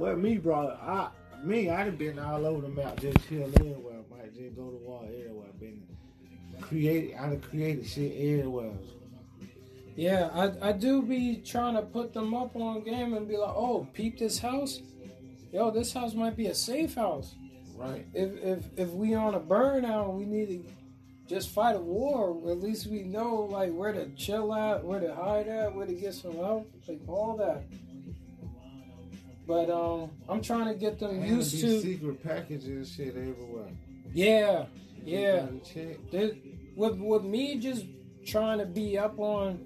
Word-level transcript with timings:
But 0.00 0.18
me, 0.18 0.38
bro, 0.38 0.78
I 0.80 1.10
me, 1.44 1.68
I 1.68 1.84
done 1.84 1.96
been 1.96 2.18
all 2.18 2.46
over 2.46 2.62
the 2.62 2.68
map, 2.68 2.98
just 2.98 3.18
chill 3.28 3.50
everywhere. 3.56 3.98
Might 4.10 4.34
just 4.34 4.56
go 4.56 4.70
to 4.70 4.76
war 4.78 5.04
everywhere. 5.04 5.48
Been 5.60 5.82
created, 6.62 7.16
I 7.18 7.28
done 7.28 7.40
created 7.42 7.86
shit 7.86 8.12
everywhere. 8.12 8.72
Yeah, 9.96 10.30
I, 10.32 10.70
I 10.70 10.72
do 10.72 11.02
be 11.02 11.42
trying 11.44 11.74
to 11.74 11.82
put 11.82 12.14
them 12.14 12.32
up 12.32 12.56
on 12.56 12.82
game 12.82 13.12
and 13.12 13.28
be 13.28 13.36
like, 13.36 13.54
oh, 13.54 13.86
peep 13.92 14.18
this 14.18 14.38
house. 14.38 14.80
Yo, 15.52 15.70
this 15.70 15.92
house 15.92 16.14
might 16.14 16.34
be 16.34 16.46
a 16.46 16.54
safe 16.54 16.94
house. 16.94 17.34
Right. 17.76 18.06
If 18.14 18.42
if 18.42 18.64
if 18.78 18.88
we 18.90 19.12
on 19.14 19.34
a 19.34 19.40
burnout, 19.40 20.14
we 20.14 20.24
need 20.24 20.46
to 20.48 20.72
just 21.28 21.50
fight 21.50 21.76
a 21.76 21.80
war. 21.80 22.30
At 22.50 22.60
least 22.60 22.86
we 22.86 23.02
know 23.02 23.48
like 23.50 23.70
where 23.72 23.92
to 23.92 24.08
chill 24.16 24.54
at, 24.54 24.82
where 24.82 25.00
to 25.00 25.14
hide 25.14 25.48
at, 25.48 25.74
where 25.74 25.86
to 25.86 25.92
get 25.92 26.14
some 26.14 26.36
help, 26.36 26.72
like 26.88 27.00
all 27.06 27.36
that. 27.36 27.64
But 29.50 29.68
um, 29.68 30.12
I'm 30.28 30.40
trying 30.40 30.66
to 30.68 30.74
get 30.74 31.00
them 31.00 31.10
And 31.10 31.26
used 31.26 31.60
to. 31.60 31.80
secret 31.80 32.22
packages 32.22 32.66
and 32.68 32.86
shit 32.86 33.16
everywhere. 33.16 33.66
Yeah, 34.14 34.66
yeah. 35.04 35.46
With 36.76 36.98
with 36.98 37.24
me 37.24 37.58
just 37.58 37.84
trying 38.24 38.58
to 38.58 38.64
be 38.64 38.96
up 38.96 39.18
on 39.18 39.58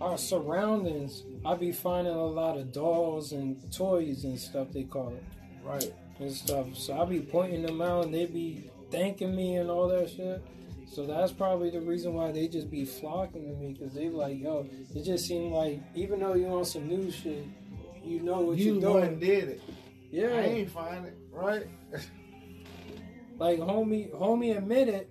our 0.00 0.18
surroundings, 0.18 1.22
I 1.46 1.54
be 1.54 1.70
finding 1.70 2.12
a 2.14 2.26
lot 2.26 2.58
of 2.58 2.72
dolls 2.72 3.30
and 3.30 3.56
toys 3.72 4.24
and 4.24 4.36
stuff 4.36 4.72
they 4.72 4.82
call 4.82 5.10
it 5.10 5.22
Right. 5.62 5.92
and 6.18 6.32
stuff. 6.32 6.74
So 6.74 7.00
I 7.00 7.04
be 7.04 7.20
pointing 7.20 7.62
them 7.62 7.80
out 7.80 8.06
and 8.06 8.12
they 8.14 8.26
be 8.26 8.70
thanking 8.90 9.36
me 9.36 9.54
and 9.54 9.70
all 9.70 9.86
that 9.86 10.10
shit. 10.10 10.42
So 10.92 11.06
that's 11.06 11.30
probably 11.30 11.70
the 11.70 11.80
reason 11.80 12.12
why 12.14 12.32
they 12.32 12.48
just 12.48 12.68
be 12.72 12.84
flocking 12.84 13.44
to 13.46 13.54
me 13.54 13.72
because 13.78 13.94
they 13.94 14.08
like, 14.08 14.40
yo, 14.40 14.66
it 14.96 15.04
just 15.04 15.26
seemed 15.28 15.52
like 15.52 15.80
even 15.94 16.18
though 16.18 16.34
you 16.34 16.46
on 16.48 16.64
some 16.64 16.88
new 16.88 17.08
shit, 17.12 17.46
you 18.04 18.20
know 18.20 18.40
what 18.40 18.58
you 18.58 18.74
you 18.74 18.80
the 18.80 18.90
one 18.90 19.00
doing. 19.02 19.18
did 19.18 19.48
it. 19.48 19.62
Yeah, 20.10 20.28
I 20.28 20.40
ain't 20.40 20.70
find 20.70 21.06
it. 21.06 21.16
Right. 21.30 21.66
like 23.38 23.58
homie, 23.58 24.10
homie 24.12 24.56
admitted, 24.56 25.08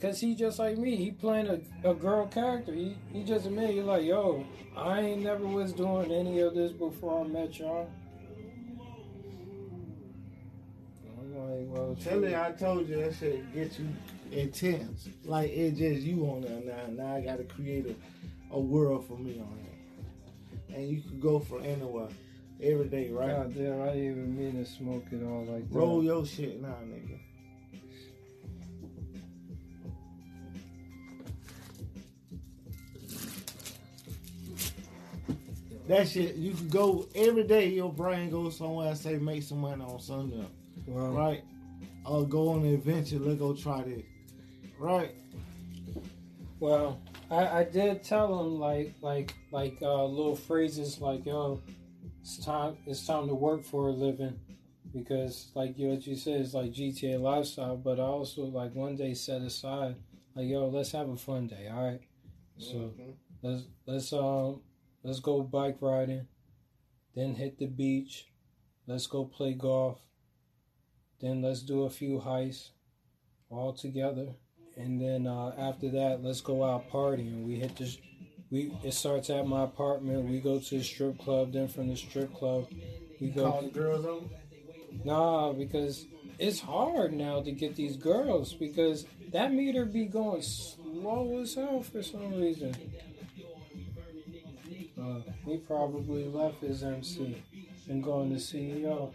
cause 0.00 0.20
he 0.20 0.34
just 0.34 0.58
like 0.58 0.78
me. 0.78 0.96
He 0.96 1.10
playing 1.10 1.48
a, 1.48 1.90
a 1.90 1.94
girl 1.94 2.26
character. 2.26 2.72
He 2.72 2.96
he 3.12 3.24
just 3.24 3.46
admitted, 3.46 3.74
he 3.74 3.82
like, 3.82 4.04
yo, 4.04 4.44
I 4.76 5.00
ain't 5.00 5.22
never 5.22 5.46
was 5.46 5.72
doing 5.72 6.12
any 6.12 6.40
of 6.40 6.54
this 6.54 6.72
before 6.72 7.24
I 7.24 7.28
met 7.28 7.58
y'all. 7.58 7.90
I'm 11.18 11.34
like, 11.34 11.66
well, 11.68 11.96
Tell 12.02 12.18
me, 12.20 12.34
I 12.34 12.52
told 12.52 12.88
you 12.88 12.96
that 12.96 13.14
shit 13.14 13.52
get 13.54 13.78
you 13.78 13.88
intense. 14.30 15.08
Like 15.24 15.50
it 15.50 15.72
just 15.72 16.02
you 16.02 16.24
on 16.26 16.42
there 16.42 16.60
now. 16.60 17.04
Now 17.04 17.16
I 17.16 17.20
gotta 17.20 17.44
create 17.44 17.86
a, 17.86 18.54
a 18.54 18.60
world 18.60 19.06
for 19.06 19.18
me 19.18 19.40
on 19.40 19.58
here, 19.62 19.71
and 20.74 20.88
you 20.88 21.00
could 21.02 21.20
go 21.20 21.38
for 21.38 21.60
anywhere, 21.60 22.08
every 22.60 22.88
day, 22.88 23.10
right? 23.10 23.28
God 23.36 23.54
damn, 23.54 23.82
I 23.82 23.86
didn't 23.86 24.10
even 24.10 24.36
mean 24.36 24.64
to 24.64 24.70
smoke 24.70 25.04
it 25.12 25.22
all 25.24 25.44
like 25.44 25.68
that. 25.68 25.74
Roll 25.78 26.02
your 26.02 26.24
shit 26.26 26.60
now, 26.60 26.76
nigga. 26.86 27.18
That 35.88 36.08
shit, 36.08 36.36
you 36.36 36.54
can 36.54 36.68
go 36.68 37.08
every 37.14 37.44
day. 37.44 37.68
Your 37.68 37.92
brain 37.92 38.30
goes 38.30 38.56
somewhere 38.56 38.88
and 38.88 38.98
say, 38.98 39.16
make 39.18 39.42
some 39.42 39.58
money 39.60 39.82
on 39.82 40.00
Sunday, 40.00 40.46
Well, 40.86 41.10
right? 41.12 41.42
Or 42.06 42.26
go 42.26 42.50
on 42.50 42.64
an 42.64 42.74
adventure. 42.74 43.18
Let's 43.18 43.38
go 43.38 43.52
try 43.54 43.82
this, 43.82 44.02
right? 44.78 45.14
well, 46.60 47.01
I, 47.32 47.60
I 47.60 47.64
did 47.64 48.04
tell 48.04 48.40
him 48.40 48.58
like 48.60 48.94
like 49.00 49.34
like 49.50 49.78
uh, 49.82 50.04
little 50.04 50.36
phrases 50.36 51.00
like 51.00 51.24
yo, 51.26 51.60
it's 52.20 52.44
time 52.44 52.76
it's 52.86 53.06
time 53.06 53.26
to 53.28 53.34
work 53.34 53.64
for 53.64 53.88
a 53.88 53.92
living, 53.92 54.38
because 54.92 55.50
like 55.54 55.78
you 55.78 55.88
what 55.88 56.06
you 56.06 56.16
said 56.16 56.40
is 56.42 56.54
like 56.54 56.72
GTA 56.72 57.18
lifestyle, 57.18 57.76
but 57.76 57.98
I 57.98 58.02
also 58.02 58.42
like 58.44 58.74
one 58.74 58.96
day 58.96 59.14
set 59.14 59.40
aside 59.42 59.96
like 60.34 60.46
yo, 60.48 60.68
let's 60.68 60.92
have 60.92 61.08
a 61.08 61.16
fun 61.16 61.46
day, 61.46 61.68
all 61.68 61.84
right? 61.84 62.00
So 62.58 62.74
Mhm. 62.76 63.14
let's 63.42 63.62
let's 63.86 64.12
um 64.12 64.60
let's 65.02 65.20
go 65.20 65.42
bike 65.42 65.78
riding, 65.80 66.26
then 67.14 67.34
hit 67.34 67.58
the 67.58 67.66
beach, 67.66 68.28
let's 68.86 69.06
go 69.06 69.24
play 69.24 69.54
golf, 69.54 70.00
then 71.20 71.40
let's 71.42 71.62
do 71.62 71.84
a 71.84 71.90
few 71.90 72.20
hikes 72.20 72.72
all 73.50 73.72
together, 73.72 74.34
and 74.76 75.00
then 75.00 75.26
uh, 75.26 75.54
after 75.58 75.90
that 75.90 76.22
let's 76.22 76.40
go 76.40 76.64
out 76.64 76.90
partying. 76.90 77.44
We 77.44 77.56
hit 77.56 77.76
this. 77.76 77.98
we 78.50 78.72
it 78.82 78.94
starts 78.94 79.30
at 79.30 79.46
my 79.46 79.64
apartment. 79.64 80.28
We 80.28 80.40
go 80.40 80.58
to 80.58 80.78
the 80.78 80.84
strip 80.84 81.18
club. 81.18 81.52
Then 81.52 81.68
from 81.68 81.88
the 81.88 81.96
strip 81.96 82.34
club, 82.34 82.68
we 83.20 83.30
Call 83.30 83.62
go 83.62 83.68
the 83.68 83.78
girls 83.78 84.06
over. 84.06 84.26
nah 85.04 85.52
because 85.52 86.06
it's 86.38 86.60
hard 86.60 87.12
now 87.12 87.40
to 87.42 87.52
get 87.52 87.76
these 87.76 87.96
girls 87.96 88.52
because 88.54 89.06
that 89.32 89.52
meter 89.52 89.84
be 89.84 90.06
going 90.06 90.42
slow 90.42 91.40
as 91.40 91.54
hell 91.54 91.82
for 91.82 92.02
some 92.02 92.40
reason. 92.40 92.74
Uh, 95.00 95.20
he 95.44 95.56
probably 95.56 96.24
left 96.26 96.60
his 96.60 96.82
MC 96.82 97.42
and 97.88 98.02
going 98.02 98.30
to 98.30 98.36
CEO. 98.36 99.12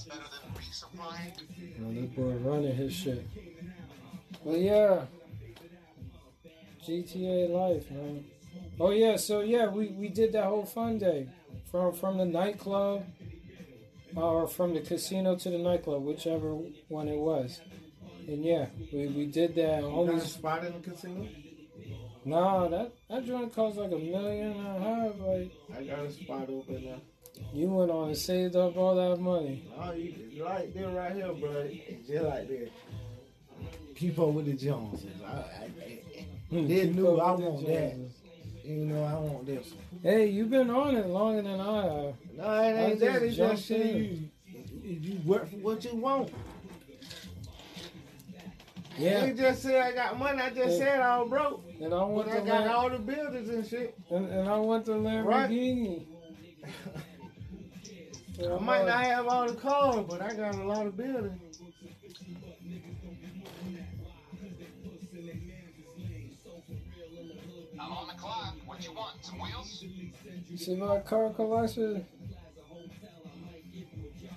What's 0.00 0.18
better 0.18 0.30
than 0.42 0.52
resupplying? 0.54 1.32
You 1.58 1.84
know, 1.84 2.00
this 2.00 2.10
boy 2.10 2.48
running 2.48 2.74
his 2.74 2.92
shit. 2.92 3.26
But 4.44 4.60
yeah, 4.60 5.04
GTA 6.86 7.50
life, 7.50 7.90
man. 7.90 8.24
Oh 8.78 8.90
yeah, 8.90 9.16
so 9.16 9.40
yeah, 9.40 9.68
we, 9.68 9.88
we 9.88 10.08
did 10.08 10.32
that 10.32 10.44
whole 10.44 10.64
fun 10.64 10.98
day 10.98 11.28
from 11.70 11.92
from 11.92 12.18
the 12.18 12.24
nightclub 12.24 13.04
uh, 14.16 14.20
or 14.20 14.48
from 14.48 14.74
the 14.74 14.80
casino 14.80 15.36
to 15.36 15.50
the 15.50 15.58
nightclub, 15.58 16.02
whichever 16.02 16.54
one 16.88 17.08
it 17.08 17.18
was. 17.18 17.60
And 18.26 18.44
yeah, 18.44 18.66
we, 18.92 19.08
we 19.08 19.26
did 19.26 19.54
that. 19.56 19.82
You 19.82 20.06
got 20.06 20.14
a 20.14 20.20
spot 20.20 20.64
in 20.64 20.72
the 20.72 20.90
casino? 20.90 21.28
nah, 22.24 22.68
that 22.68 22.92
that 23.08 23.24
joint 23.26 23.54
cost 23.54 23.76
like 23.76 23.92
a 23.92 23.98
million 23.98 24.52
and 24.52 24.66
a 24.66 24.80
half. 24.80 25.12
Like 25.18 25.52
I 25.76 25.84
got 25.84 26.06
a 26.06 26.10
spot 26.10 26.48
open 26.48 26.84
there. 26.84 27.00
You 27.52 27.68
went 27.68 27.90
on 27.90 28.08
and 28.08 28.16
saved 28.16 28.56
up 28.56 28.76
all 28.76 28.94
that 28.94 29.20
money. 29.20 29.68
Oh, 29.78 29.92
you 29.92 30.14
you 30.30 30.44
like 30.44 30.72
this 30.72 30.86
right 30.86 31.12
here, 31.14 31.32
bro. 31.32 31.68
Just 32.06 32.24
like 32.24 32.48
this. 32.48 32.70
Keep 33.96 34.18
up 34.18 34.28
with 34.28 34.46
the 34.46 34.54
Joneses. 34.54 35.10
I, 35.24 35.30
I, 35.30 35.34
I, 35.34 36.26
hmm. 36.50 36.66
they 36.66 36.86
knew 36.90 37.18
I 37.18 37.32
want 37.32 37.66
that. 37.66 37.96
You 38.64 38.86
know, 38.86 39.04
I 39.04 39.14
want 39.14 39.46
this. 39.46 39.72
Hey, 40.02 40.26
you've 40.28 40.50
been 40.50 40.70
on 40.70 40.94
it 40.96 41.06
longer 41.06 41.42
than 41.42 41.60
I 41.60 41.82
have. 41.82 42.14
No, 42.34 42.62
it 42.62 42.90
ain't 42.90 43.00
that. 43.00 43.22
It's 43.22 43.36
just 43.36 43.68
you, 43.70 44.28
you 44.46 45.20
work 45.26 45.50
for 45.50 45.56
what 45.56 45.84
you 45.84 45.96
want. 45.96 46.30
Yeah, 48.98 49.24
ain't 49.24 49.36
just 49.38 49.62
said 49.62 49.80
I 49.80 49.92
got 49.92 50.18
money. 50.18 50.40
I 50.42 50.50
just 50.50 50.78
Yeah. 50.78 50.84
said 50.84 51.00
I 51.00 51.20
was 51.20 51.30
broke. 51.30 51.64
and 51.80 51.92
I 51.94 52.04
went 52.04 52.28
But 52.28 52.34
to 52.34 52.42
I 52.42 52.46
got 52.46 52.60
Lam- 52.66 52.76
all 52.76 52.90
the 52.90 52.98
buildings 52.98 53.48
and 53.48 53.66
shit. 53.66 53.98
and, 54.10 54.26
and 54.30 54.48
I 54.48 54.58
went 54.58 54.84
to 54.86 54.92
Lamborghini. 54.92 56.06
I 58.42 58.58
might 58.58 58.86
not 58.86 59.04
have 59.04 59.26
all 59.26 59.46
the 59.46 59.54
cars, 59.54 60.06
but 60.08 60.22
I 60.22 60.34
got 60.34 60.54
a 60.54 60.64
lot 60.64 60.86
of 60.86 60.96
buildings. 60.96 61.60
I'm 67.78 67.92
on 67.92 68.08
the 68.08 68.14
clock. 68.14 68.54
What 68.66 68.84
you 68.84 68.92
want? 68.92 69.24
Some 69.24 69.40
wheels? 69.40 69.84
See 70.56 70.74
my 70.76 71.00
car 71.00 71.30
collection. 71.30 72.06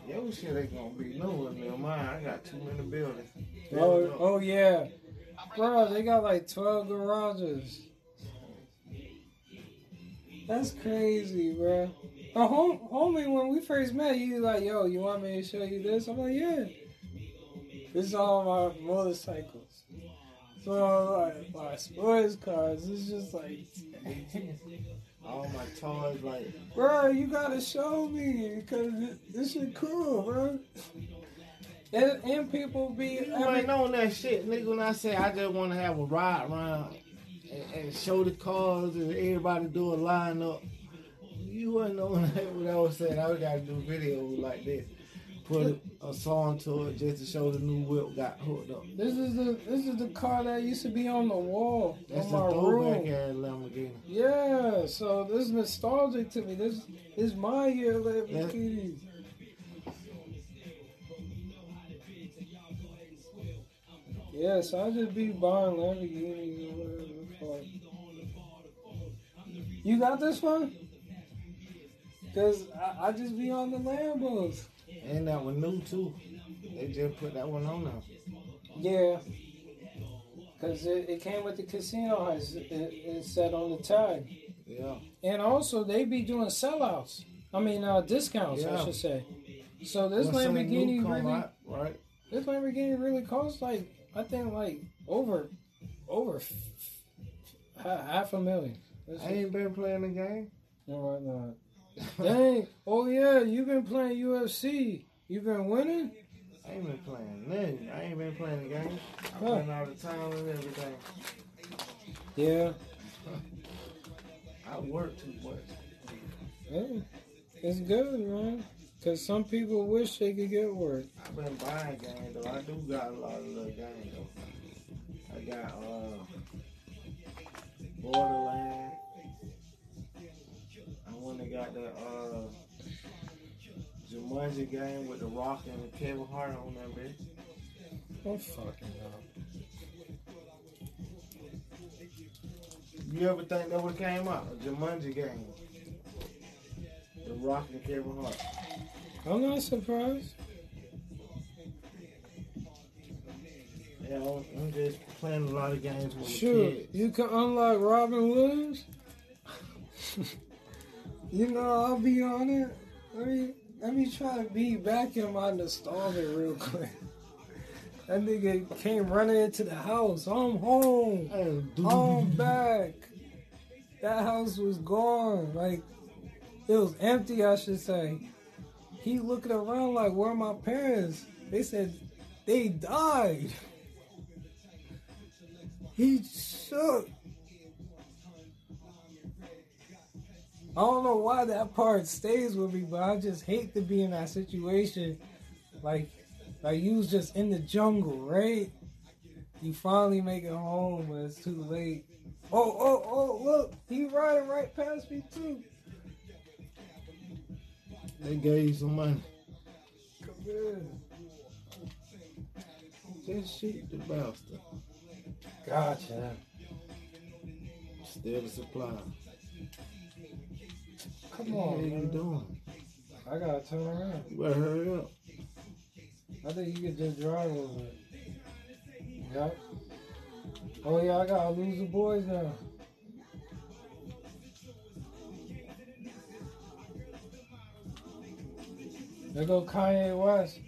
Yo, 0.08 0.32
shit 0.32 0.56
ain't 0.56 0.74
gonna 0.76 0.90
be 0.90 1.18
newer 1.18 1.50
than 1.54 1.82
mine. 1.82 2.06
I 2.06 2.24
got 2.24 2.44
too 2.44 2.58
many 2.58 2.88
buildings. 2.90 3.30
Oh, 3.74 4.16
oh 4.20 4.40
yeah, 4.40 4.88
bro, 5.56 5.92
they 5.94 6.04
got 6.04 6.24
like 6.24 6.48
twelve 6.48 6.90
garages. 6.90 7.82
That's 10.48 10.72
crazy, 10.72 11.54
bro. 11.54 11.90
A 12.36 12.48
home, 12.48 12.80
homie, 12.92 13.32
when 13.32 13.50
we 13.50 13.62
first 13.62 13.94
met, 13.94 14.16
he 14.16 14.34
was 14.34 14.42
like, 14.42 14.64
"Yo, 14.64 14.86
you 14.86 15.00
want 15.00 15.22
me 15.24 15.42
to 15.42 15.48
show 15.48 15.64
you 15.64 15.84
this?" 15.84 16.08
I'm 16.08 16.18
like, 16.18 16.34
"Yeah." 16.34 16.66
This 17.94 18.06
is 18.08 18.16
all 18.16 18.44
my 18.74 18.82
motorcycles. 18.82 19.84
So 20.64 21.12
like 21.28 21.54
my 21.54 21.76
sports 21.76 22.36
cars. 22.38 22.90
It's 22.90 23.06
just 23.08 23.34
like, 23.34 23.68
All 25.26 25.48
my 25.54 25.64
toys, 25.80 26.22
like 26.22 26.54
bro, 26.76 27.08
you 27.08 27.28
gotta 27.28 27.62
show 27.62 28.08
me 28.10 28.56
because 28.58 28.92
this, 29.30 29.54
shit 29.54 29.74
cool, 29.76 30.24
bro. 30.24 30.60
And, 31.94 32.24
and 32.24 32.52
people 32.52 32.90
be 32.90 33.08
you 33.26 33.34
every- 33.34 33.60
ain't 33.60 33.70
on 33.70 33.92
that 33.94 34.14
shit, 34.14 34.50
nigga. 34.50 34.66
When 34.68 34.80
I 34.80 34.92
say 34.92 35.16
I 35.16 35.32
just 35.34 35.52
want 35.54 35.72
to 35.72 35.78
have 35.78 35.98
a 36.00 36.04
ride 36.04 36.50
around 36.50 36.96
and, 37.52 37.74
and 37.74 37.94
show 37.96 38.24
the 38.24 38.32
cars 38.32 38.96
and 38.96 39.12
everybody 39.12 39.68
do 39.68 39.94
a 39.94 39.98
lineup, 39.98 40.62
you 41.64 41.72
wasn't 41.72 42.00
on. 42.00 42.24
What 42.56 42.72
I 42.72 42.76
was 42.76 42.98
saying, 42.98 43.18
I 43.20 43.28
would 43.30 43.40
gotta 43.40 43.60
do 43.62 43.74
videos 43.88 44.40
like 44.42 44.66
this. 44.66 44.86
put 45.48 45.82
a 46.02 46.14
song 46.14 46.58
to 46.60 46.88
it 46.88 46.98
just 46.98 47.18
to 47.24 47.26
show 47.26 47.52
the 47.52 47.60
new 47.60 47.84
whip 47.88 48.16
got 48.16 48.40
hooked 48.40 48.72
up. 48.72 48.84
This 48.96 49.14
is 49.18 49.36
the 49.36 49.58
this 49.68 49.86
is 49.86 49.98
the 49.98 50.08
car 50.10 50.44
that 50.44 50.64
used 50.64 50.82
to 50.84 50.90
be 50.90 51.08
on 51.08 51.28
the 51.28 51.36
wall 51.38 51.98
That's 52.10 52.26
in 52.26 52.32
the 52.32 52.38
my 52.40 52.50
throwback 52.50 53.04
room. 53.04 53.14
ass 53.14 53.36
Lamborghini. 53.44 53.92
Yeah, 54.06 54.86
so 54.86 55.26
this 55.30 55.42
is 55.48 55.52
nostalgic 55.52 56.30
to 56.32 56.42
me. 56.42 56.56
This 56.56 56.82
is 57.18 57.36
my 57.36 57.68
year. 57.68 57.96
Lamborghini. 57.96 58.96
Yeah, 64.32 64.62
so 64.62 64.84
I 64.86 64.92
just 64.92 65.14
be 65.14 65.30
buying 65.30 65.76
Lamborghinis 65.76 66.70
or 66.72 66.76
whatever. 66.78 67.64
You 69.84 70.00
got 70.00 70.20
this 70.20 70.42
one? 70.42 70.74
Cause 72.34 72.64
I, 72.76 73.08
I 73.08 73.12
just 73.12 73.38
be 73.38 73.52
on 73.52 73.72
the 73.72 73.78
Lambos. 73.78 74.62
And 75.06 75.28
that 75.28 75.44
one 75.44 75.60
new 75.62 75.80
too. 75.82 76.14
They 76.76 76.88
just 76.88 77.20
put 77.20 77.34
that 77.36 77.48
one 77.48 77.66
on 77.66 77.84
now. 77.86 78.04
Yeah. 78.78 79.20
Cause 80.60 80.86
it, 80.86 81.10
it 81.10 81.22
came 81.22 81.44
with 81.44 81.58
the 81.58 81.64
casino 81.64 82.20
heist. 82.22 82.56
It, 82.56 82.72
it 82.72 83.26
said 83.26 83.54
on 83.54 83.72
the 83.72 83.84
tag. 83.84 84.26
Yeah. 84.66 84.96
And 85.24 85.42
also, 85.42 85.84
they 85.84 86.06
be 86.06 86.22
doing 86.22 86.48
sellouts. 86.48 87.24
I 87.54 87.60
mean, 87.60 87.84
uh, 87.84 88.02
discounts, 88.02 88.64
Yeah. 88.64 88.82
I 88.82 88.86
should 88.86 88.96
say. 88.96 89.26
So 89.84 90.08
this 90.10 90.28
When 90.28 90.56
Lamborghini 90.56 91.06
really, 91.08 91.32
out, 91.34 91.54
right? 91.66 92.00
this 92.32 92.46
Lamborghini 92.46 93.00
really 93.00 93.24
costs 93.24 93.62
like, 93.62 93.92
I 94.16 94.24
think 94.24 94.54
like 94.54 94.80
over, 95.08 95.50
over 96.08 96.40
half 97.84 98.32
a 98.34 98.40
million. 98.40 98.78
This 99.08 99.22
I 99.22 99.28
ain't 99.30 99.52
been 99.52 99.74
playing 99.74 100.02
the 100.02 100.08
game. 100.08 100.52
and 100.88 101.04
whatnot. 101.04 101.56
Dang! 102.22 102.68
Oh 102.88 103.06
yeah, 103.08 103.40
you've 103.42 103.68
been 103.68 103.84
playing 103.84 104.18
UFC. 104.24 105.04
You've 105.28 105.46
been 105.46 105.66
winning. 105.66 106.12
I 106.68 106.72
ain't 106.74 106.86
been 106.86 106.98
playing 107.00 107.46
nothing. 107.50 107.92
I 107.94 108.02
ain't 108.04 108.18
been 108.18 108.36
playing 108.36 108.64
the 108.64 108.70
game. 108.76 109.00
I've 109.24 109.32
Huh. 109.34 109.56
been 109.56 109.70
out 109.70 109.88
of 109.90 110.02
town 110.02 110.34
and 110.34 110.50
everything. 110.50 110.96
Yeah. 112.36 112.72
I 114.72 114.80
work 114.80 115.18
too 115.18 115.34
much. 115.44 115.60
yeah. 116.70 117.02
It's 117.62 117.80
good, 117.82 118.20
man. 118.28 118.64
Cause 119.04 119.24
some 119.26 119.44
people 119.44 119.86
wish 119.88 120.18
they 120.18 120.34
could 120.34 120.50
get 120.50 120.74
work. 120.74 121.04
I've 121.26 121.36
been 121.36 121.56
buying 121.56 121.98
games 121.98 122.38
though. 122.42 122.50
I 122.50 122.62
do 122.62 122.74
got 122.90 123.10
a 123.10 123.12
lot 123.12 123.38
of 123.38 123.46
little 123.48 123.66
games 123.72 124.16
though. 124.16 125.36
I 125.36 125.42
got 125.42 125.76
uh 125.84 126.24
Borderlands. 128.02 128.96
Got 131.54 131.72
the 131.76 131.86
uh 131.86 132.42
Jumanji 134.12 134.72
game 134.72 135.08
with 135.08 135.20
the 135.20 135.28
Rock 135.28 135.62
and 135.68 135.84
the 135.84 135.98
Kevin 136.00 136.26
Hart 136.32 136.50
on 136.50 136.74
that 136.74 136.96
bitch. 136.96 137.14
I'm 138.26 138.40
fucking 138.40 138.88
up. 139.06 139.22
You 143.12 143.30
ever 143.30 143.44
think 143.44 143.70
that 143.70 143.84
would 143.84 143.98
came 144.00 144.28
out? 144.28 144.48
A 144.52 144.56
Jumanji 144.68 145.14
game. 145.14 145.46
The 147.28 147.36
Rock 147.36 147.68
and 147.72 147.84
Kevin 147.84 148.18
Hart. 148.20 148.42
I'm 149.28 149.42
not 149.44 149.62
surprised. 149.62 150.34
Yeah, 154.10 154.16
I'm, 154.18 154.44
I'm 154.58 154.74
just 154.74 155.06
playing 155.20 155.50
a 155.50 155.52
lot 155.52 155.72
of 155.72 155.84
games 155.84 156.16
with 156.16 156.28
Sure, 156.28 156.72
kids. 156.72 156.96
you 156.96 157.10
can 157.12 157.30
unlock 157.30 157.80
Robin 157.80 158.28
Williams. 158.30 158.86
you 161.34 161.48
know, 161.48 161.84
I'll 161.84 162.00
be 162.00 162.22
on 162.22 162.48
it. 162.48 162.78
Let 163.16 163.28
me 163.28 163.54
let 163.82 163.96
me 163.96 164.10
try 164.10 164.44
to 164.44 164.54
be 164.54 164.76
back 164.76 165.18
in 165.18 165.34
my 165.34 165.52
nostalgia 165.52 166.28
real 166.28 166.56
quick. 166.56 166.90
That 168.06 168.20
nigga 168.20 168.78
came 168.80 169.08
running 169.08 169.38
into 169.38 169.64
the 169.64 169.74
house. 169.74 170.28
I'm 170.28 170.58
home. 170.58 171.32
I'm 171.88 172.30
back. 172.32 172.92
That 174.02 174.24
house 174.24 174.58
was 174.58 174.78
gone. 174.80 175.54
Like 175.54 175.82
it 176.68 176.76
was 176.76 176.96
empty, 177.00 177.46
I 177.46 177.56
should 177.56 177.80
say. 177.80 178.20
He 178.92 179.20
looking 179.20 179.54
around 179.54 179.94
like, 179.94 180.12
where 180.12 180.32
are 180.32 180.36
my 180.36 180.54
parents? 180.54 181.26
They 181.50 181.64
said 181.64 181.98
they 182.46 182.70
died. 182.70 183.54
He 185.96 186.24
shook. 186.24 187.08
I 190.76 190.82
don't 190.82 191.04
know 191.04 191.18
why 191.18 191.46
that 191.46 191.76
part 191.76 192.08
stays 192.08 192.56
with 192.56 192.74
me, 192.74 192.82
but 192.82 193.04
I 193.04 193.18
just 193.18 193.46
hate 193.46 193.76
to 193.76 193.82
be 193.82 194.02
in 194.02 194.12
that 194.12 194.30
situation. 194.30 195.20
Like, 195.84 196.10
like 196.64 196.82
you 196.82 196.96
was 196.96 197.12
just 197.12 197.36
in 197.36 197.52
the 197.52 197.60
jungle, 197.60 198.18
right? 198.18 198.72
You 199.62 199.74
finally 199.74 200.22
make 200.22 200.44
it 200.44 200.52
home, 200.52 201.06
but 201.10 201.18
it's 201.18 201.44
too 201.44 201.64
late. 201.70 202.06
Oh, 202.52 202.76
oh, 202.80 203.04
oh! 203.06 203.44
Look, 203.44 203.74
he 203.88 204.06
riding 204.06 204.48
right 204.48 204.76
past 204.76 205.12
me 205.12 205.24
too. 205.34 205.64
They 208.20 208.36
gave 208.36 208.70
you 208.70 208.74
some 208.74 208.96
money. 208.96 209.24
Come 210.26 210.36
here. 210.44 210.82
Just 213.26 213.60
shoot 213.60 213.90
the 213.90 213.98
bastard. 213.98 214.60
Gotcha. 215.66 216.32
Steal 218.06 218.42
the 218.42 218.50
supply. 218.50 218.98
Come 221.38 221.56
on, 221.56 221.72
What 221.72 221.84
are 221.84 221.88
you 221.88 222.06
doing? 222.12 222.58
I 223.30 223.40
gotta 223.40 223.68
turn 223.68 223.88
around. 223.88 224.24
You 224.30 224.38
better 224.38 224.54
hurry 224.54 224.90
up. 225.00 225.12
I 226.48 226.54
think 226.54 226.78
you 226.78 226.90
could 226.90 226.98
just 226.98 227.20
drive 227.20 227.50
over 227.52 227.80
it. 227.80 227.96
Yep. 229.34 229.58
Oh 230.86 231.02
yeah, 231.02 231.18
I 231.18 231.26
gotta 231.26 231.50
lose 231.50 231.80
the 231.80 231.86
boys 231.86 232.26
now. 232.28 232.52
There 239.34 239.46
go 239.46 239.64
Kanye 239.64 240.16
West. 240.16 240.60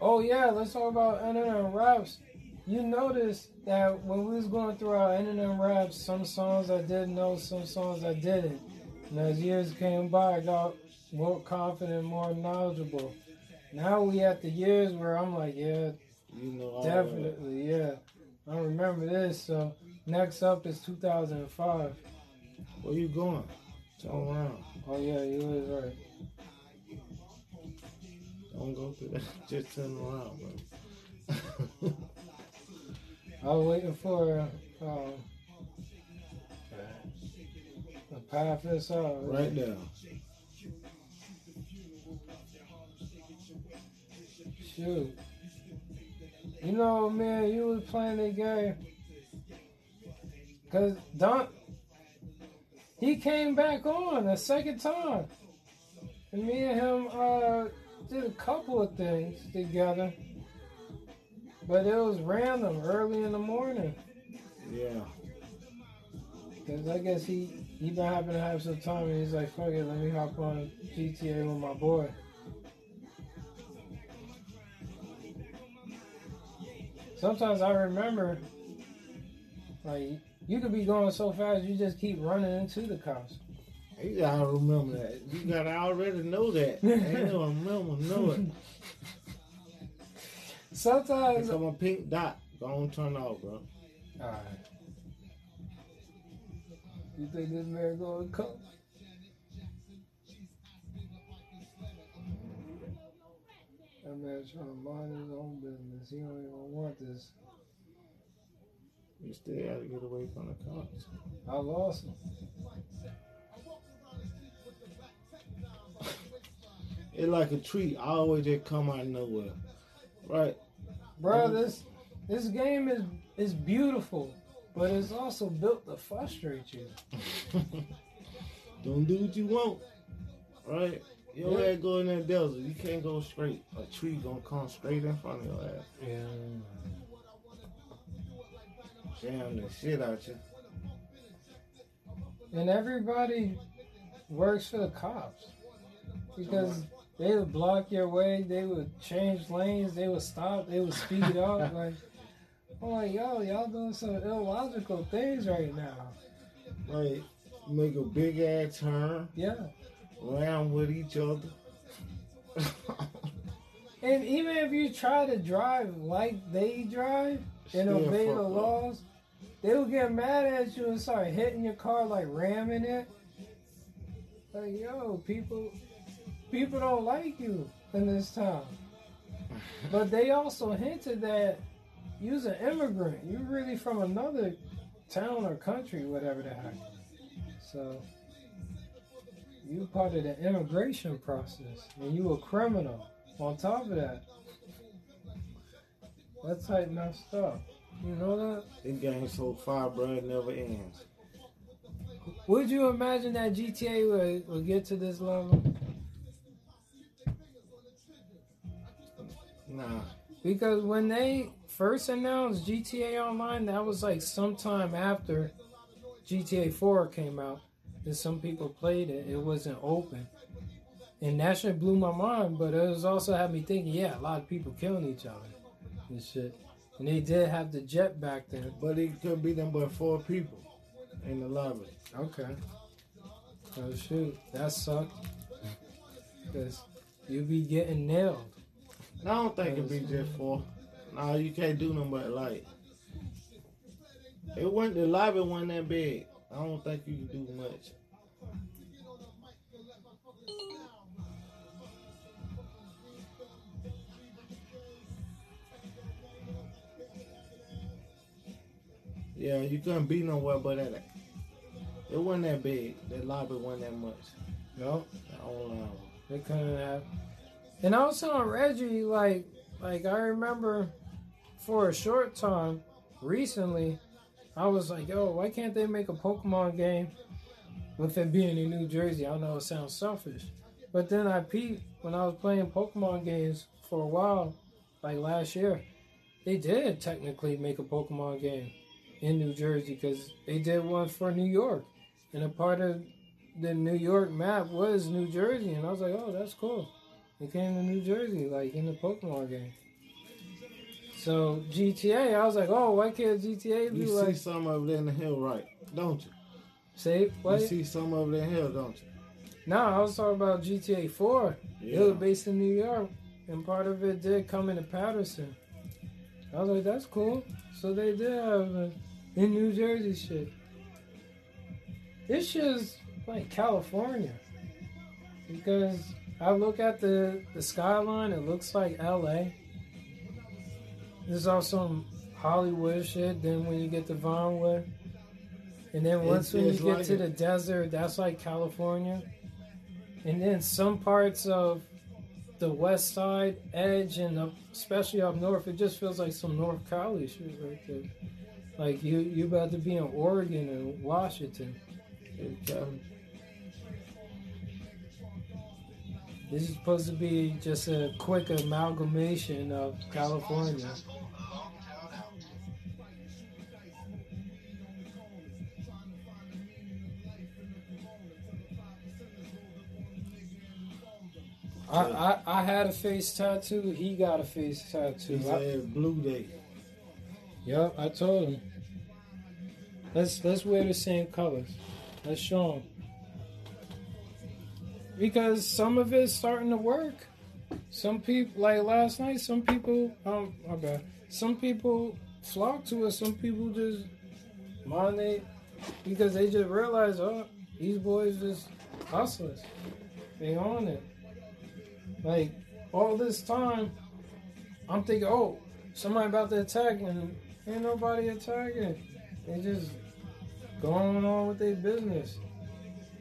Oh 0.00 0.20
yeah, 0.20 0.46
let's 0.46 0.72
talk 0.72 0.92
about 0.92 1.22
Eminem 1.22 1.74
raps. 1.74 2.18
You 2.64 2.82
noticed 2.82 3.48
that 3.66 4.00
when 4.04 4.24
we 4.24 4.36
was 4.36 4.46
going 4.46 4.76
through 4.76 4.90
our 4.90 5.10
Eminem 5.10 5.58
raps, 5.58 6.00
some 6.00 6.24
songs 6.24 6.70
I 6.70 6.82
didn't 6.82 7.16
know, 7.16 7.36
some 7.36 7.66
songs 7.66 8.04
I 8.04 8.14
didn't. 8.14 8.60
And 9.12 9.20
as 9.20 9.38
years 9.40 9.74
came 9.74 10.08
by, 10.08 10.36
I 10.36 10.40
got 10.40 10.74
more 11.12 11.38
confident, 11.40 12.04
more 12.04 12.34
knowledgeable. 12.34 13.14
Now 13.70 14.00
we 14.00 14.20
at 14.20 14.40
the 14.40 14.48
years 14.48 14.94
where 14.94 15.18
I'm 15.18 15.34
like, 15.36 15.54
yeah, 15.54 15.90
You 16.34 16.52
know 16.52 16.82
that. 16.82 17.04
definitely, 17.04 17.70
yeah. 17.70 17.90
I 18.50 18.56
remember 18.56 19.04
this. 19.04 19.42
So 19.42 19.74
next 20.06 20.42
up 20.42 20.64
is 20.64 20.80
2005. 20.80 21.94
Where 22.80 22.94
you 22.94 23.08
going? 23.08 23.44
Turn 24.00 24.12
around. 24.12 24.64
Oh 24.88 24.98
yeah, 24.98 25.22
you 25.22 25.44
was 25.44 25.84
right. 25.84 26.98
Don't 28.54 28.74
go 28.74 28.92
through 28.92 29.08
that. 29.08 29.22
Just 29.46 29.74
turn 29.74 29.94
around, 29.94 30.38
bro. 31.78 31.92
I 33.42 33.46
was 33.46 33.66
waiting 33.66 33.94
for 33.94 34.48
um, 34.80 35.12
path 38.32 38.62
this 38.62 38.90
out. 38.90 39.30
right 39.30 39.52
now. 39.52 39.76
Shoot. 44.74 45.18
You 46.62 46.72
know, 46.72 47.10
man, 47.10 47.52
you 47.52 47.66
was 47.66 47.82
playing 47.84 48.16
the 48.16 48.30
game. 48.30 48.74
Cause 50.70 50.96
Don, 51.18 51.48
he 52.98 53.16
came 53.16 53.54
back 53.54 53.84
on 53.84 54.26
a 54.28 54.36
second 54.36 54.78
time, 54.78 55.26
and 56.32 56.46
me 56.46 56.64
and 56.64 56.80
him 56.80 57.08
uh, 57.12 57.64
did 58.08 58.24
a 58.24 58.30
couple 58.30 58.80
of 58.80 58.96
things 58.96 59.40
together. 59.52 60.10
But 61.68 61.86
it 61.86 61.94
was 61.94 62.18
random, 62.20 62.80
early 62.82 63.22
in 63.22 63.32
the 63.32 63.38
morning. 63.38 63.94
Yeah. 64.72 65.00
Cause 66.66 66.88
I 66.88 66.98
guess 66.98 67.24
he 67.24 67.61
he 67.82 67.90
been 67.90 68.06
happen 68.06 68.32
to 68.32 68.40
have 68.40 68.62
some 68.62 68.78
time, 68.78 69.08
and 69.08 69.22
he's 69.24 69.32
like, 69.32 69.54
"Fuck 69.56 69.68
it, 69.68 69.84
let 69.84 69.98
me 69.98 70.10
hop 70.10 70.38
on 70.38 70.70
GTA 70.96 71.46
with 71.46 71.58
my 71.58 71.74
boy." 71.74 72.08
Sometimes 77.16 77.60
I 77.60 77.72
remember, 77.72 78.38
like, 79.84 80.10
you 80.48 80.60
could 80.60 80.72
be 80.72 80.84
going 80.84 81.10
so 81.10 81.32
fast, 81.32 81.64
you 81.64 81.76
just 81.76 81.98
keep 81.98 82.18
running 82.20 82.52
into 82.60 82.82
the 82.82 82.98
cops. 82.98 83.34
You 84.02 84.18
gotta 84.18 84.46
remember 84.46 84.98
that. 84.98 85.20
You 85.32 85.52
gotta 85.52 85.70
already 85.70 86.22
know 86.22 86.50
that. 86.50 86.82
Ain't 86.84 87.32
no 87.32 87.44
remember, 87.44 88.02
know 88.02 88.30
it. 88.32 88.40
Sometimes, 90.72 91.46
Become 91.46 91.64
a 91.64 91.72
pink 91.72 92.10
dot. 92.10 92.40
Don't 92.58 92.92
turn 92.92 93.16
off, 93.16 93.40
bro. 93.40 93.60
Alright. 94.20 94.71
You 97.22 97.28
think 97.28 97.50
this 97.50 97.66
man 97.66 97.98
gonna 98.00 98.26
come? 98.32 98.46
That 104.02 104.16
man 104.18 104.42
trying 104.52 104.66
to 104.66 104.74
mind 104.82 105.20
his 105.20 105.30
own 105.30 105.60
business. 105.62 106.10
He 106.10 106.16
don't 106.16 106.30
even 106.30 106.72
want 106.72 106.98
this. 106.98 107.30
You 109.24 109.32
still 109.32 109.54
gotta 109.54 109.84
get 109.84 110.02
away 110.02 110.26
from 110.34 110.48
the 110.48 110.54
cops. 110.64 111.04
I 111.48 111.54
lost 111.54 112.06
him. 112.06 112.14
It's 117.12 117.28
like 117.28 117.52
a 117.52 117.58
tree, 117.58 117.96
always 117.96 118.46
just 118.46 118.64
come 118.64 118.90
out 118.90 118.98
of 118.98 119.06
nowhere. 119.06 119.52
Right? 120.26 120.56
Bro, 121.20 121.52
this 121.52 121.84
this 122.28 122.46
game 122.46 122.88
is 122.88 123.04
is 123.36 123.54
beautiful, 123.54 124.34
but 124.74 124.90
it's 124.90 125.12
also 125.12 125.48
built 125.50 125.86
to 125.86 125.96
frustrate 125.96 126.72
you. 126.72 126.86
Don't 128.84 129.04
do 129.04 129.16
what 129.18 129.36
you 129.36 129.46
want. 129.46 129.78
Right? 130.66 131.02
You 131.34 131.50
Yeah. 131.50 131.56
gotta 131.56 131.76
go 131.76 131.98
in 131.98 132.06
that 132.08 132.26
desert. 132.26 132.58
You 132.58 132.74
can't 132.74 133.02
go 133.02 133.20
straight. 133.20 133.64
A 133.78 133.84
tree 133.86 134.14
gonna 134.16 134.40
come 134.40 134.68
straight 134.68 135.04
in 135.04 135.16
front 135.18 135.40
of 135.40 135.46
your 135.46 135.64
ass. 135.64 135.84
Yeah. 136.06 136.26
Jam 139.20 139.56
the 139.60 139.68
shit 139.70 140.02
out 140.02 140.26
you. 140.26 140.36
And 142.52 142.68
everybody 142.68 143.56
works 144.28 144.68
for 144.68 144.78
the 144.78 144.88
cops 144.88 145.46
because 146.36 146.82
they 147.18 147.34
would 147.36 147.52
block 147.52 147.90
your 147.90 148.08
way, 148.08 148.42
they 148.42 148.64
would 148.64 148.90
change 149.00 149.48
lanes, 149.48 149.94
they 149.94 150.08
would 150.08 150.22
stop, 150.22 150.68
they 150.68 150.80
would 150.80 150.94
speed 150.94 151.36
up. 151.36 151.72
Like, 151.74 151.94
like, 152.90 153.12
yo, 153.12 153.40
y'all 153.42 153.68
doing 153.68 153.92
some 153.92 154.16
illogical 154.16 155.04
things 155.10 155.48
right 155.48 155.74
now. 155.74 156.08
Like, 156.88 157.22
make 157.68 157.94
a 157.96 158.02
big 158.02 158.38
ass 158.40 158.80
turn, 158.80 159.28
Yeah. 159.34 159.54
ram 160.20 160.72
with 160.72 160.90
each 160.90 161.16
other. 161.16 161.48
And 164.04 164.24
even 164.24 164.56
if 164.56 164.72
you 164.72 164.92
try 164.92 165.26
to 165.26 165.36
drive 165.38 165.96
like 165.96 166.34
they 166.52 166.82
drive 166.82 167.40
and 167.72 167.88
Still 167.88 168.08
obey 168.08 168.26
the 168.26 168.32
up. 168.42 168.50
laws, 168.50 169.02
they 169.62 169.74
will 169.74 169.84
get 169.84 170.12
mad 170.12 170.44
at 170.44 170.76
you 170.76 170.88
and 170.88 171.00
start 171.00 171.28
hitting 171.28 171.64
your 171.64 171.74
car 171.74 172.04
like 172.04 172.26
ramming 172.28 172.84
it. 172.84 173.08
Like, 174.52 174.76
yo, 174.76 175.22
people 175.24 175.70
people 176.50 176.80
don't 176.80 177.04
like 177.04 177.38
you 177.38 177.70
in 177.94 178.06
this 178.08 178.30
town. 178.34 178.66
But 179.92 180.10
they 180.10 180.30
also 180.30 180.72
hinted 180.72 181.20
that 181.20 181.60
you's 182.22 182.46
an 182.46 182.54
immigrant. 182.54 183.18
You're 183.26 183.40
really 183.40 183.76
from 183.76 184.02
another 184.02 184.54
town 185.10 185.44
or 185.44 185.56
country, 185.56 186.04
whatever 186.04 186.42
the 186.42 186.50
heck. 186.50 186.74
So 187.72 188.00
you're 189.68 189.86
part 189.86 190.14
of 190.14 190.22
the 190.22 190.38
immigration 190.40 191.18
process 191.18 191.88
and 192.00 192.16
you 192.16 192.32
a 192.32 192.38
criminal 192.38 193.08
on 193.38 193.56
top 193.56 193.84
of 193.84 193.96
that. 193.96 194.22
That's 196.44 196.68
like 196.68 196.90
messed 196.90 197.34
up. 197.34 197.60
You 198.04 198.14
know 198.16 198.36
that? 198.36 198.64
This 198.82 198.98
game 198.98 199.28
so 199.28 199.54
far, 199.54 199.90
bro, 199.90 200.12
it 200.12 200.24
never 200.24 200.50
ends. 200.50 201.04
Would 202.48 202.70
you 202.70 202.88
imagine 202.88 203.32
that 203.34 203.52
GTA 203.52 204.10
would, 204.10 204.48
would 204.48 204.66
get 204.66 204.84
to 204.86 204.96
this 204.96 205.20
level? 205.20 205.62
Nah. 209.68 210.00
Because 210.42 210.82
when 210.82 211.08
they 211.08 211.50
first 211.72 212.08
announced 212.08 212.66
GTA 212.66 213.20
Online, 213.20 213.66
that 213.66 213.84
was 213.84 214.02
like 214.02 214.22
sometime 214.22 214.94
after 214.94 215.50
GTA 216.28 216.72
4 216.72 217.06
came 217.08 217.38
out. 217.38 217.60
And 218.04 218.16
some 218.16 218.40
people 218.40 218.68
played 218.68 219.10
it. 219.10 219.26
It 219.28 219.38
wasn't 219.38 219.78
open. 219.82 220.26
And 221.20 221.38
that 221.40 221.58
shit 221.58 221.78
blew 221.78 221.96
my 221.96 222.10
mind, 222.10 222.58
but 222.58 222.74
it 222.74 222.88
was 222.88 223.04
also 223.04 223.34
had 223.34 223.52
me 223.52 223.62
thinking, 223.62 223.92
yeah, 223.92 224.18
a 224.18 224.20
lot 224.20 224.40
of 224.40 224.48
people 224.48 224.72
killing 224.72 225.06
each 225.06 225.24
other 225.24 225.38
and 226.08 226.20
shit. 226.20 226.58
And 226.98 227.06
they 227.06 227.20
did 227.20 227.48
have 227.48 227.70
the 227.70 227.80
jet 227.80 228.20
back 228.20 228.48
then. 228.50 228.72
But 228.80 228.98
it 228.98 229.20
could 229.22 229.42
be 229.42 229.52
them 229.52 229.70
but 229.70 229.92
four 229.92 230.18
people 230.18 230.58
in 231.24 231.40
the 231.40 231.48
lobby. 231.48 231.86
Okay. 232.18 232.48
Oh 233.78 233.94
shoot, 233.94 234.36
that 234.52 234.72
sucked. 234.72 235.12
Cause 236.52 236.82
you 237.28 237.42
be 237.42 237.62
getting 237.62 238.06
nailed. 238.06 238.44
I 239.24 239.28
don't 239.28 239.54
think 239.54 239.78
it'd 239.78 239.88
be 239.88 240.00
just 240.00 240.36
four. 240.36 240.62
Nah, 241.14 241.34
you 241.34 241.52
can't 241.52 241.78
do 241.78 241.92
nothing 241.92 242.10
but 242.10 242.30
like. 242.30 242.66
It 244.56 244.70
wasn't 244.70 244.96
the 244.96 245.06
lobby 245.06 245.40
wasn't 245.40 245.70
that 245.70 245.88
big. 245.88 246.26
I 246.50 246.56
don't 246.56 246.82
think 246.82 247.02
you 247.06 247.26
can 247.30 247.44
do 247.44 247.52
much. 247.54 247.90
Yeah, 259.36 259.60
you 259.60 259.80
couldn't 259.80 260.06
be 260.06 260.22
nowhere 260.22 260.58
but 260.58 260.78
at 260.78 260.92
it. 260.92 261.02
It 262.12 262.18
wasn't 262.18 262.44
that 262.44 262.62
big. 262.62 262.96
That 263.08 263.26
lobby 263.26 263.54
wasn't 263.54 263.82
that 263.82 263.96
much. 263.96 264.14
No, 264.78 265.04
The 266.28 266.34
they 266.34 266.38
couldn't 266.38 266.76
have. 266.76 267.02
And 267.82 267.94
was 267.94 268.20
telling 268.20 268.48
Reggie, 268.48 269.02
like, 269.02 269.44
like 269.80 270.04
I 270.04 270.18
remember 270.18 270.88
for 271.64 271.88
a 271.88 271.94
short 271.94 272.34
time 272.34 272.82
recently, 273.20 273.98
I 274.56 274.66
was 274.66 274.90
like, 274.90 275.08
yo, 275.08 275.30
why 275.30 275.48
can't 275.48 275.74
they 275.74 275.86
make 275.86 276.08
a 276.08 276.12
Pokemon 276.12 276.76
game 276.76 277.08
with 277.96 278.18
it 278.18 278.32
being 278.32 278.58
in 278.58 278.70
New 278.70 278.86
Jersey? 278.86 279.26
I 279.26 279.36
know 279.38 279.56
it 279.56 279.62
sounds 279.62 279.94
selfish, 279.94 280.42
but 280.92 281.08
then 281.08 281.26
I 281.26 281.40
peeped 281.40 281.82
when 282.02 282.14
I 282.14 282.26
was 282.26 282.36
playing 282.40 282.70
Pokemon 282.70 283.24
games 283.24 283.66
for 283.88 284.02
a 284.02 284.06
while, 284.06 284.54
like 285.02 285.18
last 285.18 285.54
year. 285.54 285.82
They 286.44 286.56
did 286.56 287.00
technically 287.00 287.56
make 287.56 287.78
a 287.78 287.84
Pokemon 287.84 288.42
game 288.42 288.72
in 289.20 289.38
New 289.38 289.54
Jersey 289.54 289.94
because 289.94 290.32
they 290.46 290.58
did 290.58 290.84
one 290.84 291.08
for 291.08 291.30
New 291.30 291.50
York, 291.50 291.84
and 292.32 292.42
a 292.42 292.48
part 292.48 292.80
of 292.80 293.02
the 293.60 293.72
New 293.72 293.94
York 293.94 294.32
map 294.32 294.66
was 294.66 295.06
New 295.06 295.28
Jersey, 295.28 295.74
and 295.74 295.86
I 295.86 295.90
was 295.92 296.00
like, 296.00 296.14
oh, 296.14 296.32
that's 296.32 296.54
cool. 296.54 296.88
It 297.40 297.52
came 297.52 297.74
to 297.74 297.82
New 297.82 298.00
Jersey, 298.00 298.48
like 298.50 298.74
in 298.74 298.86
the 298.86 298.92
Pokemon 298.92 299.50
game. 299.50 299.72
So 301.22 301.62
GTA, 301.70 302.34
I 302.34 302.44
was 302.44 302.56
like, 302.56 302.68
oh, 302.68 302.94
why 302.94 303.12
can't 303.12 303.40
GTA 303.40 303.92
be 303.92 304.00
You 304.00 304.06
like 304.06 304.34
see 304.34 304.40
some 304.40 304.66
of 304.66 304.88
there 304.88 304.96
in 304.96 305.06
the 305.06 305.12
hill, 305.12 305.38
right? 305.38 305.64
Don't 305.94 306.20
you? 306.20 306.30
say 306.96 307.30
what? 307.42 307.60
You 307.60 307.66
see 307.68 307.84
some 307.84 308.12
of 308.12 308.32
there 308.32 308.42
in 308.42 308.50
the 308.50 308.56
hill, 308.56 308.68
don't 308.70 308.96
you? 308.96 309.06
No, 309.66 309.78
I 309.78 309.98
was 310.00 310.16
talking 310.16 310.34
about 310.34 310.64
GTA 310.64 311.08
4. 311.08 311.56
It 311.80 312.00
was 312.00 312.14
based 312.14 312.48
in 312.48 312.58
New 312.58 312.74
York, 312.74 313.08
and 313.46 313.64
part 313.64 313.86
of 313.86 314.02
it 314.02 314.20
did 314.20 314.48
come 314.48 314.68
into 314.68 314.82
Paterson. 314.82 315.54
I 316.52 316.58
was 316.60 316.68
like, 316.68 316.82
that's 316.82 317.06
cool. 317.06 317.44
So 317.80 317.94
they 317.94 318.16
did 318.16 318.32
have 318.32 318.74
uh, 318.74 318.88
in 319.36 319.52
New 319.52 319.72
Jersey 319.72 320.16
shit. 320.16 320.52
This 322.26 322.50
shit's 322.50 322.96
like 323.28 323.48
California. 323.48 324.32
Because 325.48 326.00
I 326.40 326.50
look 326.50 326.80
at 326.80 327.00
the, 327.00 327.42
the 327.54 327.62
skyline, 327.62 328.32
it 328.32 328.44
looks 328.44 328.74
like 328.74 329.00
LA. 329.00 329.52
There's 331.26 331.46
also 331.46 331.76
some 331.76 332.06
Hollywood 332.36 333.06
shit. 333.06 333.42
Then 333.42 333.66
when 333.66 333.78
you 333.78 333.88
get 333.88 334.06
to 334.08 334.14
Vinewood, 334.14 334.84
and 335.92 336.04
then 336.04 336.24
once 336.24 336.46
It's 336.46 336.54
when 336.54 336.64
you 336.66 336.72
get 336.72 336.84
like 336.84 337.06
to 337.06 337.14
it. 337.14 337.18
the 337.18 337.28
desert, 337.28 337.90
that's 337.90 338.18
like 338.18 338.38
California. 338.40 339.22
And 340.24 340.40
then 340.40 340.60
some 340.60 340.98
parts 340.98 341.46
of 341.46 341.82
the 342.58 342.68
west 342.72 343.12
side 343.12 343.56
edge 343.74 344.18
and 344.18 344.38
up, 344.38 344.52
especially 344.72 345.20
up 345.20 345.36
north, 345.36 345.66
it 345.66 345.76
just 345.76 345.98
feels 345.98 346.18
like 346.18 346.32
some 346.32 346.56
North 346.56 346.88
Cali 346.88 347.26
shit 347.26 347.58
right 347.62 347.80
there. 347.88 348.02
Like 348.78 349.02
you, 349.02 349.18
you 349.18 349.44
about 349.46 349.70
to 349.72 349.78
be 349.78 349.96
in 349.96 350.04
Oregon 350.04 350.68
and 350.68 351.02
Washington. 351.02 351.74
In 352.38 352.56
Cali. 352.64 352.80
Um, 352.80 353.00
This 356.52 356.68
is 356.68 356.74
supposed 356.74 357.06
to 357.06 357.12
be 357.12 357.56
just 357.62 357.88
a 357.88 358.12
quick 358.18 358.50
amalgamation 358.50 359.72
of 359.72 359.98
California. 360.12 360.80
Successful, 360.80 361.30
long 361.50 361.72
town 361.88 362.10
out. 371.90 372.12
I, 372.46 372.52
I, 372.52 372.60
I 372.60 372.62
had 372.64 372.86
a 372.88 372.92
face 372.92 373.32
tattoo. 373.32 373.94
He 373.96 374.14
got 374.14 374.38
a 374.38 374.44
face 374.44 374.82
tattoo. 374.92 375.38
He 375.38 375.42
said 375.42 375.94
Blue 375.94 376.16
Day. 376.16 376.48
Yep, 377.64 377.94
I 377.96 378.10
told 378.10 378.50
him. 378.50 378.60
Let's 380.14 380.44
let's 380.44 380.66
wear 380.66 380.84
the 380.84 380.92
same 380.92 381.28
colors. 381.28 381.70
Let's 382.26 382.42
show 382.42 382.72
him. 382.72 382.82
Because 385.22 385.64
some 385.64 385.98
of 385.98 386.12
it's 386.12 386.32
starting 386.32 386.70
to 386.70 386.76
work. 386.76 387.14
Some 387.90 388.20
people, 388.20 388.60
like 388.60 388.82
last 388.82 389.20
night, 389.20 389.38
some 389.38 389.62
people, 389.62 390.10
um, 390.26 390.52
my 390.66 390.74
bad. 390.74 391.04
Some 391.28 391.54
people 391.54 392.18
flock 392.42 392.84
to 392.86 393.06
us. 393.06 393.20
Some 393.20 393.34
people 393.34 393.68
just 393.68 394.04
mind 394.84 395.20
they, 395.20 395.42
because 396.02 396.34
they 396.34 396.50
just 396.50 396.68
realize, 396.68 397.20
oh, 397.20 397.46
these 397.78 397.98
boys 397.98 398.38
just 398.38 398.66
hustlers. 399.06 399.60
They 400.40 400.56
on 400.56 400.88
it. 400.88 401.04
Like 402.24 402.50
all 402.90 403.16
this 403.16 403.42
time, 403.42 403.92
I'm 404.88 405.04
thinking, 405.04 405.28
oh, 405.28 405.56
somebody 405.94 406.30
about 406.30 406.50
to 406.50 406.62
attack, 406.62 407.00
and 407.00 407.36
ain't 407.68 407.82
nobody 407.82 408.26
attacking. 408.26 409.06
They 409.46 409.60
just 409.60 409.88
going 410.80 411.24
on 411.24 411.46
with 411.46 411.60
their 411.60 411.76
business. 411.76 412.38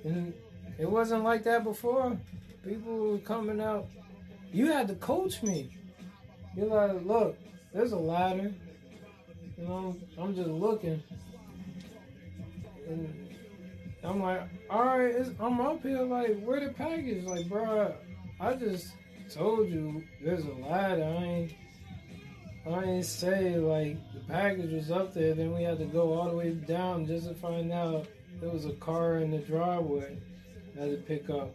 And 0.04 0.34
it 0.82 0.90
wasn't 0.90 1.24
like 1.24 1.44
that 1.44 1.64
before. 1.64 2.18
People 2.66 3.12
were 3.12 3.20
coming 3.20 3.62
out. 3.62 3.86
You 4.52 4.66
had 4.72 4.88
to 4.88 4.96
coach 4.96 5.44
me. 5.44 5.70
You're 6.58 6.66
like, 6.66 7.06
look, 7.06 7.38
there's 7.72 7.92
a 7.92 8.00
ladder. 8.00 8.52
You 9.60 9.68
know, 9.68 9.96
I'm 10.18 10.36
just 10.36 10.50
looking. 10.50 11.04
And 12.88 13.30
I'm 14.04 14.24
like, 14.24 14.42
all 14.72 14.98
right, 14.98 15.14
I'm 15.40 15.62
up 15.62 15.84
here. 15.84 16.02
Like, 16.02 16.42
where 16.44 16.60
the 16.60 16.74
package? 16.74 17.26
Like, 17.26 17.48
bro, 17.48 17.94
I 18.40 18.54
just 18.56 18.92
told 19.30 19.70
you 19.70 20.04
there's 20.24 20.46
a 20.46 20.54
ladder. 20.68 21.04
I 21.04 21.24
ain't, 21.24 21.54
I 22.66 22.84
ain't 22.86 23.06
say 23.06 23.58
like 23.58 23.98
the 24.16 24.22
package 24.22 24.72
was 24.72 24.90
up 24.90 25.14
there. 25.14 25.36
Then 25.36 25.54
we 25.54 25.62
had 25.62 25.78
to 25.78 25.86
go 25.86 26.14
all 26.14 26.32
the 26.32 26.38
way 26.38 26.56
down 26.56 27.06
just 27.06 27.28
to 27.28 27.36
find 27.36 27.72
out 27.72 28.08
there 28.40 28.50
was 28.50 28.66
a 28.66 28.74
car 28.74 29.18
in 29.18 29.30
the 29.30 29.38
driveway. 29.38 30.18
Had 30.78 30.92
to 30.92 30.98
pick 30.98 31.30
up. 31.30 31.54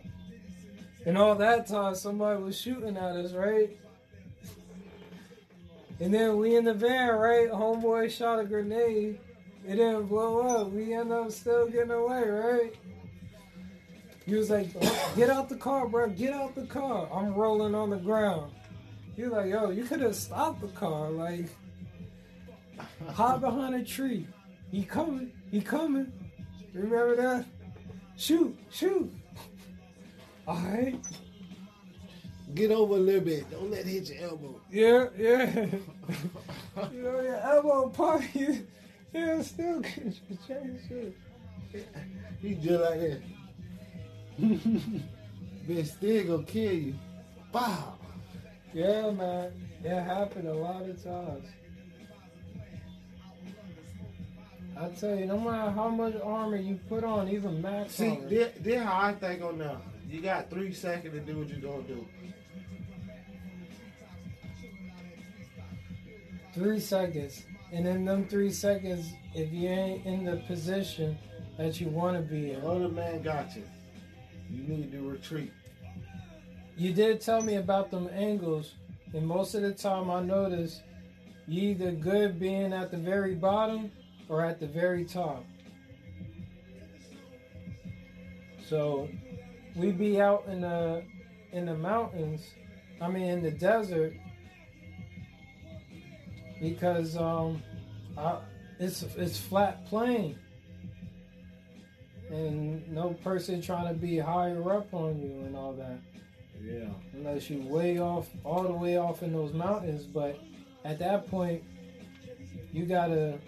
And 1.05 1.17
all 1.17 1.35
that 1.37 1.67
time, 1.67 1.95
somebody 1.95 2.43
was 2.43 2.61
shooting 2.61 2.97
at 2.97 3.17
us, 3.17 3.33
right? 3.33 3.77
And 6.01 6.13
then 6.13 6.37
we 6.37 6.57
in 6.57 6.65
the 6.65 6.75
van, 6.75 7.15
right? 7.15 7.51
Homeboy 7.51 8.11
shot 8.11 8.41
a 8.41 8.45
grenade. 8.45 9.19
It 9.67 9.77
didn't 9.77 10.07
blow 10.07 10.41
up. 10.41 10.71
We 10.71 10.93
end 10.93 11.13
up 11.13 11.31
still 11.33 11.69
getting 11.69 11.91
away, 11.91 12.29
right? 12.29 12.75
He 14.27 14.35
was 14.35 14.51
like, 14.51 14.73
"Get 15.15 15.31
out 15.31 15.49
the 15.49 15.57
car, 15.57 15.87
bro! 15.89 16.09
Get 16.09 16.33
out 16.33 16.55
the 16.55 16.67
car!" 16.67 17.09
I'm 17.13 17.35
rolling 17.35 17.75
on 17.75 17.91
the 17.91 17.97
ground. 17.97 18.53
He 19.15 19.23
was 19.23 19.33
like, 19.33 19.51
"Yo, 19.51 19.71
you 19.71 19.85
could 19.85 20.01
have 20.01 20.17
stopped 20.17 20.61
the 20.61 20.69
car, 20.69 21.11
like, 21.11 21.49
hide 23.09 23.41
behind 23.41 23.77
a 23.77 23.85
tree. 23.85 24.27
He 24.71 24.83
coming, 24.83 25.33
he 25.51 25.61
coming. 25.61 26.13
Remember 26.75 27.17
that? 27.17 27.47
Shoot, 28.17 28.57
shoot. 28.71 29.13
All 30.49 30.57
right, 30.57 30.97
Get 32.55 32.71
over 32.71 32.95
a 32.95 32.99
little 32.99 33.21
bit. 33.21 33.51
Don't 33.51 33.71
let 33.71 33.81
it 33.81 33.87
hit 33.87 34.09
your 34.11 34.31
elbow. 34.31 34.61
yeah, 34.71 35.09
yeah. 35.19 35.67
you 36.93 37.03
know 37.03 37.21
your 37.21 37.37
elbow 37.37 37.89
pop 37.91 38.23
you. 38.35 38.67
Yeah, 39.13 39.43
still 39.43 39.83
your 39.83 40.39
chain 40.47 40.79
shit. 40.89 41.17
He 42.41 42.55
just 42.55 42.81
like 42.81 43.01
that. 43.01 43.21
Bitch 45.69 45.87
still 45.87 46.25
gonna 46.25 46.45
kill 46.45 46.73
you. 46.73 46.95
Wow. 47.53 47.95
Yeah, 48.73 49.11
man. 49.11 49.53
It 49.83 50.03
happened 50.03 50.49
a 50.49 50.55
lot 50.55 50.83
of 50.83 51.03
times. 51.03 51.47
I 54.79 54.89
tell 54.91 55.17
you, 55.17 55.27
no 55.27 55.39
matter 55.39 55.71
how 55.71 55.89
much 55.89 56.15
armor 56.23 56.57
you 56.57 56.79
put 56.89 57.03
on, 57.03 57.29
even 57.29 57.63
max 57.63 57.95
See, 57.95 58.11
armor. 58.11 58.29
this, 58.29 58.53
this 58.61 58.83
how 58.83 59.01
I 59.01 59.15
think 59.15 59.43
on 59.43 59.59
now. 59.59 59.81
You 60.09 60.21
got 60.21 60.51
three 60.51 60.73
seconds 60.73 61.15
to 61.15 61.21
do 61.21 61.39
what 61.39 61.49
you 61.49 61.57
gonna 61.57 61.83
do. 61.83 62.07
three 66.55 66.81
seconds. 66.81 67.45
And 67.73 67.87
in 67.87 68.05
them 68.05 68.27
three 68.27 68.51
seconds, 68.51 69.13
if 69.35 69.53
you 69.53 69.69
ain't 69.69 70.07
in 70.07 70.25
the 70.25 70.37
position 70.47 71.19
that 71.59 71.81
you 71.81 71.89
want 71.89 72.17
to 72.17 72.23
be 72.23 72.53
The 72.53 72.59
in, 72.61 72.65
other 72.65 72.89
man 72.89 73.23
got 73.23 73.55
you. 73.57 73.63
You 74.51 74.63
need 74.63 74.93
to 74.93 75.01
retreat. 75.09 75.53
you 76.77 76.93
did 76.93 77.21
tell 77.21 77.43
me 77.43 77.57
about 77.57 77.91
them 77.91 78.09
angles, 78.13 78.75
and 79.13 79.27
most 79.27 79.55
of 79.55 79.63
the 79.63 79.73
time 79.73 80.11
I 80.11 80.23
notice 80.23 80.81
you 81.47 81.71
either 81.71 81.91
good 81.93 82.39
being 82.39 82.73
at 82.73 82.91
the 82.91 82.97
very 82.97 83.35
bottom 83.35 83.91
or 84.29 84.45
at 84.45 84.61
the 84.61 84.67
very 84.67 85.05
top. 85.05 85.45
So 88.69 89.09
we 89.77 89.93
be 89.93 90.21
out 90.21 90.45
in 90.49 90.61
the 90.63 91.05
in 91.53 91.67
the 91.67 91.77
mountains, 91.77 92.43
I 93.01 93.09
mean 93.09 93.25
in 93.25 93.43
the 93.43 93.51
desert, 93.53 94.15
because 96.61 97.17
um, 97.17 97.63
I, 98.19 98.39
it's 98.81 99.03
it's 99.17 99.39
flat 99.39 99.87
plain, 99.87 100.37
and 102.31 102.87
no 102.93 103.11
person 103.23 103.63
trying 103.63 103.89
to 103.89 103.95
be 103.95 104.19
higher 104.19 104.73
up 104.73 104.93
on 104.93 105.21
you 105.21 105.45
and 105.47 105.57
all 105.57 105.73
that 105.75 106.01
Yeah. 106.61 106.89
unless 107.13 107.49
you 107.49 107.63
way 107.63 108.01
off 108.01 108.29
all 108.45 108.65
the 108.65 108.73
way 108.73 108.97
off 108.99 109.23
in 109.23 109.33
those 109.33 109.53
mountains 109.53 110.05
but 110.05 110.39
at 110.85 110.99
that 110.99 111.31
point 111.31 111.63
you 112.73 112.85
gotta 112.85 113.39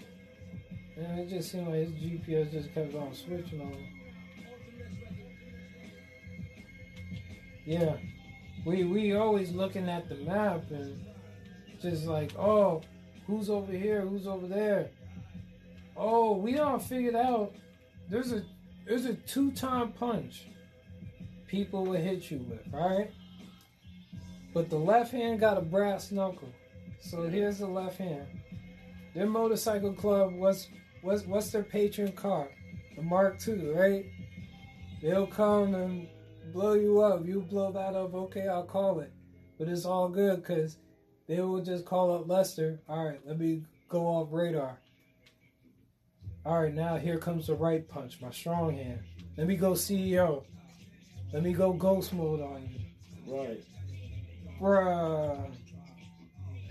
and 0.98 1.20
it 1.20 1.28
just 1.28 1.52
seemed 1.52 1.68
like 1.68 1.76
his 1.76 1.90
gps 1.92 2.50
just 2.50 2.74
kept 2.74 2.94
on 2.94 3.14
switching 3.14 3.60
on 3.60 3.76
yeah. 7.68 7.96
We 8.64 8.84
we 8.84 9.14
always 9.14 9.52
looking 9.52 9.90
at 9.90 10.08
the 10.08 10.14
map 10.14 10.70
and 10.70 11.04
just 11.82 12.06
like 12.06 12.34
oh 12.38 12.80
who's 13.26 13.50
over 13.50 13.72
here? 13.72 14.00
Who's 14.00 14.26
over 14.26 14.46
there? 14.46 14.88
Oh 15.94 16.32
we 16.32 16.58
all 16.58 16.78
figured 16.78 17.14
out 17.14 17.52
there's 18.08 18.32
a 18.32 18.42
there's 18.86 19.04
a 19.04 19.12
two-time 19.14 19.92
punch 19.92 20.46
people 21.46 21.84
will 21.84 22.00
hit 22.00 22.30
you 22.30 22.38
with 22.48 22.62
right? 22.72 23.10
But 24.54 24.70
the 24.70 24.78
left 24.78 25.12
hand 25.12 25.38
got 25.38 25.58
a 25.58 25.60
brass 25.60 26.10
knuckle. 26.10 26.48
So 27.00 27.28
here's 27.28 27.58
the 27.58 27.66
left 27.66 27.98
hand. 27.98 28.26
Their 29.14 29.26
motorcycle 29.26 29.92
club 29.92 30.32
what's 30.32 30.68
what's 31.08 31.24
what's 31.26 31.50
their 31.50 31.62
patron 31.62 32.12
car? 32.12 32.50
The 32.94 33.02
Mark 33.02 33.40
II, 33.48 33.70
right? 33.70 34.04
They'll 35.00 35.26
come 35.26 35.74
and 35.74 36.06
blow 36.52 36.74
you 36.74 37.00
up. 37.00 37.26
You 37.26 37.40
blow 37.40 37.72
that 37.72 37.94
up, 37.94 38.14
okay, 38.14 38.46
I'll 38.46 38.64
call 38.64 39.00
it. 39.00 39.10
But 39.58 39.68
it's 39.68 39.86
all 39.86 40.10
good 40.10 40.42
because 40.42 40.76
they 41.26 41.40
will 41.40 41.62
just 41.62 41.86
call 41.86 42.14
up 42.14 42.28
Lester. 42.28 42.80
All 42.88 43.06
right, 43.06 43.20
let 43.24 43.38
me 43.38 43.62
go 43.88 44.06
off 44.06 44.28
radar. 44.30 44.78
All 46.44 46.62
right, 46.62 46.74
now 46.74 46.96
here 46.96 47.18
comes 47.18 47.46
the 47.46 47.54
right 47.54 47.88
punch, 47.88 48.20
my 48.20 48.30
strong 48.30 48.76
hand. 48.76 49.00
Let 49.38 49.46
me 49.46 49.56
go 49.56 49.72
CEO. 49.72 50.44
Let 51.32 51.42
me 51.42 51.54
go 51.54 51.72
ghost 51.72 52.12
mode 52.12 52.40
on 52.42 52.68
you. 52.68 53.34
Right. 53.34 53.64
Bruh. 54.60 55.50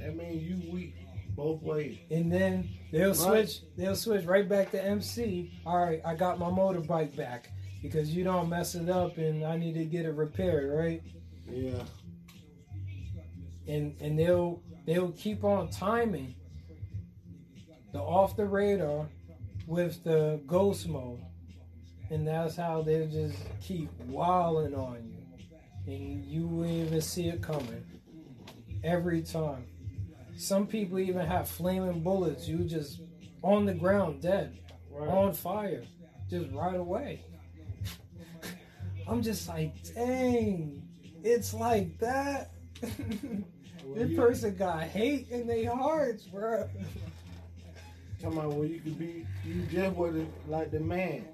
I 0.06 0.10
mean, 0.12 0.40
you 0.40 0.72
weak 0.72 0.96
both 1.38 1.62
ways. 1.62 1.98
And 2.12 2.30
then 2.34 2.68
they'll 2.92 3.10
Right. 3.10 3.16
switch. 3.48 3.62
They'll 3.78 3.96
switch 3.96 4.26
right 4.26 4.50
back 4.50 4.72
to 4.72 4.84
MC. 4.84 5.52
All 5.66 5.78
right, 5.78 6.02
I 6.04 6.16
got 6.16 6.40
my 6.40 6.50
motorbike 6.50 7.16
back 7.16 7.52
because 7.82 8.14
you 8.14 8.26
don't 8.26 8.50
mess 8.50 8.76
it 8.76 8.90
up, 8.90 9.18
and 9.18 9.46
I 9.46 9.56
need 9.56 9.76
to 9.76 9.86
get 9.86 10.06
it 10.06 10.12
repaired, 10.14 10.74
right? 10.74 11.02
Yeah. 11.50 11.84
And 13.68 13.96
and 14.02 14.18
they'll 14.20 14.62
they'll 14.86 15.12
keep 15.12 15.44
on 15.44 15.70
timing 15.70 16.34
the 17.94 18.00
off 18.02 18.36
the 18.36 18.46
radar 18.46 19.08
with 19.68 20.04
the 20.04 20.42
ghost 20.48 20.88
mode, 20.88 21.22
and 22.10 22.28
that's 22.28 22.56
how 22.56 22.82
they 22.82 23.06
just 23.08 23.38
keep 23.62 23.90
wilding 24.08 24.74
on 24.74 25.04
you, 25.86 25.94
and 25.94 26.26
you 26.26 26.48
won't 26.48 26.70
even 26.72 27.02
see 27.02 27.28
it 27.28 27.42
coming 27.42 27.86
every 28.84 29.22
time. 29.22 29.66
Some 30.38 30.68
people 30.68 31.00
even 31.00 31.26
have 31.26 31.50
flaming 31.50 32.02
bullets. 32.02 32.48
You 32.48 32.60
just 32.60 33.02
on 33.42 33.66
the 33.66 33.74
ground, 33.74 34.22
dead, 34.22 34.58
Right. 34.92 35.10
on 35.10 35.34
fire, 35.34 35.84
just 36.30 36.52
right 36.52 36.76
away. 36.76 37.22
I'm 39.08 39.22
just 39.22 39.48
like, 39.48 39.74
dang, 39.96 40.84
it's 41.24 41.54
like 41.54 41.98
that. 42.00 42.52
Well, 43.84 43.96
this 43.96 44.16
person 44.18 44.56
got 44.56 44.84
hate 44.84 45.30
in 45.30 45.48
their 45.48 45.74
hearts, 45.74 46.24
bro. 46.24 46.68
Talking 48.22 48.38
about 48.38 48.54
where 48.54 48.68
you 48.68 48.80
could 48.82 49.00
be, 49.00 49.26
you 49.46 49.62
just 49.72 49.96
wasn't 49.96 50.30
like 50.50 50.72
the 50.72 50.80
man. 50.80 51.26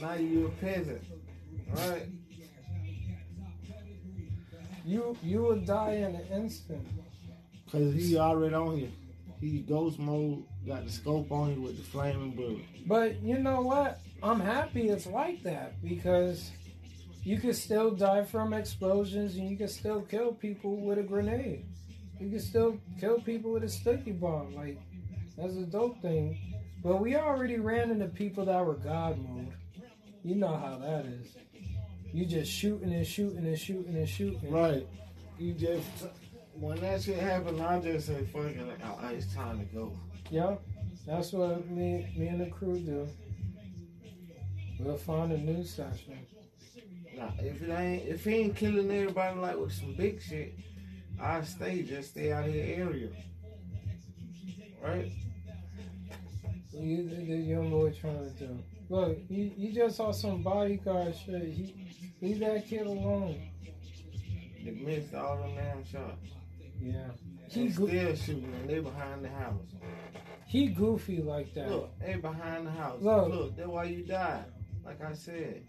Now 0.00 0.14
you 0.14 0.46
a 0.46 0.50
peasant. 0.50 1.02
Right? 1.72 2.08
You 4.84 5.16
you 5.22 5.42
would 5.42 5.66
die 5.66 5.92
in 5.96 6.14
an 6.16 6.26
instant. 6.32 6.86
Because 7.70 7.94
he 7.94 8.18
already 8.18 8.54
on 8.54 8.76
here. 8.78 8.90
He 9.40 9.60
ghost 9.60 9.98
mode, 9.98 10.44
got 10.66 10.84
the 10.84 10.92
scope 10.92 11.30
on 11.32 11.54
you 11.54 11.62
with 11.62 11.78
the 11.78 11.82
flaming 11.84 12.32
bullet. 12.32 12.64
But 12.86 13.22
you 13.22 13.38
know 13.38 13.62
what? 13.62 14.00
I'm 14.22 14.40
happy 14.40 14.88
it's 14.88 15.06
like 15.06 15.42
that 15.44 15.82
because 15.82 16.50
you 17.22 17.38
can 17.38 17.54
still 17.54 17.90
die 17.90 18.24
from 18.24 18.52
explosions 18.52 19.36
and 19.36 19.48
you 19.48 19.56
can 19.56 19.68
still 19.68 20.02
kill 20.02 20.32
people 20.32 20.76
with 20.76 20.98
a 20.98 21.02
grenade. 21.02 21.64
You 22.18 22.28
can 22.28 22.40
still 22.40 22.78
kill 22.98 23.20
people 23.20 23.52
with 23.52 23.64
a 23.64 23.68
sticky 23.68 24.12
bomb. 24.12 24.54
Like 24.54 24.78
that's 25.38 25.54
a 25.54 25.62
dope 25.62 26.02
thing. 26.02 26.38
But 26.82 27.00
we 27.00 27.16
already 27.16 27.58
ran 27.58 27.90
into 27.90 28.06
people 28.06 28.44
that 28.46 28.64
were 28.64 28.74
God 28.74 29.18
mode. 29.18 29.52
You 30.22 30.34
know 30.34 30.54
how 30.54 30.78
that 30.78 31.06
is. 31.06 31.34
You 32.12 32.26
just 32.26 32.50
shooting 32.50 32.92
and 32.92 33.06
shooting 33.06 33.46
and 33.46 33.58
shooting 33.58 33.96
and 33.96 34.08
shooting. 34.08 34.50
Right. 34.50 34.86
you 35.38 35.54
just 35.54 35.86
when 36.60 36.78
that 36.80 37.02
shit 37.02 37.18
happened, 37.18 37.60
I 37.62 37.80
just 37.80 38.06
say, 38.06 38.24
"Fuck 38.26 38.44
it, 38.44 38.80
it's 39.12 39.34
time 39.34 39.58
to 39.58 39.64
go." 39.74 39.98
Yep, 40.30 40.62
that's 41.06 41.32
what 41.32 41.68
me, 41.68 42.12
me 42.16 42.28
and 42.28 42.40
the 42.40 42.50
crew 42.50 42.78
do. 42.78 43.08
We'll 44.78 44.96
find 44.96 45.32
a 45.32 45.38
new 45.38 45.64
session. 45.64 46.18
Nah, 47.16 47.30
if 47.38 47.62
it 47.62 47.70
ain't, 47.70 48.06
if 48.06 48.24
he 48.24 48.34
ain't 48.36 48.56
killing 48.56 48.90
everybody 48.90 49.38
like 49.38 49.56
with 49.56 49.72
some 49.72 49.94
big 49.94 50.22
shit, 50.22 50.54
I 51.20 51.42
stay, 51.42 51.82
just 51.82 52.10
stay 52.10 52.32
out 52.32 52.46
of 52.46 52.52
the 52.52 52.60
area, 52.60 53.08
right? 54.82 55.10
You, 56.72 57.08
the, 57.08 57.16
the 57.16 57.36
young 57.36 57.70
boy 57.70 57.92
trying 57.92 58.24
to 58.24 58.46
do. 58.46 58.58
Look, 58.88 59.18
you, 59.28 59.50
you 59.56 59.72
just 59.72 59.96
saw 59.96 60.12
some 60.12 60.42
bodyguard 60.42 61.14
shit. 61.14 61.42
He, 61.42 61.74
leave 62.22 62.40
that 62.40 62.66
kid 62.66 62.86
alone. 62.86 63.50
They 64.64 64.70
missed 64.72 65.14
all 65.14 65.36
them 65.38 65.54
damn 65.56 65.84
shots. 65.84 66.39
Yeah. 66.80 66.92
He 67.48 67.68
go- 67.68 67.86
still 67.88 68.14
shooting, 68.16 68.52
and 68.60 68.68
they 68.70 68.78
behind 68.80 69.24
the 69.24 69.28
house. 69.28 69.60
he 70.46 70.68
goofy 70.68 71.20
like 71.22 71.52
that. 71.54 71.70
Look, 71.70 71.98
they 71.98 72.14
behind 72.16 72.66
the 72.66 72.70
house. 72.70 73.00
Look. 73.02 73.28
Look, 73.28 73.56
that's 73.56 73.68
why 73.68 73.84
you 73.84 74.04
died. 74.04 74.44
Like 74.84 75.02
I 75.02 75.12
said, 75.12 75.62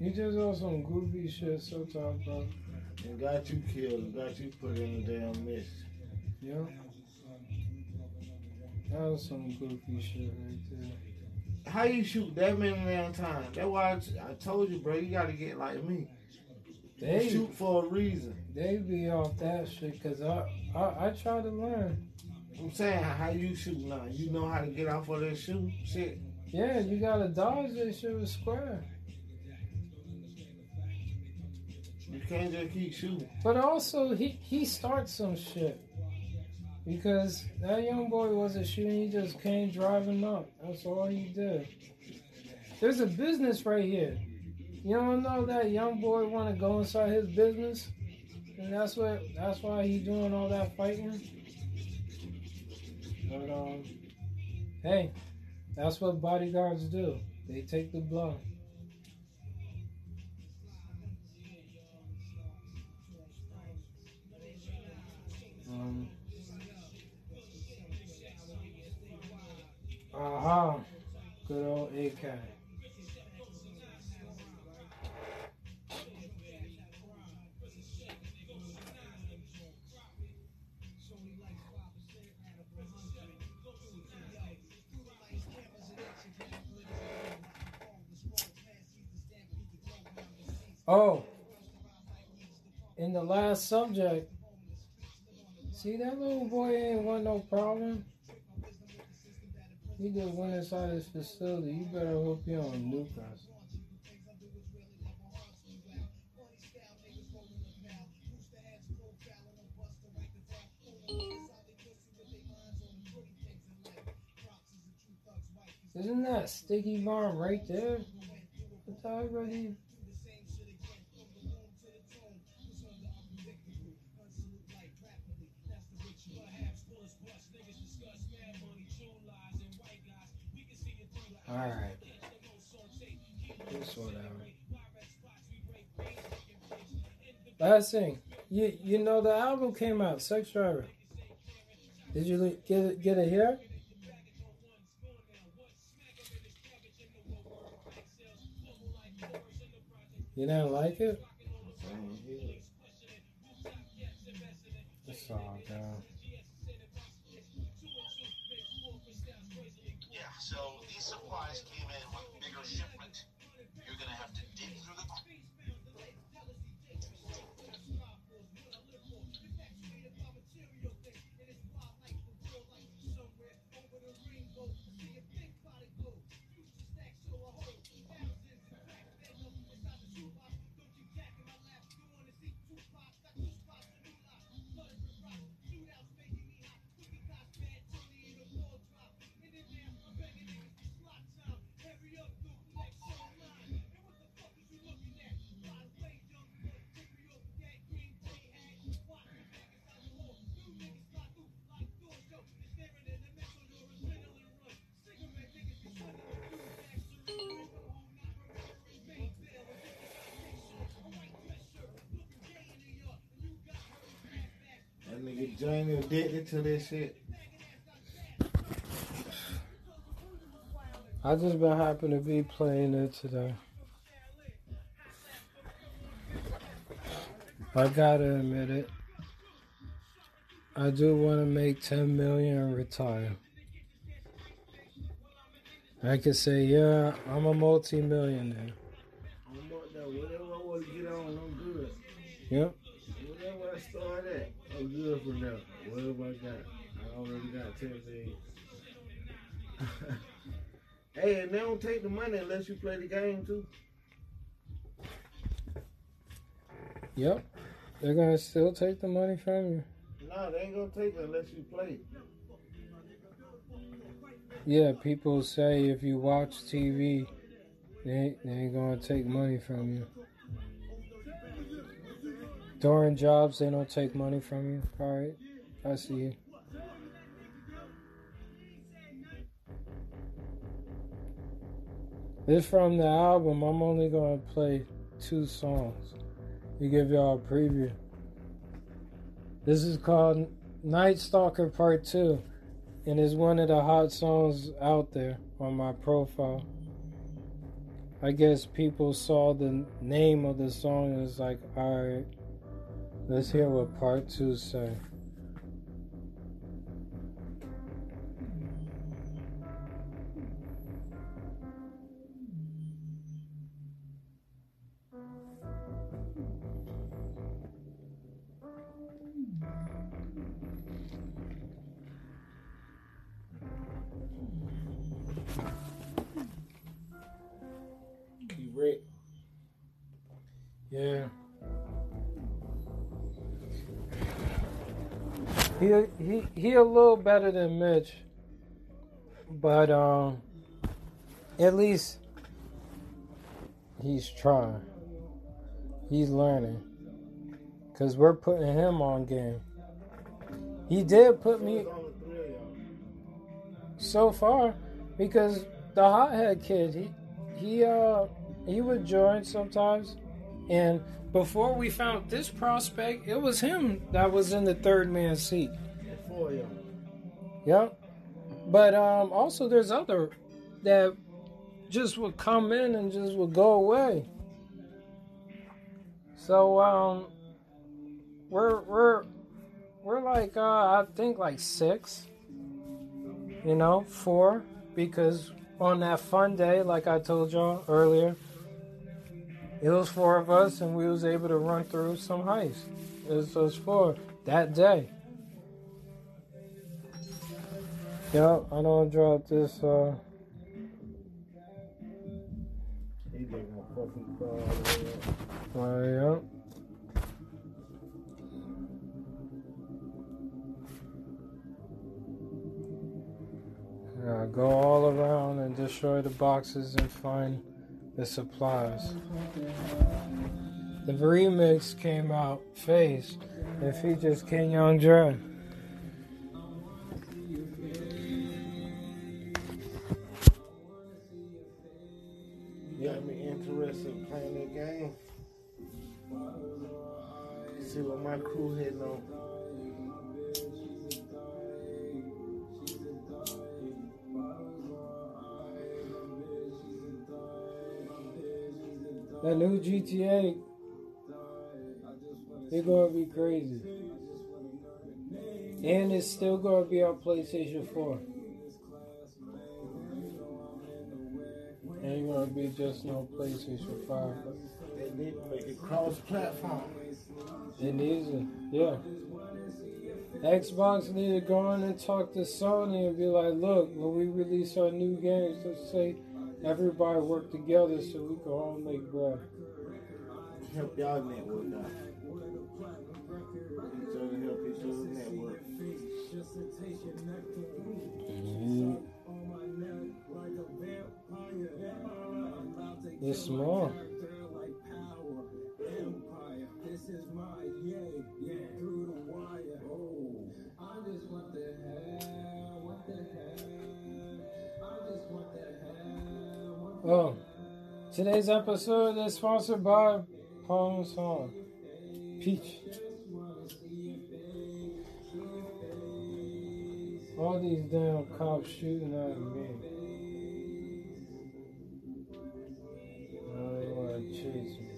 You 0.00 0.10
just 0.10 0.36
on 0.36 0.54
some 0.56 0.82
goofy 0.82 1.28
shit 1.28 1.62
sometimes, 1.62 2.24
bro. 2.24 2.44
and 3.04 3.20
got 3.20 3.48
you 3.50 3.62
killed, 3.72 4.00
and 4.00 4.14
got 4.14 4.38
you 4.38 4.50
put 4.60 4.76
in 4.78 4.96
a 4.96 5.00
damn 5.32 5.44
mess. 5.44 5.64
Yeah. 6.40 6.54
That 8.90 9.00
was 9.00 9.26
some 9.28 9.52
goofy 9.58 10.00
shit 10.02 10.32
right 10.44 10.58
there. 10.70 11.72
How 11.72 11.84
you 11.84 12.02
shoot 12.04 12.34
that 12.34 12.58
many 12.58 12.74
damn 12.84 13.12
times? 13.12 13.54
That's 13.54 13.66
why 13.68 13.92
I, 13.92 13.98
t- 14.00 14.18
I 14.20 14.34
told 14.34 14.70
you, 14.70 14.78
bro. 14.78 14.96
You 14.96 15.10
got 15.12 15.26
to 15.28 15.32
get 15.32 15.56
like 15.56 15.82
me. 15.84 16.08
They 17.02 17.28
shoot 17.30 17.52
for 17.54 17.84
a 17.84 17.88
reason. 17.88 18.36
they 18.54 18.76
be 18.76 19.10
off 19.10 19.36
that 19.38 19.68
shit 19.68 20.00
because 20.00 20.22
I, 20.22 20.48
I 20.72 21.06
I 21.06 21.10
try 21.10 21.42
to 21.42 21.48
learn. 21.48 22.08
I'm 22.60 22.70
saying 22.70 23.02
how 23.02 23.30
you 23.30 23.56
shoot 23.56 23.78
now. 23.78 24.04
You 24.08 24.30
know 24.30 24.46
how 24.46 24.60
to 24.60 24.68
get 24.68 24.86
off 24.86 25.08
of 25.08 25.18
that 25.18 25.36
shoot 25.36 25.68
shit. 25.84 26.20
Yeah, 26.46 26.78
you 26.78 26.98
gotta 26.98 27.26
dodge 27.26 27.74
that 27.74 27.96
shit 27.96 28.14
with 28.14 28.28
square. 28.28 28.84
You 32.08 32.20
can't 32.28 32.52
just 32.52 32.72
keep 32.72 32.92
shooting. 32.92 33.28
But 33.42 33.56
also 33.56 34.14
he 34.14 34.38
he 34.40 34.64
starts 34.64 35.12
some 35.12 35.36
shit. 35.36 35.80
Because 36.86 37.42
that 37.60 37.82
young 37.82 38.10
boy 38.10 38.28
wasn't 38.28 38.68
shooting, 38.68 39.02
he 39.02 39.08
just 39.08 39.40
came 39.40 39.72
driving 39.72 40.22
up. 40.22 40.48
That's 40.62 40.86
all 40.86 41.08
he 41.08 41.24
did. 41.34 41.66
There's 42.80 43.00
a 43.00 43.06
business 43.06 43.66
right 43.66 43.84
here. 43.84 44.18
You 44.84 44.96
don't 44.96 45.22
know 45.22 45.46
that 45.46 45.70
young 45.70 46.00
boy 46.00 46.26
wanna 46.26 46.54
go 46.54 46.80
inside 46.80 47.10
his 47.12 47.26
business? 47.26 47.88
And 48.58 48.72
that's 48.72 48.96
what 48.96 49.22
that's 49.36 49.62
why 49.62 49.86
he 49.86 49.98
doing 49.98 50.34
all 50.34 50.48
that 50.48 50.76
fighting. 50.76 51.20
But 53.30 53.48
um 53.50 53.84
hey, 54.82 55.12
that's 55.76 56.00
what 56.00 56.20
bodyguards 56.20 56.84
do. 56.84 57.18
They 57.48 57.62
take 57.62 57.92
the 57.92 58.00
blow. 58.00 58.40
Um, 65.70 66.08
aha, 70.12 70.80
good 71.48 71.66
old 71.66 71.94
AK. 71.94 72.61
Oh, 90.88 91.22
in 92.98 93.12
the 93.12 93.22
last 93.22 93.68
subject, 93.68 94.30
see 95.72 95.96
that 95.96 96.18
little 96.18 96.46
boy 96.46 96.70
ain't 96.70 97.02
want 97.02 97.24
no 97.24 97.38
problem. 97.38 98.04
He 99.96 100.08
just 100.08 100.34
went 100.34 100.54
inside 100.54 100.90
his 100.90 101.06
facility. 101.06 101.70
You 101.70 101.84
better 101.92 102.10
hope 102.10 102.42
he 102.44 102.54
don't 102.54 102.90
nuke 102.90 103.16
us. 103.32 103.46
Isn't 115.94 116.22
that 116.24 116.50
sticky 116.50 117.04
bomb 117.04 117.36
right 117.36 117.66
there? 117.68 117.98
Already 119.04 119.76
Alright. 131.52 131.96
This 133.70 133.96
one 133.96 134.16
out. 134.16 134.22
Last 137.60 137.92
thing. 137.92 138.20
You 138.48 138.72
you 138.82 138.98
know 138.98 139.20
the 139.20 139.34
album 139.34 139.74
came 139.74 140.00
out, 140.00 140.22
Sex 140.22 140.50
Driver. 140.50 140.86
Did 142.14 142.26
you 142.26 142.58
get 142.66 142.78
it 142.78 143.02
get 143.02 143.18
it 143.18 143.28
here? 143.28 143.58
You 150.34 150.46
didn't 150.46 150.72
like 150.72 150.98
it? 151.00 151.22
It's 155.06 155.30
all 155.30 155.58
down. 155.68 156.02
Supplies 161.12 161.62
came 161.70 161.88
in 161.92 162.06
with 162.16 162.24
bigger 162.40 162.64
shipment. 162.64 163.01
That 215.22 215.38
nigga 215.38 215.56
Johnny 215.56 215.94
addicted 215.94 216.48
to 216.48 216.62
this 216.62 216.88
shit. 216.88 217.16
I 221.22 221.36
just 221.36 221.60
been 221.60 221.76
happen 221.76 222.10
to 222.10 222.16
be 222.16 222.42
playing 222.42 222.94
it 222.94 223.12
today. 223.12 223.54
I 227.76 227.86
gotta 227.86 228.34
admit 228.34 228.70
it. 228.70 228.90
I 230.74 230.90
do 230.90 231.14
want 231.14 231.38
to 231.38 231.46
make 231.46 231.80
10 231.80 232.16
million 232.16 232.58
and 232.58 232.76
retire. 232.76 233.36
I 236.02 236.16
could 236.16 236.34
say, 236.34 236.64
yeah, 236.64 237.14
I'm 237.30 237.46
a 237.46 237.54
multi-millionaire. 237.54 238.70
I'm 239.48 239.68
that. 239.68 240.04
Whatever 240.04 240.44
I 240.44 240.66
want 240.66 240.84
to 240.84 240.92
get 240.92 241.12
on, 241.12 241.38
I'm 241.38 241.72
good. 241.72 241.90
Yep. 242.50 242.74
Whatever 243.28 243.76
I 243.76 243.78
start 243.78 244.26
at, 244.26 244.50
I'm 244.82 244.88
good 244.88 245.22
for 245.22 245.28
now. 245.28 245.58
Whatever 245.90 246.24
I 246.24 246.32
got, 246.44 246.58
I 246.98 247.16
already 247.16 247.48
got 247.52 247.78
10 247.78 248.02
million. 248.04 248.32
hey, 251.14 251.40
and 251.42 251.52
they 251.52 251.58
don't 251.60 251.80
take 251.80 252.02
the 252.02 252.08
money 252.08 252.38
unless 252.38 252.68
you 252.68 252.74
play 252.74 252.96
the 252.96 253.06
game 253.06 253.46
too. 253.46 253.64
Yep. 257.14 257.44
They're 258.00 258.14
gonna 258.14 258.38
still 258.38 258.72
take 258.72 259.00
the 259.00 259.06
money 259.06 259.36
from 259.36 259.70
you. 259.70 259.84
No, 260.28 260.50
they 260.50 260.62
ain't 260.62 260.74
gonna 260.74 260.88
take 260.88 261.14
it 261.16 261.24
unless 261.26 261.52
you 261.52 261.62
play. 261.72 261.98
Yeah, 264.66 264.92
people 265.00 265.44
say 265.44 265.90
if 265.90 266.02
you 266.02 266.18
watch 266.18 266.64
TV, 266.64 267.28
they 268.04 268.34
they 268.44 268.50
ain't 268.50 268.74
gonna 268.74 268.96
take 268.96 269.26
money 269.26 269.58
from 269.58 269.92
you. 269.94 270.06
During 272.82 273.14
jobs, 273.14 273.60
they 273.60 273.70
don't 273.70 273.88
take 273.88 274.12
money 274.12 274.40
from 274.40 274.68
you. 274.68 274.82
All 274.98 275.20
right, 275.20 275.36
I 275.88 275.94
see 275.94 276.14
you. 276.14 276.32
This 282.44 282.66
from 282.66 282.96
the 282.96 283.06
album. 283.06 283.62
I'm 283.62 283.80
only 283.82 284.08
gonna 284.08 284.38
play 284.38 284.84
two 285.20 285.46
songs. 285.46 286.14
You 286.80 286.88
give 286.88 287.10
y'all 287.10 287.36
a 287.36 287.52
preview. 287.52 287.92
This 289.64 289.84
is 289.84 289.96
called 289.96 290.50
Night 290.82 291.20
Stalker 291.20 291.68
Part 291.68 292.04
2 292.04 292.42
and 293.06 293.20
it's 293.20 293.34
one 293.34 293.60
of 293.60 293.68
the 293.68 293.80
hot 293.80 294.10
songs 294.10 294.72
out 294.80 295.12
there 295.12 295.38
on 295.60 295.74
my 295.74 295.92
profile. 295.92 296.66
I 298.20 298.32
guess 298.32 298.66
people 298.66 299.14
saw 299.14 299.54
the 299.54 299.86
name 300.00 300.44
of 300.44 300.58
the 300.58 300.68
song 300.68 301.14
and 301.14 301.28
it's 301.28 301.38
like, 301.38 301.60
alright, 301.76 302.26
let's 303.28 303.50
hear 303.50 303.68
what 303.68 303.98
part 303.98 304.28
two 304.28 304.56
say. 304.56 304.96
A 336.82 336.88
little 336.88 337.16
better 337.16 337.50
than 337.50 337.78
Mitch, 337.78 338.14
but 339.50 339.90
um, 339.90 340.42
at 341.58 341.74
least 341.74 342.18
he's 344.02 344.28
trying. 344.28 344.82
He's 346.10 346.28
learning, 346.28 346.82
cause 347.96 348.16
we're 348.16 348.34
putting 348.34 348.66
him 348.66 349.00
on 349.00 349.24
game. 349.24 349.60
He 350.88 351.02
did 351.02 351.40
put 351.40 351.62
me 351.62 351.86
so 353.96 354.30
far 354.30 354.74
because 355.16 355.64
the 355.94 356.02
hothead 356.02 356.62
kid 356.62 356.94
he 356.94 357.10
he 357.56 357.84
uh 357.84 358.26
he 358.66 358.80
would 358.80 359.04
join 359.04 359.44
sometimes 359.44 360.16
and 360.68 361.00
before 361.32 361.74
we 361.74 361.88
found 361.88 362.28
this 362.28 362.48
prospect 362.48 363.28
it 363.28 363.40
was 363.40 363.60
him 363.60 364.02
that 364.10 364.30
was 364.30 364.52
in 364.52 364.64
the 364.64 364.74
third 364.74 365.10
man 365.10 365.36
seat 365.36 365.70
Of 366.32 366.54
y'all. 366.54 366.66
yep 367.66 367.98
but 368.68 368.94
um 368.94 369.32
also 369.32 369.68
there's 369.68 369.90
other 369.90 370.30
that 370.82 371.16
just 371.88 372.18
would 372.18 372.36
come 372.36 372.72
in 372.72 372.94
and 372.94 373.12
just 373.12 373.34
would 373.34 373.52
go 373.52 373.72
away 373.74 374.24
so 376.36 376.80
um 376.80 377.26
we're 378.48 378.80
we're 378.82 379.24
we're 380.02 380.20
like 380.20 380.56
uh 380.56 380.60
i 380.60 381.04
think 381.14 381.38
like 381.38 381.60
six 381.60 382.26
you 383.64 383.74
know, 383.76 384.04
four, 384.08 384.62
because 384.94 385.52
on 385.80 386.00
that 386.00 386.20
fun 386.20 386.56
day, 386.56 386.82
like 386.82 387.06
I 387.06 387.18
told 387.18 387.52
y'all 387.52 387.84
earlier, 387.88 388.34
it 389.80 389.88
was 389.88 390.08
four 390.08 390.36
of 390.36 390.50
us 390.50 390.80
and 390.80 390.94
we 390.94 391.06
was 391.06 391.24
able 391.24 391.48
to 391.48 391.56
run 391.56 391.84
through 391.84 392.16
some 392.16 392.42
heists. 392.42 392.82
It 393.28 393.32
was, 393.32 393.54
it 393.54 393.62
was 393.62 393.76
four 393.76 394.16
that 394.44 394.74
day. 394.74 395.10
Yep, 398.32 398.66
I 398.72 398.80
don't 398.82 399.10
drop 399.10 399.46
this, 399.46 399.82
uh, 399.82 400.14
He 403.30 403.38
gave 403.44 403.50
him 403.50 403.66
a 403.78 403.94
fucking 403.94 404.36
call 404.38 404.48
all 404.48 404.74
the 404.82 405.76
way 405.76 406.18
up. 406.18 406.32
uh 406.32 406.32
yep. 406.32 406.42
Yeah, 414.24 414.46
go 414.52 414.70
all 414.70 415.06
around 415.08 415.58
and 415.58 415.76
destroy 415.76 416.22
the 416.22 416.30
boxes 416.30 416.94
and 416.94 417.10
find 417.10 417.60
the 418.16 418.24
supplies. 418.24 419.14
The 421.06 421.12
remix 421.12 421.98
came 421.98 422.30
out 422.30 422.62
face. 422.74 423.36
It 423.82 423.96
features 423.96 424.42
King 424.42 424.70
Young 424.70 424.98
Dre. 424.98 425.36
My 438.32 438.38
crew 438.38 438.72
on. 439.02 439.22
That 449.42 449.56
new 449.56 449.78
GTA, 449.80 450.56
they're 452.70 452.82
gonna 452.82 453.08
be 453.10 453.26
crazy. 453.26 453.80
And 455.84 456.12
it's 456.12 456.30
still 456.30 456.56
gonna 456.56 456.86
be 456.86 457.02
on 457.02 457.16
PlayStation 457.16 457.86
4. 457.92 458.18
Ain't 462.02 462.28
gonna 462.28 462.46
be 462.46 462.68
just 462.68 463.04
no 463.04 463.28
PlayStation 463.36 464.08
5. 464.08 464.34
They 464.96 465.10
need 465.22 465.34
to 465.34 465.50
make 465.50 465.66
it 465.66 465.82
cross-platform. 465.82 467.01
It 467.80 467.94
needs 467.94 468.28
it, 468.28 468.46
yeah. 468.70 468.96
Xbox 470.42 471.12
need 471.12 471.40
to 471.40 471.40
go 471.40 471.58
on 471.58 471.82
and 471.84 471.98
talk 471.98 472.32
to 472.32 472.40
Sony 472.40 473.08
and 473.08 473.16
be 473.16 473.26
like, 473.26 473.54
look, 473.54 473.90
when 473.94 474.14
we 474.16 474.26
release 474.26 474.76
our 474.76 474.90
new 474.90 475.16
games, 475.16 475.64
let's 475.64 475.90
say 475.90 476.16
everybody 476.64 477.20
work 477.20 477.50
together 477.50 478.00
so 478.02 478.22
we 478.22 478.42
can 478.42 478.52
all 478.52 478.78
make 478.84 479.10
bread. 479.10 479.38
Help 480.74 480.98
y'all 480.98 481.22
network 481.22 481.66
out. 481.74 481.90
Each 484.02 484.16
other 484.16 484.38
help 484.38 484.60
each 484.66 484.82
other 484.82 485.06
network. 485.12 485.62
It's 493.20 493.42
small. 493.42 493.92
Oh, 507.04 507.36
today's 508.14 508.48
episode 508.48 509.18
is 509.26 509.34
sponsored 509.34 509.82
by 509.82 510.20
Palm 510.68 511.04
Song. 511.04 511.52
Peach. 512.40 512.78
All 517.36 517.60
these 517.60 517.90
damn 517.90 518.24
cops 518.38 518.70
shooting 518.70 519.14
at 519.14 519.36
me. 519.36 519.66
Now 523.48 523.80
they 523.80 523.88
want 523.88 524.22
to 524.22 524.32
chase 524.32 524.78
me. 524.78 524.88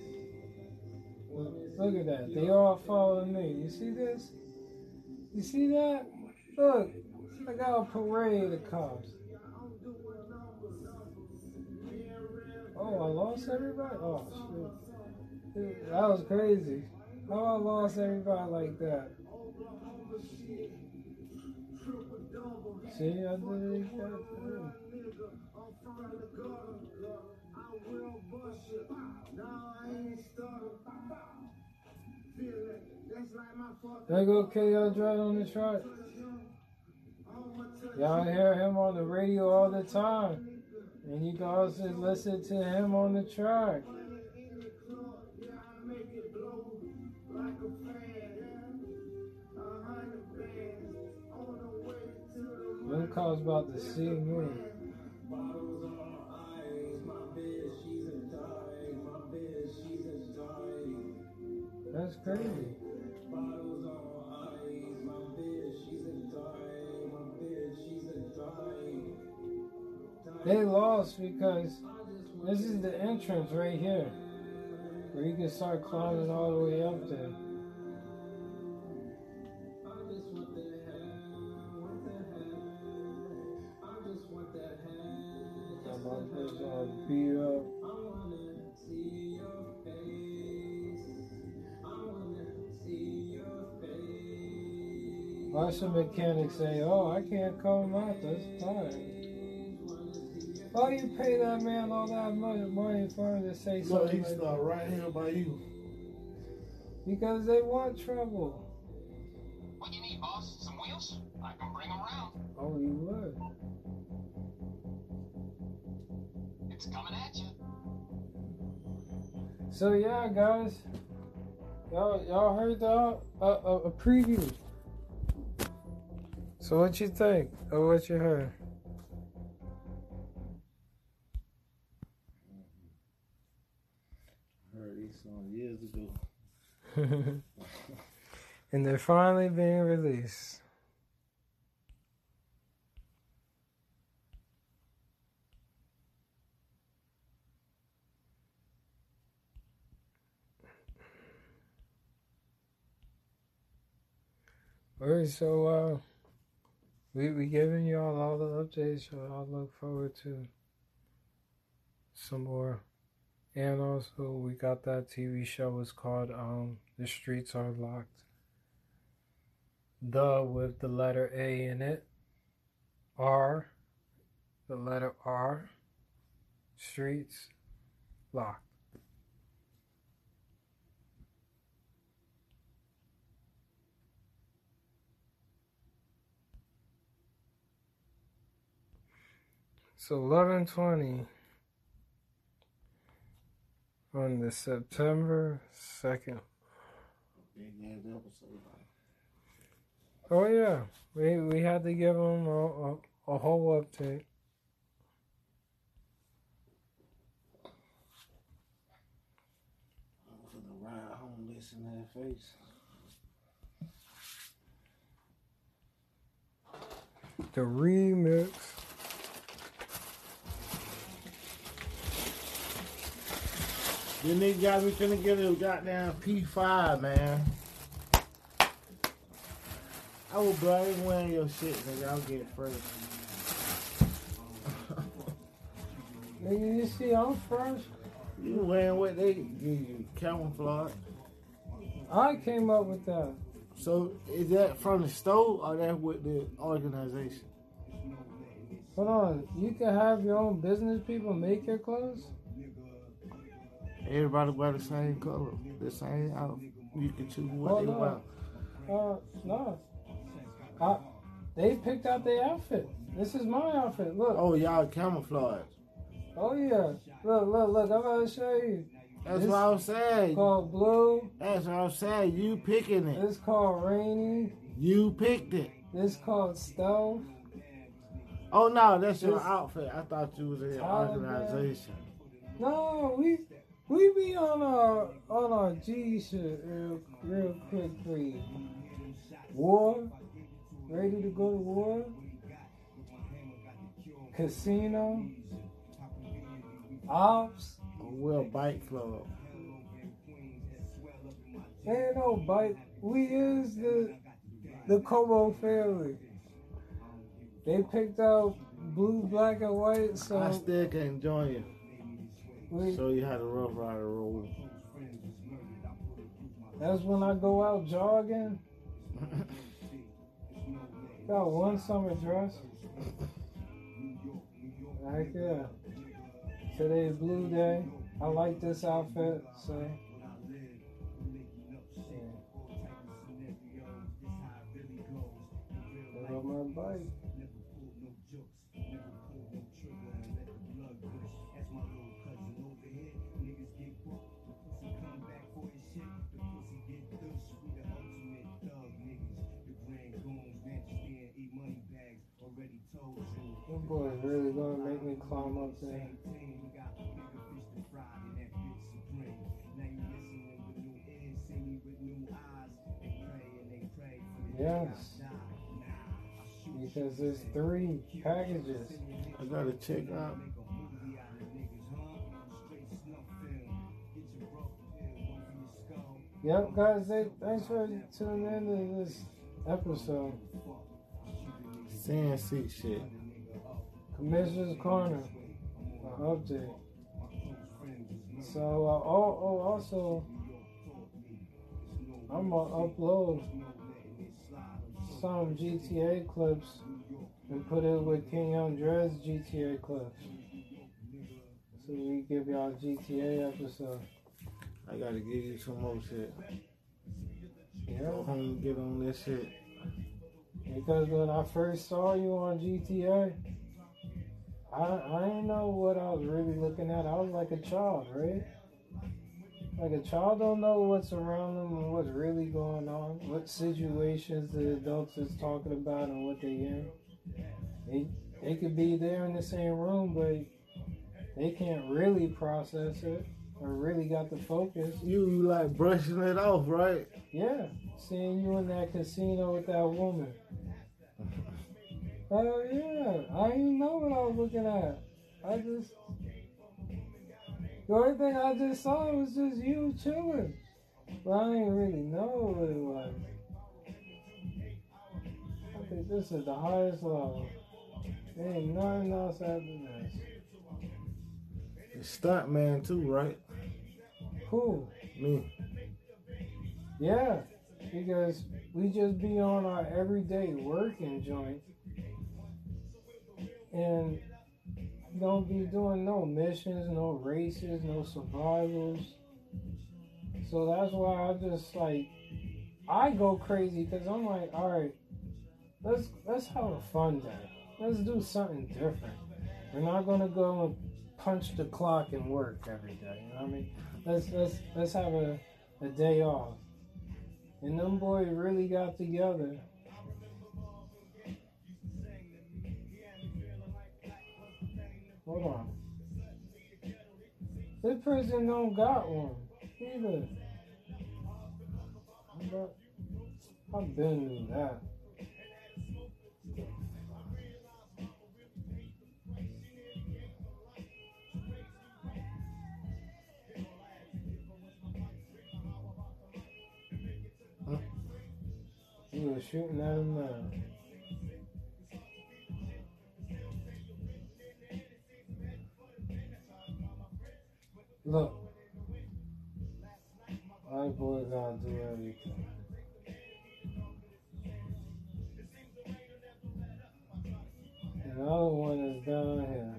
Look, 1.33 1.55
look 1.79 1.95
at 2.01 2.05
that. 2.05 2.35
They 2.35 2.51
all 2.51 2.83
following 2.87 3.33
me. 3.33 3.63
You 3.65 3.71
see 3.71 3.93
this? 3.93 4.31
You 5.33 5.43
see 5.43 5.69
that? 5.69 6.05
Look. 6.59 6.91
I 7.49 7.53
got 7.55 7.81
a 7.81 7.85
parade 7.87 8.53
of 8.53 8.71
cops. 8.71 9.14
Oh, 12.87 13.03
I 13.03 13.07
lost 13.07 13.49
everybody? 13.49 13.97
Oh, 13.97 14.27
shit. 15.55 15.91
That 15.91 16.03
was 16.03 16.23
crazy. 16.29 16.83
How 17.31 17.45
I 17.45 17.57
lost 17.57 17.97
everybody 17.97 18.51
like 18.51 18.79
that? 18.81 19.09
See, 22.99 23.25
I 23.27 23.37
did 23.37 23.63
it. 23.63 23.87
There 34.09 34.25
go 34.27 34.51
KL 34.55 34.95
Dread 34.95 35.19
on 35.19 35.39
the 35.39 35.47
track. 35.47 35.83
Y'all 37.99 38.25
hear 38.25 38.55
him 38.55 38.77
on 38.77 38.95
the 38.95 39.03
radio 39.03 39.49
all 39.49 39.71
the 39.71 39.83
time. 39.83 40.54
And 41.07 41.27
you 41.27 41.37
can 41.37 41.47
also 41.47 41.85
listen 41.91 42.43
to 42.43 42.55
him 42.55 42.95
on 42.95 43.13
the 43.13 43.25
track. 43.25 43.83
Them 52.89 53.09
calls 53.09 53.41
about 53.41 53.73
to 53.73 53.81
see 53.81 54.11
me. 54.11 54.47
That's 61.93 62.17
crazy. 62.17 62.84
They 70.45 70.63
lost 70.63 71.19
because 71.19 71.81
this 72.45 72.61
is 72.61 72.83
the 72.83 73.01
entrance 73.01 73.51
right 73.51 73.79
here. 73.79 74.13
Where 75.13 75.25
you 75.25 75.35
can 75.37 75.51
start 75.51 75.83
climbing 75.83 76.31
all 76.31 76.51
the 76.51 76.71
way 76.71 76.83
up 76.83 77.09
there. 77.09 77.31
Beat 87.09 87.37
up. 87.37 87.65
Why 95.53 95.71
some 95.71 95.93
mechanics 95.93 96.57
say, 96.57 96.83
oh, 96.83 97.13
I 97.13 97.23
can't 97.23 97.63
come 97.63 97.95
out 97.95 98.21
this 98.21 98.61
time? 98.61 99.24
Why 100.75 100.91
do 100.91 100.97
you 101.07 101.17
pay 101.17 101.37
that 101.39 101.63
man 101.63 101.93
all 101.93 102.09
that 102.09 102.35
money, 102.35 102.69
money 102.69 103.09
for 103.15 103.37
him 103.37 103.45
to 103.45 103.55
say 103.55 103.85
So 103.85 103.91
something 103.99 104.17
he 104.17 104.23
like 104.25 104.35
start 104.35 104.57
that? 104.59 104.65
right 104.65 104.89
here 104.91 105.09
by 105.09 105.29
you. 105.29 105.61
Because 107.07 107.47
they 107.47 107.63
want 107.63 107.97
trouble. 108.05 108.61
What 109.79 109.93
do 109.93 109.97
you 109.99 110.03
need, 110.03 110.21
boss? 110.21 110.57
Some 110.65 110.77
wheels? 110.85 111.21
I 111.45 111.53
can 111.61 111.73
bring 111.73 111.89
them 111.91 111.99
around. 112.01 112.33
Oh, 112.59 112.77
you 112.77 112.89
would. 112.89 113.41
It's 116.73 116.87
coming 116.87 117.15
at 117.25 117.37
you. 117.37 117.51
So 119.71 119.93
yeah, 119.93 120.27
guys, 120.27 120.75
y'all 121.93 122.27
y'all 122.27 122.59
heard 122.59 122.81
the 122.81 122.87
uh, 123.41 123.47
a, 123.47 123.77
a 123.77 123.91
preview. 123.93 124.53
So 126.59 126.81
what 126.81 126.99
you 126.99 127.07
think 127.07 127.51
of 127.71 127.87
what 127.87 128.09
you 128.09 128.17
heard? 128.17 128.51
Years 135.65 135.79
ago. 135.83 136.09
and 138.73 138.87
they're 138.87 138.99
finally 138.99 139.49
being 139.49 139.81
released. 139.81 140.61
Alright, 155.01 155.29
so 155.29 155.67
uh, 155.67 155.99
we 157.15 157.31
we 157.31 157.47
giving 157.47 157.85
y'all 157.85 158.19
all 158.21 158.39
the 158.39 158.45
updates. 158.45 159.11
So 159.11 159.19
I 159.19 159.51
look 159.51 159.75
forward 159.79 160.15
to 160.23 160.47
some 162.15 162.45
more. 162.45 162.81
And 163.57 163.81
also, 163.81 164.33
we 164.33 164.55
got 164.55 164.83
that 164.83 165.11
TV 165.11 165.47
show. 165.47 165.79
It's 165.81 165.93
called 165.93 166.31
um, 166.31 166.79
"The 166.99 167.07
Streets 167.07 167.55
Are 167.55 167.71
Locked." 167.71 168.25
The 170.03 170.43
with 170.43 170.81
the 170.81 170.89
letter 170.89 171.31
A 171.35 171.67
in 171.67 171.81
it. 171.81 172.05
R, 173.17 173.71
the 174.69 174.77
letter 174.77 175.15
R. 175.25 175.71
Streets 176.77 177.49
locked. 178.33 178.61
So 189.97 190.17
eleven 190.17 190.67
twenty 190.67 191.27
on 194.15 194.41
the 194.41 194.51
September 194.51 195.61
second. 195.73 196.41
Big 197.57 197.73
ass 197.85 198.05
episode. 198.07 198.61
Oh 200.31 200.47
yeah, 200.47 200.83
we 201.15 201.39
we 201.39 201.61
had 201.61 201.85
to 201.85 201.93
give 201.93 202.15
them 202.15 202.47
a, 202.47 202.67
a, 202.67 202.97
a 203.29 203.39
whole 203.39 203.83
update. 203.83 204.25
Face. 212.13 212.53
The 217.55 217.63
remix. 217.63 218.74
Then 224.25 224.41
they 224.41 224.55
got 224.55 224.83
me 224.83 224.91
finna 224.91 225.23
get 225.23 225.39
a 225.39 225.53
goddamn 225.53 226.15
P5, 226.15 227.03
man. 227.03 227.45
I 230.33 230.39
will 230.39 230.55
blame 230.55 231.05
wearing 231.05 231.33
your 231.33 231.47
shit, 231.47 231.75
nigga. 231.75 232.09
I'll 232.09 232.19
get 232.21 232.41
it 232.41 232.47
first. 232.57 232.81
Nigga, 236.43 236.77
you 236.77 236.87
see, 236.87 237.13
I'm 237.13 237.37
first. 237.51 237.85
You 238.43 238.57
wearing 238.57 238.97
what 238.97 239.17
they 239.17 239.35
give 239.35 239.63
you, 239.63 240.07
camouflage. 240.17 240.93
I 242.11 242.37
came 242.37 242.71
up 242.71 242.87
with 242.87 243.05
that. 243.05 243.35
So 243.77 244.13
is 244.33 244.49
that 244.49 244.81
from 244.81 245.03
the 245.03 245.09
store 245.09 245.61
or 245.63 245.77
that 245.77 246.01
with 246.01 246.25
the 246.25 246.47
organization? 246.59 247.45
Hold 248.97 249.09
on, 249.09 249.49
you 249.59 249.73
can 249.73 249.95
have 249.95 250.25
your 250.25 250.39
own 250.39 250.61
business 250.61 251.03
people 251.07 251.35
make 251.35 251.67
your 251.67 251.79
clothes. 251.79 252.25
Everybody 254.09 254.51
wear 254.51 254.73
the 254.73 254.81
same 254.81 255.17
color, 255.21 255.53
the 255.81 255.91
same 255.91 256.33
outfit. 256.37 256.71
You 256.97 257.11
can 257.11 257.29
choose 257.29 257.51
what 257.53 257.73
Oh, 257.73 257.81
they 257.81 257.87
no. 257.87 257.99
wear. 257.99 258.97
Uh, 258.97 259.17
no. 259.45 259.81
I, 260.81 260.97
they 261.57 261.77
picked 261.77 262.07
out 262.07 262.25
their 262.25 262.45
outfit. 262.45 262.89
This 263.17 263.35
is 263.35 263.45
my 263.45 263.59
outfit. 263.77 264.17
Look. 264.17 264.35
Oh, 264.37 264.55
y'all 264.55 264.87
camouflage. 264.87 265.63
Oh 266.37 266.55
yeah. 266.55 266.93
Look, 267.23 267.47
look, 267.47 267.71
look. 267.71 267.91
I'm 267.91 268.03
gonna 268.03 268.29
show 268.29 268.55
you. 268.57 268.85
That's 269.25 269.41
This- 269.41 269.49
what 269.49 269.57
I'm 269.59 269.79
saying. 269.79 270.35
Called 270.35 270.71
blue. 270.73 271.31
That's 271.39 271.65
what 271.67 271.77
I'm 271.77 271.91
saying. 271.91 272.37
You 272.37 272.57
picking 272.57 273.07
it. 273.09 273.25
It's 273.25 273.39
called 273.39 273.85
rainy. 273.85 274.53
You 274.77 275.13
picked 275.13 275.55
it. 275.55 275.71
This 275.95 276.17
called 276.17 276.59
stove. 276.59 277.23
Oh 278.53 278.69
no, 278.69 278.99
that's 279.01 279.23
your 279.23 279.41
outfit. 279.41 279.91
I 279.95 280.03
thought 280.03 280.37
you 280.39 280.49
was 280.51 280.63
in 280.63 280.73
an 280.75 280.81
organization. 280.81 281.95
No, 282.59 283.15
we 283.19 283.39
we 283.89 284.13
be 284.15 284.37
on 284.37 284.63
our 284.63 285.09
on 285.29 285.53
our 285.53 285.73
G 285.75 286.21
shit 286.21 286.61
real 286.65 287.01
real 287.23 287.55
quick 287.69 287.91
for 288.05 288.17
you. 288.17 288.43
War, 289.53 290.11
ready 290.89 291.23
to 291.23 291.29
go 291.29 291.51
to 291.51 291.57
war. 291.57 292.05
Casino, 294.37 295.25
ops. 297.09 297.77
A 298.01 298.43
bike 298.43 298.87
club. 298.89 299.27
Ain't 301.87 302.17
no 302.17 302.37
bite. 302.47 302.77
We 303.01 303.25
is 303.25 303.77
the 303.77 304.15
the 304.89 305.01
Kobo 305.01 305.57
family. 305.61 306.17
They 307.67 307.83
picked 307.83 308.21
out 308.21 308.57
blue, 308.95 309.23
black, 309.23 309.63
and 309.63 309.75
white, 309.75 310.19
so 310.19 310.39
I 310.39 310.53
still 310.53 310.87
can 310.89 311.21
join 311.21 311.51
you. 311.51 311.65
Show 312.75 312.93
So 312.97 313.09
you 313.11 313.25
had 313.25 313.41
a 313.41 313.45
rough 313.45 313.71
rider 313.75 314.09
rule. 314.09 314.49
That's 316.81 317.03
when 317.03 317.23
I 317.23 317.35
go 317.35 317.63
out 317.63 317.87
jogging. 317.87 318.59
Got 321.29 321.53
one 321.53 321.79
summer 321.79 322.17
dress. 322.17 322.59
Right 325.01 325.33
there. 325.33 325.67
Today's 326.77 327.13
blue 327.13 327.49
day. 327.49 327.85
I 328.21 328.27
like 328.27 328.61
this 328.61 328.85
outfit. 328.85 329.45
So. 329.65 329.89
Yeah. 336.29 336.41
My 336.43 336.65
bike. 336.75 337.24
They 363.01 363.11
pray 363.29 363.49
and 363.61 363.71
they 363.71 363.89
pray 363.99 364.21
for 364.21 364.43
the 364.43 364.59
day 364.59 364.69
I 364.81 364.85
Yes. 364.87 365.19
die. 365.19 365.27
Nah, 365.79 365.85
I 365.85 366.65
shoot 366.65 366.81
Because 366.95 367.19
there's 367.19 367.41
three 367.53 368.01
packages. 368.23 368.93
I 369.41 369.45
gotta 369.45 369.73
check 369.75 370.11
out. 370.13 370.39
Make 370.39 370.55
a 370.57 370.73
movie 370.73 371.19
out 371.19 371.41
of 371.41 371.47
niggas, 371.55 371.89
huh? 371.91 371.99
Straight 372.67 372.89
snuff 373.05 373.27
film. 373.41 373.77
Get 374.15 374.25
your 374.39 374.49
broke 374.49 374.75
pill, 374.93 375.19
one 375.29 375.43
for 375.45 375.53
your 375.53 375.69
skull. 375.85 376.17
Yep, 376.43 376.77
guys, 376.77 377.09
they, 377.09 377.23
thanks 377.41 377.67
for 377.67 377.89
tuning 378.17 378.47
in 378.47 378.63
to 378.67 379.05
this 379.05 379.25
episode. 379.67 380.33
Saying 382.05 382.37
sick 382.39 382.71
shit. 382.71 383.03
Commissioner's 384.17 384.77
Corner, 384.81 385.23
update. 386.21 386.75
So, 388.53 388.61
uh, 388.61 389.09
oh, 389.09 389.39
oh, 389.43 389.59
also, 389.61 390.25
I'm 392.31 392.51
gonna 392.51 392.89
upload 392.89 393.43
some 395.21 395.57
GTA 395.57 396.29
clips 396.29 396.67
and 397.51 397.69
put 397.69 397.85
it 397.85 398.01
with 398.03 398.31
King 398.31 398.53
Young 398.53 398.77
Dre's 398.77 399.13
GTA 399.13 399.81
clips. 399.83 400.21
So 401.87 401.93
we 401.93 402.25
give 402.29 402.47
y'all 402.47 402.73
GTA 402.73 403.53
episode. 403.53 404.01
I 404.91 404.97
gotta 404.97 405.21
give 405.21 405.45
you 405.45 405.59
some 405.59 405.81
more 405.81 406.01
shit. 406.09 406.33
Yeah. 407.89 407.99
Go 407.99 408.25
home 408.25 408.61
get 408.63 408.79
on 408.79 409.05
this 409.05 409.23
shit. 409.25 409.49
Because 410.75 411.09
when 411.09 411.31
I 411.31 411.45
first 411.45 411.89
saw 411.89 412.15
you 412.15 412.31
on 412.37 412.59
GTA, 412.59 413.33
I 414.77 415.17
I 415.17 415.25
didn't 415.27 415.47
know 415.47 415.69
what 415.69 415.97
I 415.97 416.11
was 416.11 416.27
really 416.27 416.57
looking 416.57 416.91
at. 416.91 417.07
I 417.07 417.15
was 417.15 417.31
like 417.31 417.51
a 417.53 417.63
child, 417.63 418.09
right? 418.15 418.43
Like 419.79 419.93
a 419.93 420.09
child 420.09 420.39
don't 420.39 420.61
know 420.61 420.83
what's 420.83 421.13
around 421.13 421.57
them 421.57 421.77
and 421.77 421.93
what's 421.93 422.09
really 422.09 422.47
going 422.47 422.89
on, 422.89 423.29
what 423.29 423.49
situations 423.49 424.53
the 424.53 424.75
adults 424.75 425.17
is 425.17 425.37
talking 425.37 425.73
about 425.73 426.09
and 426.09 426.27
what 426.27 426.41
they 426.41 426.49
in. 426.49 426.89
They 427.87 428.07
they 428.43 428.57
could 428.57 428.77
be 428.77 428.97
there 428.97 429.25
in 429.25 429.35
the 429.35 429.43
same 429.43 429.73
room, 429.73 430.15
but 430.15 430.45
they 431.37 431.51
can't 431.51 431.91
really 431.91 432.29
process 432.29 433.03
it 433.03 433.27
or 433.61 433.69
really 433.69 434.05
got 434.05 434.31
the 434.31 434.37
focus. 434.37 434.97
You, 435.03 435.29
you 435.31 435.43
like 435.43 435.77
brushing 435.77 436.23
it 436.23 436.39
off, 436.39 436.65
right? 436.67 437.09
Yeah, 437.33 437.67
seeing 437.97 438.43
you 438.43 438.59
in 438.59 438.69
that 438.69 438.93
casino 438.93 439.55
with 439.55 439.67
that 439.67 439.89
woman. 439.89 440.33
Oh 442.31 442.63
yeah, 442.73 443.39
I 443.39 443.51
didn't 443.51 443.79
know 443.79 443.99
what 443.99 444.13
I 444.13 444.23
was 444.27 444.37
looking 444.37 444.67
at. 444.67 444.99
I 445.47 445.59
just 445.59 445.95
the 447.87 447.95
only 447.95 448.17
thing 448.17 448.35
I 448.35 448.55
just 448.55 448.83
saw 448.83 449.13
was 449.13 449.35
just 449.35 449.63
you 449.63 449.95
chilling, 450.03 450.55
but 451.23 451.33
I 451.33 451.45
didn't 451.49 451.77
really 451.77 452.03
know 452.03 452.55
what 452.57 452.71
it 452.71 452.77
was. 452.77 453.15
I 455.75 455.89
think 455.89 456.09
this 456.09 456.33
is 456.33 456.47
the 456.47 456.55
highest 456.55 457.03
level. 457.03 457.47
There 458.37 458.55
ain't 458.55 458.75
nothing 458.75 459.13
else 459.13 459.37
after 459.43 459.61
this. 462.01 462.09
Stunt 462.09 462.51
man 462.51 462.81
too, 462.81 463.03
right? 463.03 463.39
Who? 464.49 464.89
Me. 465.21 465.53
Yeah, 466.99 467.41
because 467.93 468.45
we 468.73 468.89
just 468.89 469.19
be 469.21 469.39
on 469.41 469.67
our 469.67 469.87
everyday 469.87 470.55
working 470.55 471.23
joint 471.23 471.61
and 473.75 474.19
don't 475.21 475.49
be 475.49 475.65
doing 475.71 476.05
no 476.05 476.25
missions, 476.25 476.89
no 476.91 477.21
races, 477.23 477.83
no 477.85 478.05
survivals. 478.05 479.15
So 480.51 480.67
that's 480.67 480.93
why 480.93 481.31
I 481.31 481.35
just 481.35 481.75
like 481.75 482.09
I 482.89 483.11
go 483.11 483.37
crazy 483.37 483.85
because 483.85 484.07
I'm 484.07 484.27
like, 484.27 484.51
all 484.53 484.71
right, 484.71 484.95
let's 485.83 486.09
let's 486.25 486.47
have 486.49 486.65
a 486.65 486.81
fun 486.93 487.21
day. 487.21 487.51
Let's 487.81 487.99
do 487.99 488.23
something 488.23 488.67
different. 488.67 489.19
We're 489.73 489.81
not 489.81 490.07
gonna 490.07 490.29
go 490.29 490.67
and 490.67 490.77
punch 491.19 491.57
the 491.57 491.65
clock 491.65 492.13
and 492.13 492.27
work 492.27 492.67
every 492.71 492.95
day. 492.95 493.25
You 493.27 493.35
know 493.35 493.43
what 493.43 493.49
I 493.49 493.53
mean? 493.53 493.71
Let's 494.05 494.29
let's 494.31 494.55
let's 494.77 494.93
have 494.93 495.13
a, 495.13 495.39
a 495.81 495.89
day 495.89 496.23
off. 496.23 496.55
And 497.63 497.79
them 497.79 497.99
boys 497.99 498.29
really 498.29 498.69
got 498.69 498.99
together. 498.99 499.59
Hold 505.27 505.43
on. 505.43 505.69
This 507.83 507.99
person 508.05 508.47
don't 508.47 508.75
got 508.75 509.09
one 509.09 509.35
either. 509.81 510.27
I've 513.75 513.97
been 513.97 514.29
knew 514.29 514.47
that. 514.51 514.81
He 529.11 529.21
was 529.21 529.43
shooting 529.45 529.81
at 529.81 529.99
him 529.99 530.15
now. 530.17 530.74
Look. 538.07 538.39
My 540.71 540.89
boy 540.89 541.25
gotta 541.31 541.57
do 541.57 541.79
everything. 541.91 542.45
And 548.05 548.19
one 548.19 548.79
is 548.81 549.07
down 549.07 549.47
here. 549.49 549.75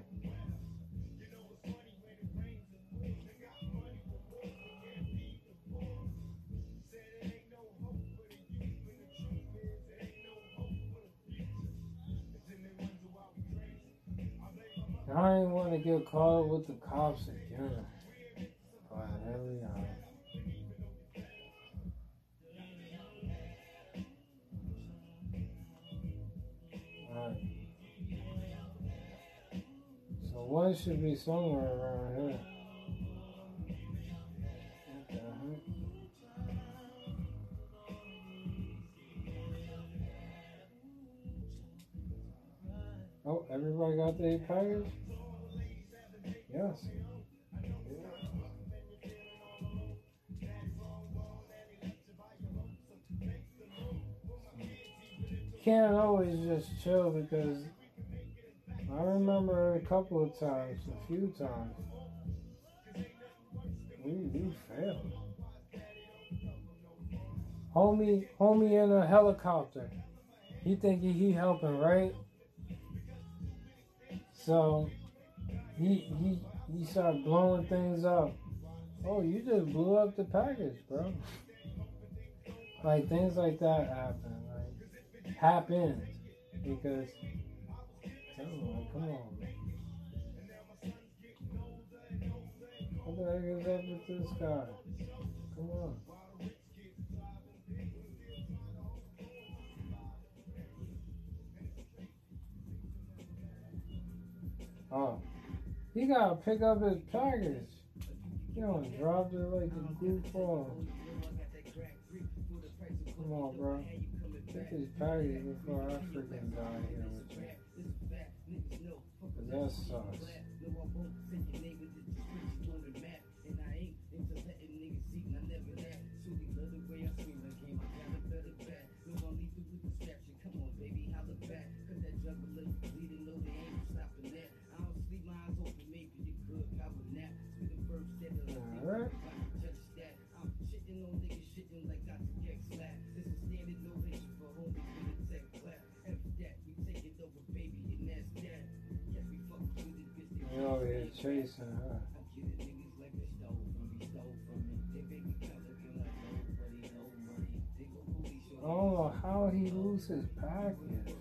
I 15.16 15.30
didn't 15.30 15.52
want 15.52 15.72
to 15.72 15.78
get 15.78 16.06
caught 16.08 16.50
with 16.50 16.66
the 16.66 16.74
cops 16.74 17.22
again. 17.28 17.86
One 30.48 30.76
should 30.76 31.02
be 31.02 31.16
somewhere 31.16 31.72
around 31.76 32.30
here. 32.30 32.40
The? 35.10 35.20
Oh, 43.28 43.46
everybody 43.52 43.98
got 43.98 44.18
their 44.20 44.38
package? 44.40 44.86
Yes. 46.54 46.88
Can't 55.64 55.96
always 55.96 56.46
just 56.46 56.84
chill 56.84 57.10
because 57.10 57.64
I 58.98 59.04
remember 59.04 59.76
a 59.76 59.80
couple 59.82 60.24
of 60.24 60.40
times, 60.40 60.82
a 60.88 61.08
few 61.08 61.34
times, 61.38 61.76
we, 64.04 64.12
we 64.34 64.56
failed. 64.70 65.12
Homie, 67.76 68.28
homie 68.40 68.84
in 68.84 68.92
a 68.92 69.06
helicopter. 69.06 69.90
He 70.64 70.76
thinking 70.76 71.14
he 71.14 71.32
helping, 71.32 71.78
right? 71.78 72.14
So 74.34 74.90
he 75.78 76.08
he 76.20 76.40
he 76.72 76.86
started 76.86 77.24
blowing 77.26 77.66
things 77.68 78.06
up. 78.06 78.32
Oh, 79.06 79.22
you 79.22 79.42
just 79.42 79.72
blew 79.72 79.98
up 79.98 80.16
the 80.16 80.24
package, 80.24 80.78
bro. 80.90 81.12
Like 82.84 83.10
things 83.10 83.36
like 83.36 83.60
that 83.60 83.88
happen. 83.90 84.36
Like 85.26 85.36
happened. 85.36 86.02
Because, 86.64 87.10
come 88.36 88.48
on, 88.48 88.88
come 88.92 89.04
on. 89.04 89.36
What 93.04 93.18
the 93.18 93.24
heck 93.32 93.44
is 93.46 93.68
up 93.68 93.82
with 93.88 94.08
this 94.08 94.30
guy? 94.40 94.66
Come 95.56 95.70
on. 95.72 95.96
Oh, 104.92 105.22
he 105.94 106.06
gotta 106.06 106.36
pick 106.36 106.62
up 106.62 106.82
his 106.82 107.02
package. 107.12 107.68
He 108.54 108.62
don't 108.62 108.98
drop 108.98 109.34
it 109.34 109.40
like 109.40 109.72
a 109.72 110.04
goofball. 110.04 110.70
Come 113.18 113.32
on, 113.32 113.58
bro. 113.58 113.84
Get 114.54 114.68
his 114.68 114.88
package 114.98 115.44
before 115.44 115.90
I 115.90 115.96
freaking 116.16 116.56
die 116.56 116.82
here 116.90 117.25
with 118.48 118.72
you. 118.72 119.02
I 151.26 151.32
don't 158.68 158.94
know 158.94 159.14
how 159.24 159.52
he 159.52 159.72
lose 159.72 160.06
his 160.06 160.26
package. 160.40 161.16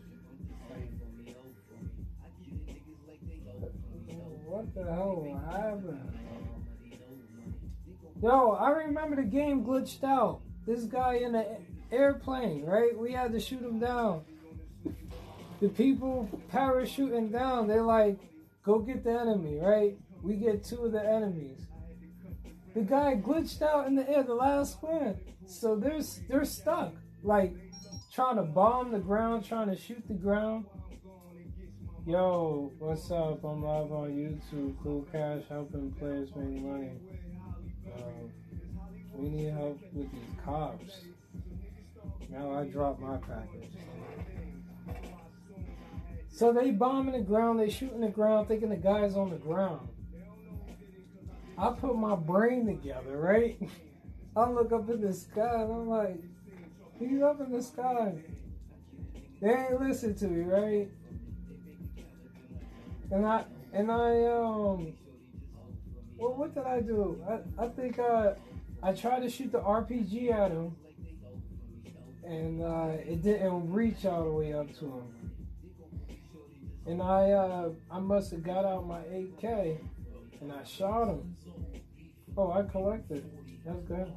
What 4.47 4.75
the 4.75 4.85
hell 4.85 5.41
happened? 5.51 6.13
Yo, 8.23 8.51
I 8.51 8.71
remember 8.71 9.17
the 9.17 9.23
game 9.23 9.65
glitched 9.65 10.05
out. 10.05 10.43
This 10.67 10.85
guy 10.85 11.15
in 11.15 11.33
the 11.33 11.47
airplane, 11.91 12.67
right? 12.67 12.95
We 12.97 13.13
had 13.13 13.33
to 13.33 13.41
shoot 13.41 13.63
him 13.63 13.79
down. 13.79 14.23
The 15.63 15.69
people 15.71 16.29
parachuting 16.53 17.33
down, 17.33 17.69
they're 17.69 17.81
like, 17.81 18.19
go 18.65 18.79
get 18.79 19.05
the 19.05 19.13
enemy, 19.13 19.59
right? 19.61 19.97
We 20.23 20.37
get 20.37 20.65
two 20.65 20.85
of 20.85 20.93
the 20.93 21.05
enemies. 21.05 21.61
The 22.75 22.81
guy 22.81 23.21
glitched 23.23 23.63
out 23.63 23.87
in 23.87 23.95
the 23.95 24.09
air, 24.09 24.23
the 24.23 24.35
last 24.35 24.83
one. 24.83 25.17
So 25.47 25.77
they're, 25.77 26.01
they're 26.29 26.45
stuck. 26.45 26.93
Like, 27.23 27.55
trying 28.13 28.37
to 28.37 28.43
bomb 28.43 28.91
the 28.91 28.99
ground, 28.99 29.45
trying 29.45 29.69
to 29.69 29.77
shoot 29.77 30.03
the 30.09 30.15
ground. 30.15 30.67
Yo, 32.07 32.73
what's 32.79 33.11
up? 33.11 33.45
I'm 33.45 33.63
live 33.63 33.93
on 33.93 34.11
YouTube. 34.11 34.75
Cool 34.83 35.07
Cash 35.11 35.43
helping 35.49 35.91
players 35.93 36.29
make 36.37 36.63
money. 36.63 36.93
Um, 37.97 38.31
we 39.15 39.29
need 39.29 39.53
help 39.55 39.81
with 39.93 40.11
these 40.11 40.37
cops. 40.45 41.01
Now 42.29 42.53
I 42.53 42.65
drop 42.65 42.99
my 42.99 43.17
package. 43.17 43.73
So 46.35 46.53
they 46.53 46.73
bombing 46.73 47.13
the 47.13 47.21
ground, 47.21 47.61
they 47.61 47.71
shooting 47.71 48.01
the 48.01 48.09
ground, 48.09 48.49
thinking 48.49 48.69
the 48.69 48.77
guy's 48.77 49.17
on 49.17 49.31
the 49.31 49.37
ground. 49.37 49.89
I 51.57 51.71
put 51.71 51.97
my 51.97 52.17
brain 52.17 52.67
together, 52.67 53.17
right? 53.17 53.57
I 54.37 54.51
look 54.51 54.73
up 54.73 54.91
in 54.91 55.01
the 55.01 55.13
sky 55.13 55.63
and 55.63 55.73
I'm 55.73 55.89
like, 55.89 56.21
he's 56.99 57.23
up 57.23 57.41
in 57.41 57.53
the 57.53 57.63
sky. 57.63 58.15
They 59.41 59.49
ain't 59.49 59.81
listen 59.81 60.17
to 60.17 60.27
me, 60.27 60.43
right? 60.43 60.89
And 63.13 63.25
I 63.25 63.45
and 63.73 63.93
I 63.93 64.25
um 64.25 64.93
well 66.17 66.35
what 66.35 66.53
did 66.53 66.65
I 66.65 66.81
do? 66.81 67.23
I, 67.29 67.65
I 67.65 67.69
think 67.69 68.01
I 68.01 68.35
I 68.83 68.93
tried 68.93 69.21
to 69.21 69.31
shoot 69.31 69.53
the 69.53 69.61
RPG 69.61 70.33
at 70.33 70.51
him 70.51 70.75
and 72.27 72.61
uh, 72.61 72.97
it 73.07 73.23
didn't 73.23 73.71
reach 73.71 74.05
all 74.05 74.25
the 74.25 74.31
way 74.31 74.53
up 74.53 74.77
to 74.81 74.87
him. 74.87 75.24
And 76.87 77.01
I 77.01 77.31
uh, 77.31 77.71
I 77.91 77.99
must 77.99 78.31
have 78.33 78.43
got 78.43 78.65
out 78.65 78.87
my 78.87 79.01
8K 79.01 79.79
and 80.41 80.53
I 80.53 80.63
shot 80.65 81.09
him. 81.09 81.35
Oh, 82.37 82.53
I 82.53 82.63
collected. 82.63 83.25
That's 83.65 83.83
good. 83.85 84.13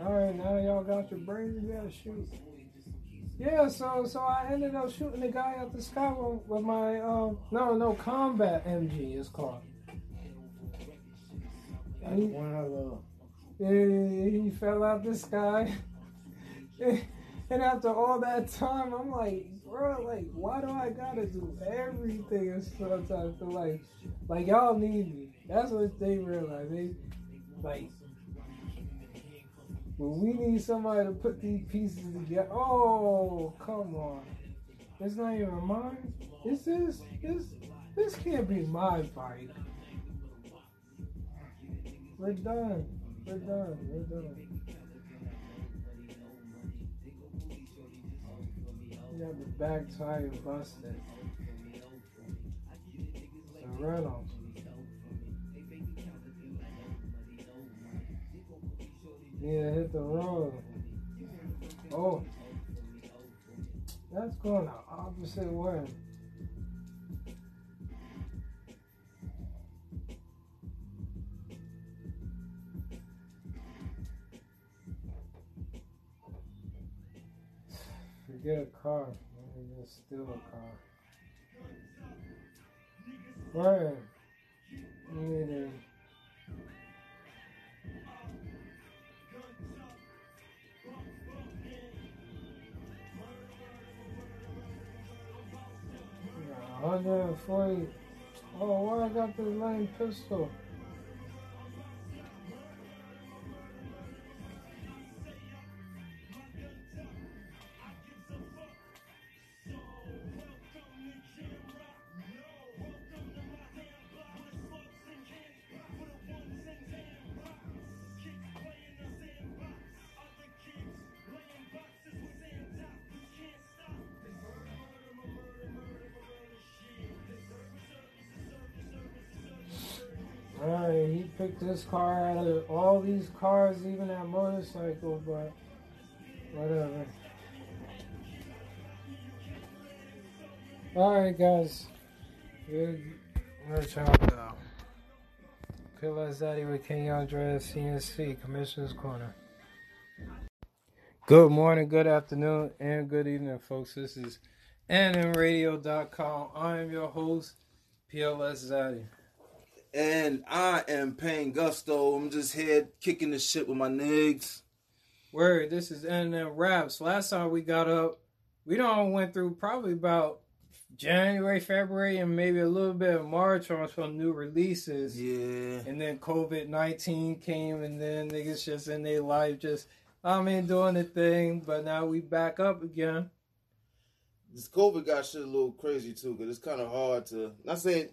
All 0.00 0.12
right, 0.12 0.34
now 0.34 0.56
y'all 0.56 0.82
got 0.82 1.10
your 1.10 1.20
brains. 1.20 1.62
You 1.62 1.72
gotta 1.72 1.90
shoot. 1.90 2.28
Yeah, 3.38 3.68
so 3.68 4.04
so 4.04 4.20
I 4.20 4.48
ended 4.52 4.74
up 4.74 4.90
shooting 4.90 5.20
the 5.20 5.28
guy 5.28 5.56
out 5.58 5.72
the 5.72 5.80
sky 5.80 6.12
with, 6.12 6.46
with 6.48 6.62
my 6.62 7.00
um 7.00 7.38
no 7.52 7.74
no 7.74 7.94
combat 7.94 8.66
MG 8.66 9.18
is 9.18 9.28
called. 9.28 9.62
That's 12.02 12.20
one 12.20 12.54
of 12.54 12.70
the. 12.70 12.98
Yeah, 13.60 14.30
he 14.30 14.50
fell 14.50 14.82
out 14.82 15.04
the 15.04 15.14
sky. 15.14 15.72
and 16.80 17.62
after 17.62 17.88
all 17.88 18.20
that 18.20 18.48
time, 18.48 18.94
I'm 18.94 19.10
like, 19.10 19.46
bro, 19.68 20.02
like, 20.02 20.26
why 20.34 20.60
do 20.60 20.70
I 20.70 20.90
gotta 20.90 21.26
do 21.26 21.56
everything? 21.66 22.62
Sometimes 22.78 23.38
feel 23.38 23.50
like, 23.50 23.82
like 24.28 24.46
y'all 24.46 24.78
need 24.78 25.14
me. 25.14 25.28
That's 25.48 25.70
what 25.70 25.98
they 25.98 26.18
realize. 26.18 26.68
They 26.70 26.90
like 27.62 27.90
when 29.96 30.20
we 30.20 30.32
need 30.32 30.62
somebody 30.62 31.04
to 31.06 31.12
put 31.12 31.40
these 31.40 31.62
pieces 31.70 32.12
together. 32.12 32.48
Oh, 32.52 33.54
come 33.58 33.94
on! 33.94 34.22
It's 35.00 35.16
not 35.16 35.34
even 35.34 35.66
mine. 35.66 36.12
This 36.44 36.66
is 36.66 37.02
this 37.22 37.44
this 37.96 38.14
can't 38.14 38.48
be 38.48 38.62
my 38.62 39.02
bike. 39.02 39.50
We're 42.18 42.32
done. 42.32 42.86
We're 43.26 43.38
done. 43.38 43.78
We're 43.88 44.20
done. 44.20 44.57
You 49.18 49.24
got 49.24 49.38
the 49.38 49.50
back 49.64 49.82
tire 49.98 50.30
busted. 50.44 50.94
It's 52.94 53.64
a 53.64 53.84
Reynolds. 53.84 54.32
Yeah, 59.40 59.70
hit 59.70 59.92
the 59.92 60.00
road. 60.00 60.52
Oh. 61.92 62.22
That's 64.12 64.36
going 64.36 64.66
the 64.66 64.72
opposite 64.88 65.52
way. 65.52 65.80
Forget 78.40 78.58
a 78.62 78.82
car. 78.82 79.06
Maybe 79.56 79.68
just 79.80 79.96
steal 80.06 80.22
a 80.22 80.26
car. 80.26 80.70
Where? 83.52 83.94
Hundred 96.80 97.20
and 97.20 97.38
forty. 97.40 97.88
Oh, 98.60 98.82
where 98.82 99.04
I 99.04 99.08
got 99.08 99.36
this 99.36 99.46
lame 99.46 99.88
pistol? 99.98 100.48
He 130.92 131.30
picked 131.36 131.60
this 131.60 131.84
car 131.84 132.30
out 132.30 132.46
of 132.46 132.70
all 132.70 133.00
these 133.00 133.30
cars, 133.38 133.78
even 133.86 134.08
that 134.08 134.26
motorcycle, 134.26 135.22
but 135.26 135.52
whatever. 136.54 137.06
Alright, 140.96 141.38
guys. 141.38 141.86
Good. 142.68 143.02
Let 143.70 143.94
y'all 143.94 144.14
go. 144.26 144.52
Pillow 146.00 146.28
Zaddy 146.30 146.70
with 146.70 146.84
King 146.84 147.06
CNC, 147.06 148.40
Commissioner's 148.40 148.92
Corner. 148.92 149.34
Good 151.26 151.50
morning, 151.50 151.88
good 151.88 152.06
afternoon, 152.06 152.70
and 152.80 153.08
good 153.08 153.26
evening, 153.26 153.58
folks. 153.58 153.94
This 153.94 154.16
is 154.16 154.38
NMRadio.com. 154.88 156.48
I 156.54 156.78
am 156.78 156.90
your 156.90 157.08
host, 157.08 157.56
PLS 158.12 158.70
Zaddy. 158.70 159.04
And 159.94 160.44
I 160.46 160.84
am 160.86 161.12
Pain 161.14 161.52
Gusto. 161.52 162.14
I'm 162.14 162.30
just 162.30 162.54
here 162.54 162.88
kicking 163.00 163.30
the 163.30 163.38
shit 163.38 163.66
with 163.66 163.78
my 163.78 163.88
niggas. 163.88 164.60
Word, 165.32 165.70
this 165.70 165.90
is 165.90 166.04
NM 166.04 166.52
Raps. 166.56 167.00
Last 167.00 167.30
time 167.30 167.50
we 167.50 167.62
got 167.62 167.88
up, 167.88 168.18
we 168.66 168.76
don't 168.76 169.12
went 169.12 169.32
through 169.32 169.54
probably 169.54 169.92
about 169.92 170.40
January, 170.96 171.60
February, 171.60 172.18
and 172.18 172.36
maybe 172.36 172.60
a 172.60 172.68
little 172.68 172.92
bit 172.92 173.14
of 173.14 173.26
March 173.26 173.70
on 173.70 173.88
some 173.88 174.18
new 174.18 174.32
releases. 174.32 175.20
Yeah. 175.20 175.80
And 175.86 175.98
then 175.98 176.18
COVID 176.18 176.68
19 176.68 177.40
came, 177.40 177.82
and 177.82 177.98
then 177.98 178.30
niggas 178.30 178.64
just 178.64 178.88
in 178.88 179.02
their 179.02 179.22
life 179.22 179.58
just, 179.58 179.88
I 180.22 180.42
mean, 180.42 180.66
doing 180.66 180.94
the 180.94 181.04
thing, 181.04 181.60
but 181.60 181.84
now 181.84 182.04
we 182.04 182.20
back 182.20 182.60
up 182.60 182.82
again. 182.82 183.30
This 184.52 184.68
COVID 184.68 185.06
got 185.06 185.24
shit 185.24 185.42
a 185.42 185.46
little 185.46 185.72
crazy 185.72 186.12
too, 186.12 186.34
because 186.34 186.50
it's 186.56 186.64
kind 186.64 186.80
of 186.80 186.90
hard 186.90 187.24
to. 187.26 187.52
Not 187.64 187.78
saying. 187.78 188.08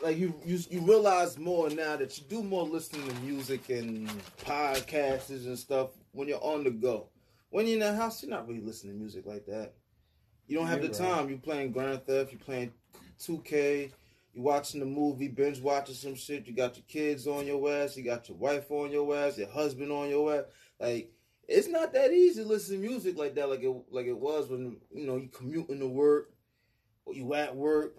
Like 0.00 0.16
you, 0.16 0.34
you, 0.44 0.58
you 0.70 0.80
realize 0.80 1.38
more 1.38 1.68
now 1.70 1.96
that 1.96 2.16
you 2.18 2.24
do 2.28 2.42
more 2.42 2.62
listening 2.62 3.08
to 3.08 3.14
music 3.16 3.68
and 3.68 4.08
podcasts 4.44 5.30
and 5.30 5.58
stuff 5.58 5.90
when 6.12 6.28
you're 6.28 6.42
on 6.42 6.62
the 6.64 6.70
go. 6.70 7.08
When 7.50 7.66
you're 7.66 7.74
in 7.74 7.80
the 7.80 7.94
house, 7.94 8.22
you're 8.22 8.30
not 8.30 8.46
really 8.46 8.60
listening 8.60 8.94
to 8.94 8.98
music 8.98 9.26
like 9.26 9.46
that. 9.46 9.74
You 10.46 10.56
don't 10.56 10.66
have 10.66 10.82
You're 10.82 10.92
the 10.92 10.98
right. 11.02 11.14
time. 11.16 11.28
You're 11.28 11.38
playing 11.38 11.72
Grand 11.72 12.06
Theft, 12.06 12.32
You're 12.32 12.40
playing 12.40 12.72
2K, 13.20 13.90
You're 14.32 14.44
watching 14.44 14.80
the 14.80 14.86
movie, 14.86 15.28
binge 15.28 15.60
watching 15.60 15.94
some 15.94 16.14
shit. 16.14 16.46
You 16.46 16.54
got 16.54 16.76
your 16.76 16.84
kids 16.86 17.26
on 17.26 17.46
your 17.46 17.70
ass, 17.70 17.96
you 17.96 18.04
got 18.04 18.28
your 18.28 18.38
wife 18.38 18.70
on 18.70 18.90
your 18.90 19.14
ass, 19.16 19.36
your 19.36 19.50
husband 19.50 19.90
on 19.90 20.08
your 20.08 20.34
ass. 20.34 20.44
Like 20.78 21.12
it's 21.48 21.68
not 21.68 21.92
that 21.94 22.12
easy 22.12 22.42
to 22.42 22.48
listen 22.48 22.80
to 22.80 22.88
music 22.88 23.18
like 23.18 23.34
that, 23.34 23.48
like 23.48 23.62
it 23.62 23.74
like 23.90 24.06
it 24.06 24.18
was 24.18 24.48
when 24.48 24.76
you 24.94 25.06
know 25.06 25.16
you 25.16 25.28
commuting 25.28 25.80
to 25.80 25.86
work 25.88 26.30
or 27.04 27.14
you 27.14 27.34
at 27.34 27.56
work, 27.56 27.96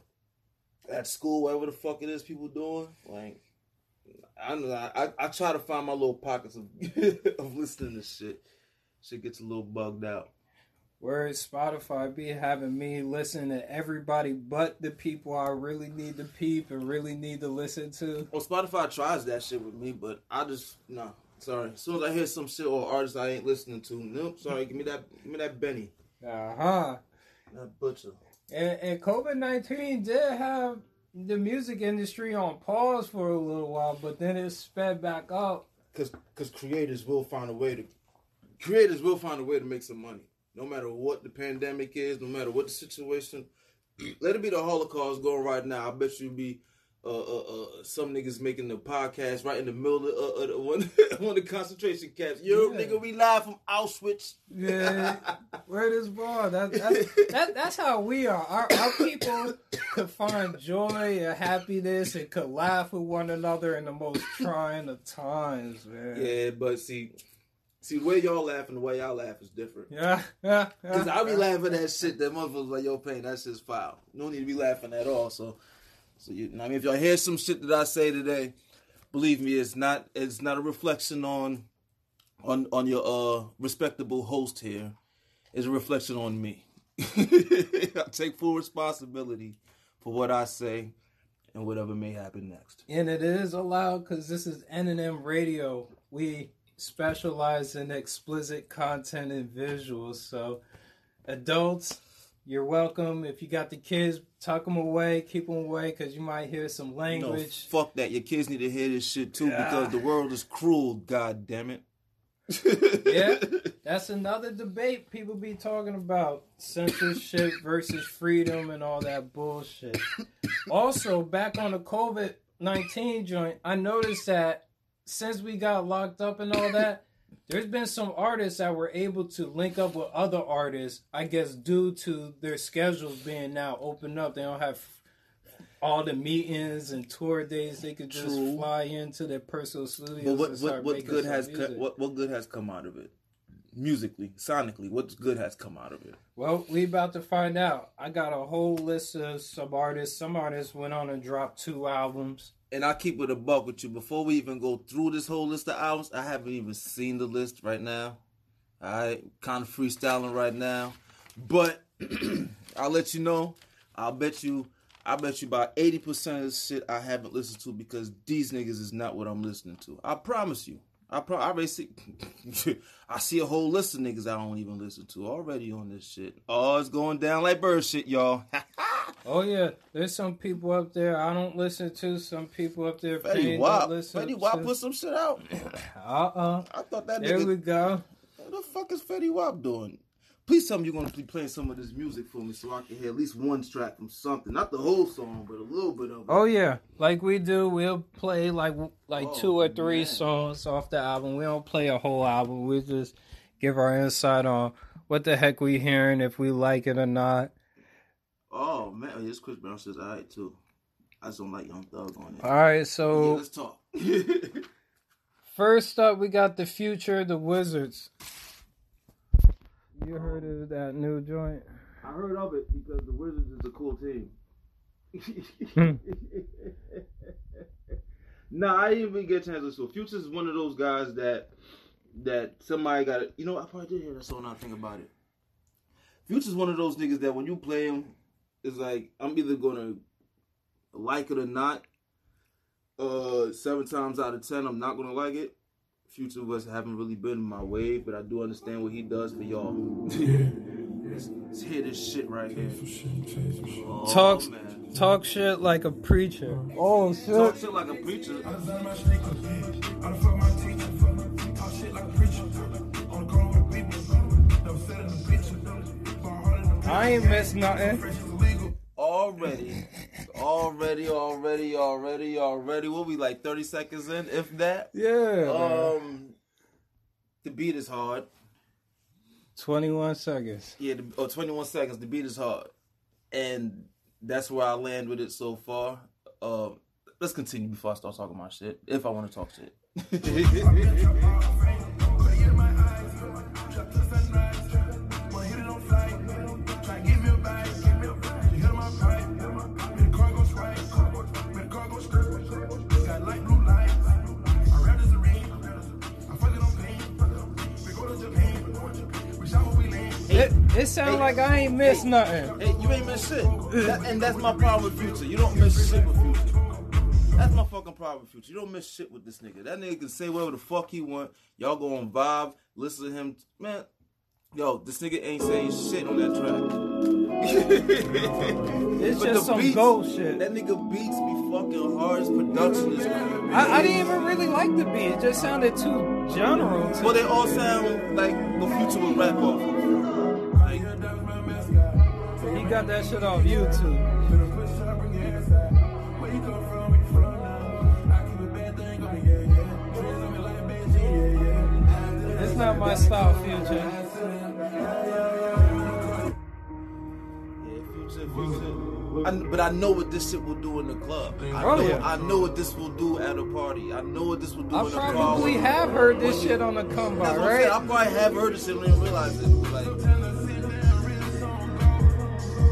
at 0.91 1.07
school, 1.07 1.43
whatever 1.43 1.65
the 1.67 1.71
fuck 1.71 2.01
it 2.01 2.09
is 2.09 2.23
people 2.23 2.47
doing. 2.47 2.87
Like 3.05 3.39
I 4.41 4.49
don't 4.49 4.67
know, 4.67 4.73
I, 4.73 5.09
I 5.17 5.27
try 5.27 5.51
to 5.51 5.59
find 5.59 5.85
my 5.85 5.93
little 5.93 6.13
pockets 6.13 6.55
of 6.55 6.65
of 7.39 7.55
listening 7.55 7.95
to 7.95 8.03
shit. 8.03 8.41
Shit 9.01 9.23
gets 9.23 9.39
a 9.39 9.43
little 9.43 9.63
bugged 9.63 10.05
out. 10.05 10.29
Where 10.99 11.29
Spotify 11.29 12.13
be 12.13 12.27
having 12.27 12.77
me 12.77 13.01
listen 13.01 13.49
to 13.49 13.71
everybody 13.71 14.33
but 14.33 14.81
the 14.81 14.91
people 14.91 15.33
I 15.35 15.47
really 15.49 15.89
need 15.89 16.17
to 16.17 16.25
peep 16.25 16.71
and 16.71 16.87
really 16.87 17.15
need 17.15 17.39
to 17.39 17.47
listen 17.47 17.91
to. 17.91 18.27
Well, 18.31 18.41
Spotify 18.41 18.93
tries 18.93 19.23
that 19.25 19.41
shit 19.41 19.61
with 19.61 19.75
me, 19.75 19.93
but 19.93 20.21
I 20.29 20.43
just 20.43 20.77
no. 20.89 21.13
Sorry. 21.39 21.71
As 21.71 21.81
soon 21.81 22.03
as 22.03 22.09
I 22.09 22.13
hear 22.13 22.25
some 22.25 22.47
shit 22.47 22.65
or 22.65 22.91
artist 22.91 23.15
I 23.15 23.29
ain't 23.29 23.45
listening 23.45 23.79
to, 23.81 24.03
nope. 24.03 24.39
Sorry. 24.39 24.65
Give 24.65 24.75
me 24.75 24.83
that. 24.83 25.03
Give 25.23 25.31
me 25.31 25.37
that 25.37 25.59
Benny. 25.59 25.89
Uh 26.25 26.55
huh. 26.55 26.97
That 27.53 27.79
butcher. 27.79 28.11
And, 28.51 28.79
and 28.81 29.01
COVID 29.01 29.35
19 29.35 30.03
did 30.03 30.31
have 30.33 30.77
the 31.13 31.37
music 31.37 31.81
industry 31.81 32.35
on 32.35 32.57
pause 32.59 33.07
for 33.07 33.29
a 33.29 33.37
little 33.37 33.71
while, 33.71 33.97
but 34.01 34.19
then 34.19 34.37
it 34.37 34.49
sped 34.51 35.01
back 35.01 35.31
up. 35.31 35.67
Cause, 35.93 36.11
cause 36.35 36.49
creators 36.49 37.05
will 37.05 37.23
find 37.23 37.49
a 37.49 37.53
way 37.53 37.75
to. 37.75 37.85
Creators 38.61 39.01
will 39.01 39.17
find 39.17 39.39
a 39.39 39.43
way 39.43 39.59
to 39.59 39.65
make 39.65 39.83
some 39.83 40.01
money, 40.01 40.21
no 40.55 40.65
matter 40.65 40.89
what 40.89 41.23
the 41.23 41.29
pandemic 41.29 41.93
is, 41.95 42.21
no 42.21 42.27
matter 42.27 42.51
what 42.51 42.67
the 42.67 42.71
situation. 42.73 43.45
Let 44.19 44.35
it 44.35 44.41
be 44.41 44.49
the 44.49 44.61
Holocaust 44.61 45.23
going 45.23 45.43
right 45.43 45.65
now. 45.65 45.87
I 45.87 45.91
bet 45.91 46.19
you 46.19 46.29
be. 46.29 46.61
Uh, 47.05 47.09
uh, 47.17 47.39
uh, 47.63 47.65
some 47.83 48.13
niggas 48.13 48.41
making 48.41 48.67
the 48.67 48.75
podcast 48.75 49.45
right 49.45 49.57
in 49.57 49.65
the 49.65 49.71
middle 49.71 50.05
of 50.05 50.37
uh, 50.43 50.45
the- 50.47 50.59
one, 50.59 50.81
one 51.19 51.29
of 51.37 51.43
the 51.43 51.49
concentration 51.49 52.11
camps. 52.15 52.41
Yo, 52.43 52.73
Yeah. 52.73 52.77
nigga, 52.81 52.99
we 52.99 53.13
live 53.13 53.45
from 53.45 53.55
Auschwitz. 53.69 54.33
Yeah, 54.53 55.15
where 55.67 55.89
this 55.89 56.09
ball? 56.09 56.49
That, 56.49 56.73
that's 56.73 57.15
that, 57.31 57.55
that's 57.55 57.77
how 57.77 58.01
we 58.01 58.27
are. 58.27 58.43
Our, 58.45 58.67
our 58.77 58.91
people 58.97 59.53
could 59.93 60.09
find 60.21 60.59
joy 60.59 61.19
and 61.25 61.37
happiness 61.37 62.15
and 62.15 62.29
could 62.29 62.49
laugh 62.49 62.91
with 62.91 63.03
one 63.03 63.29
another 63.29 63.77
in 63.77 63.85
the 63.85 63.93
most 63.93 64.21
trying 64.35 64.89
of 64.89 65.01
times, 65.05 65.85
man. 65.85 66.17
Yeah, 66.21 66.49
but 66.49 66.79
see, 66.81 67.13
see 67.79 67.99
the 67.99 68.03
way 68.05 68.19
y'all 68.19 68.43
laugh 68.43 68.67
and 68.67 68.75
the 68.75 68.81
way 68.81 68.97
y'all 68.97 69.15
laugh 69.15 69.41
is 69.41 69.49
different. 69.51 69.87
Yeah, 69.91 70.21
yeah. 70.43 70.67
Cause 70.85 71.07
I 71.07 71.23
be 71.23 71.37
laughing 71.37 71.73
at 71.75 71.91
shit 71.91 72.19
that 72.19 72.33
motherfuckers 72.33 72.69
like, 72.69 72.83
yo, 72.83 72.97
pain, 72.97 73.21
that's 73.21 73.45
just 73.45 73.65
foul. 73.65 74.03
No 74.13 74.27
need 74.27 74.41
to 74.41 74.45
be 74.45 74.53
laughing 74.53 74.91
at 74.91 75.07
all. 75.07 75.29
So, 75.29 75.55
so 76.19 76.33
you, 76.33 76.51
I 76.55 76.67
mean, 76.67 76.73
if 76.73 76.83
y'all 76.83 76.95
hear 76.95 77.15
some 77.15 77.37
shit 77.37 77.61
that 77.65 77.73
I 77.73 77.85
say 77.85 78.11
today, 78.11 78.53
believe 79.13 79.39
me, 79.39 79.53
it's 79.53 79.75
not, 79.75 80.07
it's 80.13 80.41
not 80.41 80.57
a 80.57 80.61
reflection 80.61 81.23
on, 81.23 81.63
on, 82.43 82.67
on 82.71 82.87
your 82.87 83.03
uh 83.05 83.45
respectable 83.57 84.23
host 84.23 84.59
here. 84.59 84.91
It's 85.53 85.65
a 85.65 85.71
reflection 85.71 86.17
on 86.17 86.39
me. 86.39 86.65
I 86.99 88.03
take 88.11 88.37
full 88.37 88.55
responsibility 88.55 89.55
for 90.01 90.11
what 90.11 90.29
I 90.29 90.43
say 90.43 90.91
and 91.53 91.65
whatever 91.65 91.95
may 91.95 92.11
happen 92.11 92.49
next. 92.49 92.83
And 92.89 93.09
it 93.09 93.21
is 93.21 93.53
allowed 93.53 93.99
because 93.99 94.27
this 94.27 94.45
is 94.45 94.65
N&M 94.69 95.23
Radio. 95.23 95.87
We 96.11 96.51
specialize 96.75 97.75
in 97.75 97.91
explicit 97.91 98.67
content 98.67 99.31
and 99.31 99.49
visuals. 99.49 100.17
So, 100.17 100.61
adults, 101.25 102.01
you're 102.45 102.65
welcome. 102.65 103.25
If 103.25 103.41
you 103.41 103.47
got 103.47 103.69
the 103.69 103.77
kids, 103.77 104.19
tuck 104.39 104.65
them 104.65 104.77
away, 104.77 105.21
keep 105.21 105.47
them 105.47 105.57
away 105.57 105.91
because 105.91 106.15
you 106.15 106.21
might 106.21 106.49
hear 106.49 106.67
some 106.69 106.95
language. 106.95 107.67
No, 107.71 107.79
fuck 107.79 107.93
that. 107.95 108.11
Your 108.11 108.21
kids 108.21 108.49
need 108.49 108.57
to 108.59 108.69
hear 108.69 108.89
this 108.89 109.05
shit 109.09 109.33
too 109.33 109.47
Yeah. 109.49 109.65
because 109.65 109.89
the 109.89 109.99
world 109.99 110.31
is 110.31 110.43
cruel. 110.43 110.95
God 110.95 111.45
damn 111.47 111.69
it. 111.69 111.83
Yeah. 113.05 113.37
That's 113.83 114.09
another 114.09 114.51
debate 114.51 115.09
people 115.09 115.35
be 115.35 115.55
talking 115.55 115.95
about 115.95 116.43
censorship 116.57 117.53
versus 117.63 118.05
freedom 118.05 118.69
and 118.69 118.83
all 118.83 119.01
that 119.01 119.33
bullshit. 119.33 119.97
Also, 120.69 121.21
back 121.23 121.57
on 121.57 121.71
the 121.71 121.79
COVID 121.79 122.35
19 122.59 123.25
joint, 123.25 123.57
I 123.63 123.75
noticed 123.75 124.25
that 124.27 124.65
since 125.05 125.41
we 125.41 125.57
got 125.57 125.87
locked 125.87 126.21
up 126.21 126.39
and 126.39 126.53
all 126.53 126.71
that, 126.71 127.03
there's 127.49 127.65
been 127.65 127.87
some 127.87 128.13
artists 128.15 128.59
that 128.59 128.75
were 128.75 128.91
able 128.93 129.25
to 129.25 129.47
link 129.47 129.79
up 129.79 129.95
with 129.95 130.07
other 130.13 130.37
artists, 130.37 131.01
I 131.11 131.25
guess, 131.25 131.53
due 131.53 131.93
to 131.93 132.33
their 132.41 132.57
schedules 132.57 133.17
being 133.19 133.53
now 133.53 133.77
open 133.81 134.17
up. 134.19 134.35
They 134.35 134.43
don't 134.43 134.59
have 134.59 134.79
all 135.81 136.03
the 136.03 136.13
meetings 136.13 136.91
and 136.91 137.09
tour 137.09 137.43
days. 137.43 137.81
They 137.81 137.95
could 137.95 138.09
just 138.09 138.27
True. 138.27 138.55
fly 138.55 138.83
into 138.83 139.25
their 139.25 139.39
personal 139.39 139.87
studios. 139.87 140.25
But 140.25 140.35
what 140.35 140.59
what, 140.59 140.83
what 140.83 141.05
good 141.05 141.25
has 141.25 141.47
co- 141.47 141.73
what 141.73 141.97
what 141.97 142.15
good 142.15 142.29
has 142.29 142.45
come 142.45 142.69
out 142.69 142.85
of 142.85 142.97
it? 142.97 143.11
Musically, 143.75 144.31
sonically, 144.35 144.89
what 144.89 145.15
good 145.19 145.37
has 145.37 145.55
come 145.55 145.77
out 145.77 145.93
of 145.93 146.01
it? 146.01 146.15
Well, 146.35 146.65
we 146.69 146.83
about 146.83 147.13
to 147.13 147.21
find 147.21 147.57
out. 147.57 147.91
I 147.97 148.09
got 148.09 148.33
a 148.33 148.45
whole 148.45 148.75
list 148.75 149.15
of 149.15 149.41
some 149.41 149.73
artists. 149.73 150.17
Some 150.17 150.35
artists 150.35 150.75
went 150.75 150.93
on 150.93 151.09
and 151.09 151.21
dropped 151.21 151.63
two 151.63 151.87
albums. 151.87 152.53
And 152.71 152.85
I 152.85 152.93
keep 152.93 153.19
it 153.19 153.31
a 153.31 153.35
buck 153.35 153.65
with 153.65 153.83
you. 153.83 153.89
Before 153.89 154.23
we 154.23 154.35
even 154.35 154.59
go 154.59 154.77
through 154.77 155.11
this 155.11 155.27
whole 155.27 155.47
list 155.47 155.67
of 155.67 155.75
albums, 155.75 156.11
I 156.13 156.21
haven't 156.21 156.51
even 156.51 156.73
seen 156.73 157.17
the 157.17 157.25
list 157.25 157.61
right 157.63 157.81
now. 157.81 158.17
I 158.81 159.21
kind 159.41 159.63
of 159.63 159.69
freestyling 159.69 160.33
right 160.33 160.53
now, 160.53 160.93
but 161.35 161.83
I'll 162.77 162.89
let 162.89 163.13
you 163.13 163.19
know. 163.19 163.55
I'll 163.95 164.11
bet 164.13 164.43
you. 164.43 164.67
I 165.05 165.15
bet 165.15 165.41
you 165.41 165.47
about 165.47 165.73
eighty 165.75 165.97
percent 165.97 166.37
of 166.37 166.43
the 166.45 166.51
shit 166.51 166.83
I 166.87 166.99
haven't 166.99 167.33
listened 167.33 167.59
to 167.61 167.73
because 167.73 168.11
these 168.25 168.51
niggas 168.51 168.79
is 168.79 168.93
not 168.93 169.15
what 169.15 169.27
I'm 169.27 169.41
listening 169.41 169.75
to. 169.85 169.99
I 170.03 170.15
promise 170.15 170.67
you. 170.67 170.79
I 171.09 171.19
pro- 171.21 171.37
I 171.37 171.47
already 171.47 171.67
see. 171.67 171.89
I 173.09 173.17
see 173.17 173.39
a 173.39 173.45
whole 173.45 173.69
list 173.71 173.95
of 173.95 174.01
niggas 174.01 174.27
I 174.27 174.35
don't 174.35 174.57
even 174.59 174.77
listen 174.77 175.05
to 175.07 175.27
already 175.27 175.71
on 175.71 175.89
this 175.89 176.07
shit. 176.07 176.37
Oh, 176.47 176.77
it's 176.77 176.89
going 176.89 177.17
down 177.17 177.41
like 177.43 177.59
bird 177.61 177.83
shit, 177.83 178.07
y'all. 178.07 178.43
Oh 179.25 179.41
yeah, 179.41 179.71
there's 179.91 180.15
some 180.15 180.35
people 180.35 180.71
up 180.71 180.93
there 180.93 181.17
I 181.17 181.33
don't 181.33 181.55
listen 181.57 181.93
to. 181.95 182.17
Some 182.19 182.45
people 182.47 182.85
up 182.85 183.01
there 183.01 183.19
Fetty 183.19 183.57
Wap. 183.59 183.89
Fetty 183.89 184.37
Wap 184.37 184.61
put 184.63 184.77
some 184.77 184.93
shit 184.93 185.13
out. 185.13 185.41
Uh 185.97 186.09
uh 186.35 186.63
I 186.73 186.81
thought 186.83 187.05
that 187.07 187.21
There 187.21 187.37
nigga. 187.39 187.45
we 187.47 187.55
go. 187.57 188.01
What 188.37 188.51
the 188.51 188.61
fuck 188.71 188.91
is 188.91 189.01
Fetty 189.01 189.31
Wap 189.31 189.61
doing? 189.61 189.97
Please 190.49 190.67
tell 190.67 190.79
me 190.79 190.85
you're 190.85 190.93
gonna 190.95 191.13
be 191.15 191.21
playing 191.21 191.47
some 191.47 191.69
of 191.69 191.77
this 191.77 191.91
music 191.91 192.27
for 192.27 192.39
me 192.39 192.53
so 192.53 192.73
I 192.73 192.81
can 192.81 192.97
hear 192.97 193.09
at 193.09 193.15
least 193.15 193.35
one 193.35 193.61
track 193.61 193.97
from 193.97 194.09
something. 194.09 194.51
Not 194.51 194.71
the 194.71 194.79
whole 194.79 195.05
song, 195.05 195.45
but 195.47 195.57
a 195.59 195.61
little 195.61 195.91
bit 195.91 196.09
of 196.09 196.21
it. 196.21 196.25
Oh 196.27 196.45
yeah, 196.45 196.77
like 196.97 197.21
we 197.21 197.37
do. 197.37 197.69
We'll 197.69 197.99
play 198.17 198.49
like 198.49 198.73
like 199.07 199.27
Oh, 199.27 199.39
two 199.39 199.59
or 199.59 199.69
three 199.69 199.99
man. 199.99 200.05
songs 200.07 200.65
off 200.65 200.89
the 200.89 200.97
album. 200.97 201.35
We 201.35 201.43
don't 201.43 201.63
play 201.67 201.89
a 201.89 201.99
whole 201.99 202.25
album. 202.25 202.65
We 202.65 202.81
just 202.81 203.15
give 203.61 203.77
our 203.77 203.95
insight 203.99 204.47
on 204.47 204.73
what 205.05 205.23
the 205.23 205.37
heck 205.37 205.61
we 205.61 205.77
hearing, 205.77 206.19
if 206.19 206.39
we 206.39 206.49
like 206.49 206.87
it 206.87 206.97
or 206.97 207.05
not. 207.05 207.51
Oh 208.51 208.89
man, 208.89 209.11
oh, 209.17 209.21
yes, 209.21 209.37
Chris 209.37 209.57
Brown 209.57 209.77
says 209.77 209.97
alright 209.97 210.31
too. 210.31 210.55
I 211.21 211.27
just 211.27 211.37
don't 211.37 211.51
like 211.51 211.67
Young 211.67 211.83
Thug 211.83 212.17
on 212.17 212.37
it. 212.39 212.43
All 212.43 212.49
right, 212.49 212.77
yeah, 212.77 212.83
so 212.85 213.35
let's 213.35 213.49
talk. 213.49 213.77
First 215.55 215.99
up, 215.99 216.17
we 216.17 216.27
got 216.27 216.57
the 216.57 216.65
future, 216.65 217.23
the 217.23 217.37
Wizards. 217.37 218.09
You 220.05 220.15
heard 220.15 220.43
of 220.43 220.69
that 220.69 220.95
new 220.95 221.21
joint? 221.21 221.63
I 222.03 222.11
heard 222.11 222.37
of 222.37 222.53
it 222.53 222.71
because 222.73 223.05
the 223.05 223.11
Wizards 223.11 223.51
is 223.51 223.59
a 223.65 223.69
cool 223.69 223.95
team. 223.95 224.31
Nah, 228.51 228.81
I 228.81 228.89
didn't 228.89 229.09
even 229.09 229.27
get 229.27 229.43
a 229.43 229.45
chance 229.45 229.59
to 229.59 229.65
listen. 229.65 229.87
Future's 229.89 230.27
one 230.27 230.47
of 230.47 230.55
those 230.55 230.75
guys 230.75 231.13
that 231.15 231.49
that 232.23 232.55
somebody 232.59 233.05
got. 233.05 233.21
It. 233.21 233.33
You 233.37 233.45
know, 233.45 233.59
I 233.59 233.65
probably 233.65 233.87
did 233.87 234.01
hear 234.03 234.13
that 234.15 234.25
song. 234.25 234.43
Now 234.43 234.51
I 234.51 234.53
think 234.55 234.73
about 234.73 234.99
it. 234.99 235.09
Future's 236.27 236.47
is 236.47 236.55
one 236.55 236.69
of 236.69 236.77
those 236.77 236.95
niggas 236.95 237.19
that 237.19 237.35
when 237.35 237.45
you 237.45 237.55
play 237.55 237.87
him, 237.87 238.05
it's 238.63 238.77
like 238.77 239.11
I'm 239.19 239.37
either 239.37 239.55
gonna 239.55 239.93
like 240.93 241.29
it 241.29 241.37
or 241.37 241.45
not. 241.45 241.85
Uh, 242.97 243.51
seven 243.53 243.85
times 243.85 244.19
out 244.19 244.33
of 244.33 244.47
ten, 244.47 244.65
I'm 244.65 244.79
not 244.79 244.97
gonna 244.97 245.13
like 245.13 245.35
it. 245.35 245.55
Future 246.09 246.43
was 246.43 246.65
haven't 246.65 246.97
really 246.97 247.13
been 247.13 247.39
my 247.39 247.61
wave, 247.61 248.03
but 248.03 248.15
I 248.15 248.23
do 248.23 248.41
understand 248.41 248.81
what 248.81 248.91
he 248.91 249.03
does 249.03 249.31
for 249.31 249.43
y'all. 249.43 249.75
let's, 250.09 251.29
let's 251.45 251.61
hear 251.61 251.83
this 251.83 252.11
shit 252.11 252.27
right 252.27 252.49
here. 252.49 252.67
Oh, 253.85 254.11
Talks 254.11 254.47
man. 254.47 254.91
talk 254.95 255.23
shit 255.23 255.61
like 255.61 255.85
a 255.85 255.91
preacher. 255.91 256.59
Oh 256.75 257.13
shit. 257.13 257.27
Talk 257.27 257.53
shit. 257.53 257.61
shit 257.61 257.73
like 257.73 257.89
a 257.89 257.93
preacher. 257.93 258.41
I 266.85 267.09
ain't 267.11 267.29
missed 267.29 267.55
nothing. 267.55 268.03
Already, 268.97 269.85
already, 270.39 271.09
already, 271.09 271.75
already, 271.75 272.37
already. 272.37 272.87
What 272.87 273.05
we 273.05 273.15
like 273.17 273.43
thirty 273.43 273.63
seconds 273.63 274.09
in, 274.09 274.27
if 274.29 274.55
that. 274.57 274.89
Yeah. 274.93 275.45
man. 275.45 275.47
Um, 275.49 276.29
the 277.43 277.51
beat 277.51 277.75
is 277.75 277.87
hard. 277.87 278.25
21 279.57 280.15
seconds. 280.15 280.75
Yeah, 280.79 280.93
the, 280.95 281.03
oh, 281.17 281.27
21 281.27 281.65
seconds. 281.65 281.97
The 281.97 282.05
beat 282.05 282.25
is 282.25 282.37
hard, 282.37 282.67
and 283.31 283.85
that's 284.21 284.49
where 284.49 284.65
I 284.65 284.73
land 284.73 285.09
with 285.09 285.19
it 285.19 285.31
so 285.31 285.55
far. 285.55 285.99
Um, 286.41 286.79
let's 287.19 287.33
continue 287.33 287.67
before 287.67 287.91
I 287.91 287.95
start 287.95 288.15
talking 288.15 288.37
my 288.37 288.49
shit. 288.49 288.79
If 288.87 289.05
I 289.05 289.09
want 289.09 289.27
to 289.29 289.33
talk 289.33 289.49
shit. 289.53 289.75
It, 310.79 310.87
sounds 310.87 311.19
like 311.19 311.37
I 311.37 311.57
ain't 311.59 311.73
missed 311.75 312.05
nothing. 312.05 312.59
Hey, 312.59 312.75
you 312.81 312.91
ain't 312.91 313.05
miss 313.05 313.27
shit. 313.27 313.43
That, 313.43 314.01
and 314.05 314.21
that's 314.21 314.37
my 314.37 314.53
problem 314.53 314.83
with 314.85 314.99
Future. 314.99 315.25
You 315.25 315.37
don't 315.37 315.55
miss 315.57 315.89
shit 315.91 316.05
with 316.05 316.15
Future. 316.21 316.59
That's 317.37 317.53
my 317.53 317.63
fucking 317.65 317.93
problem 317.93 318.21
with 318.21 318.29
Future. 318.31 318.51
You 318.53 318.59
don't 318.59 318.71
miss 318.71 318.89
shit 318.89 319.11
with 319.11 319.25
this 319.25 319.39
nigga. 319.39 319.63
That 319.63 319.79
nigga 319.79 319.99
can 319.99 320.09
say 320.09 320.29
whatever 320.29 320.51
the 320.51 320.57
fuck 320.57 320.89
he 320.91 321.01
want. 321.01 321.31
Y'all 321.57 321.75
go 321.75 321.97
on 321.97 322.09
Vibe, 322.11 322.53
listen 322.75 323.05
to 323.05 323.11
him. 323.11 323.35
Man, 323.59 323.83
yo, 324.55 324.77
this 324.77 324.99
nigga 325.01 325.23
ain't 325.23 325.41
saying 325.41 325.71
shit 325.71 326.07
on 326.07 326.17
that 326.17 326.35
track. 326.39 326.89
It's 328.99 329.17
But 329.19 329.27
just 329.33 329.45
some 329.45 329.59
beats- 329.59 329.75
ghost 329.75 330.13
shit. 330.15 330.39
That 330.39 330.51
nigga 330.53 330.91
beats 330.91 331.15
be 331.15 331.51
fucking 331.51 331.97
hard. 331.97 332.19
His 332.19 332.29
production 332.29 332.91
is 332.93 333.05
I, 333.07 333.77
I 333.77 333.81
didn't 333.81 333.97
even 334.07 334.23
really 334.25 334.47
like 334.47 334.75
the 334.75 334.83
beat. 334.83 335.11
It 335.13 335.21
just 335.21 335.39
sounded 335.41 335.77
too 335.77 336.27
general. 336.35 336.91
To 336.93 337.03
Well, 337.03 337.13
they 337.13 337.23
all 337.23 337.47
sound 337.47 338.17
like 338.17 338.35
the 338.59 338.67
Future 338.67 338.99
would 339.05 339.17
rap 339.17 339.35
off 339.37 339.61
of. 339.61 339.67
Like, 339.69 339.75
He 339.77 339.78
got 342.69 342.87
that 342.87 343.05
shit 343.05 343.23
off 343.23 343.43
YouTube. 343.43 343.97
It's 352.41 352.55
not 352.55 352.77
my 352.77 352.95
style, 352.95 353.33
Future. 353.43 353.73
yeah, 353.73 354.09
Future, 357.93 358.27
Future. 358.33 358.75
I, 359.27 359.31
but 359.49 359.59
I 359.59 359.69
know 359.71 359.91
what 359.91 360.11
this 360.11 360.31
shit 360.31 360.41
will 360.43 360.55
do 360.55 360.79
in 360.79 360.87
the 360.87 360.95
club. 360.95 361.35
I 361.41 361.63
Oh, 361.63 361.75
know, 361.75 361.87
yeah. 361.87 361.99
I 362.05 362.15
know 362.17 362.39
what 362.39 362.55
this 362.55 362.73
will 362.75 362.89
do 362.89 363.19
at 363.19 363.37
a 363.37 363.43
party. 363.43 363.91
I 363.91 364.01
know 364.01 364.23
what 364.23 364.39
this 364.39 364.55
will 364.55 364.63
do 364.63 364.75
I 364.75 364.81
in 364.81 364.87
a 364.87 364.91
car. 364.91 365.11
probably 365.11 365.53
have 365.55 365.89
heard 365.91 366.19
this 366.21 366.41
shit 366.41 366.61
on 366.61 366.75
the 366.75 366.83
come 366.85 367.17
by, 367.19 367.25
That's 367.25 367.39
what 367.39 367.49
I'm 367.51 367.57
saying. 367.59 367.71
I 367.71 367.85
probably 367.85 368.13
have 368.19 368.33
heard 368.33 368.53
this 368.53 368.65
shit 368.65 368.75
and 368.77 368.85
didn't 368.85 369.01
realize 369.01 369.39
it. 369.39 369.47
Like, 369.47 370.48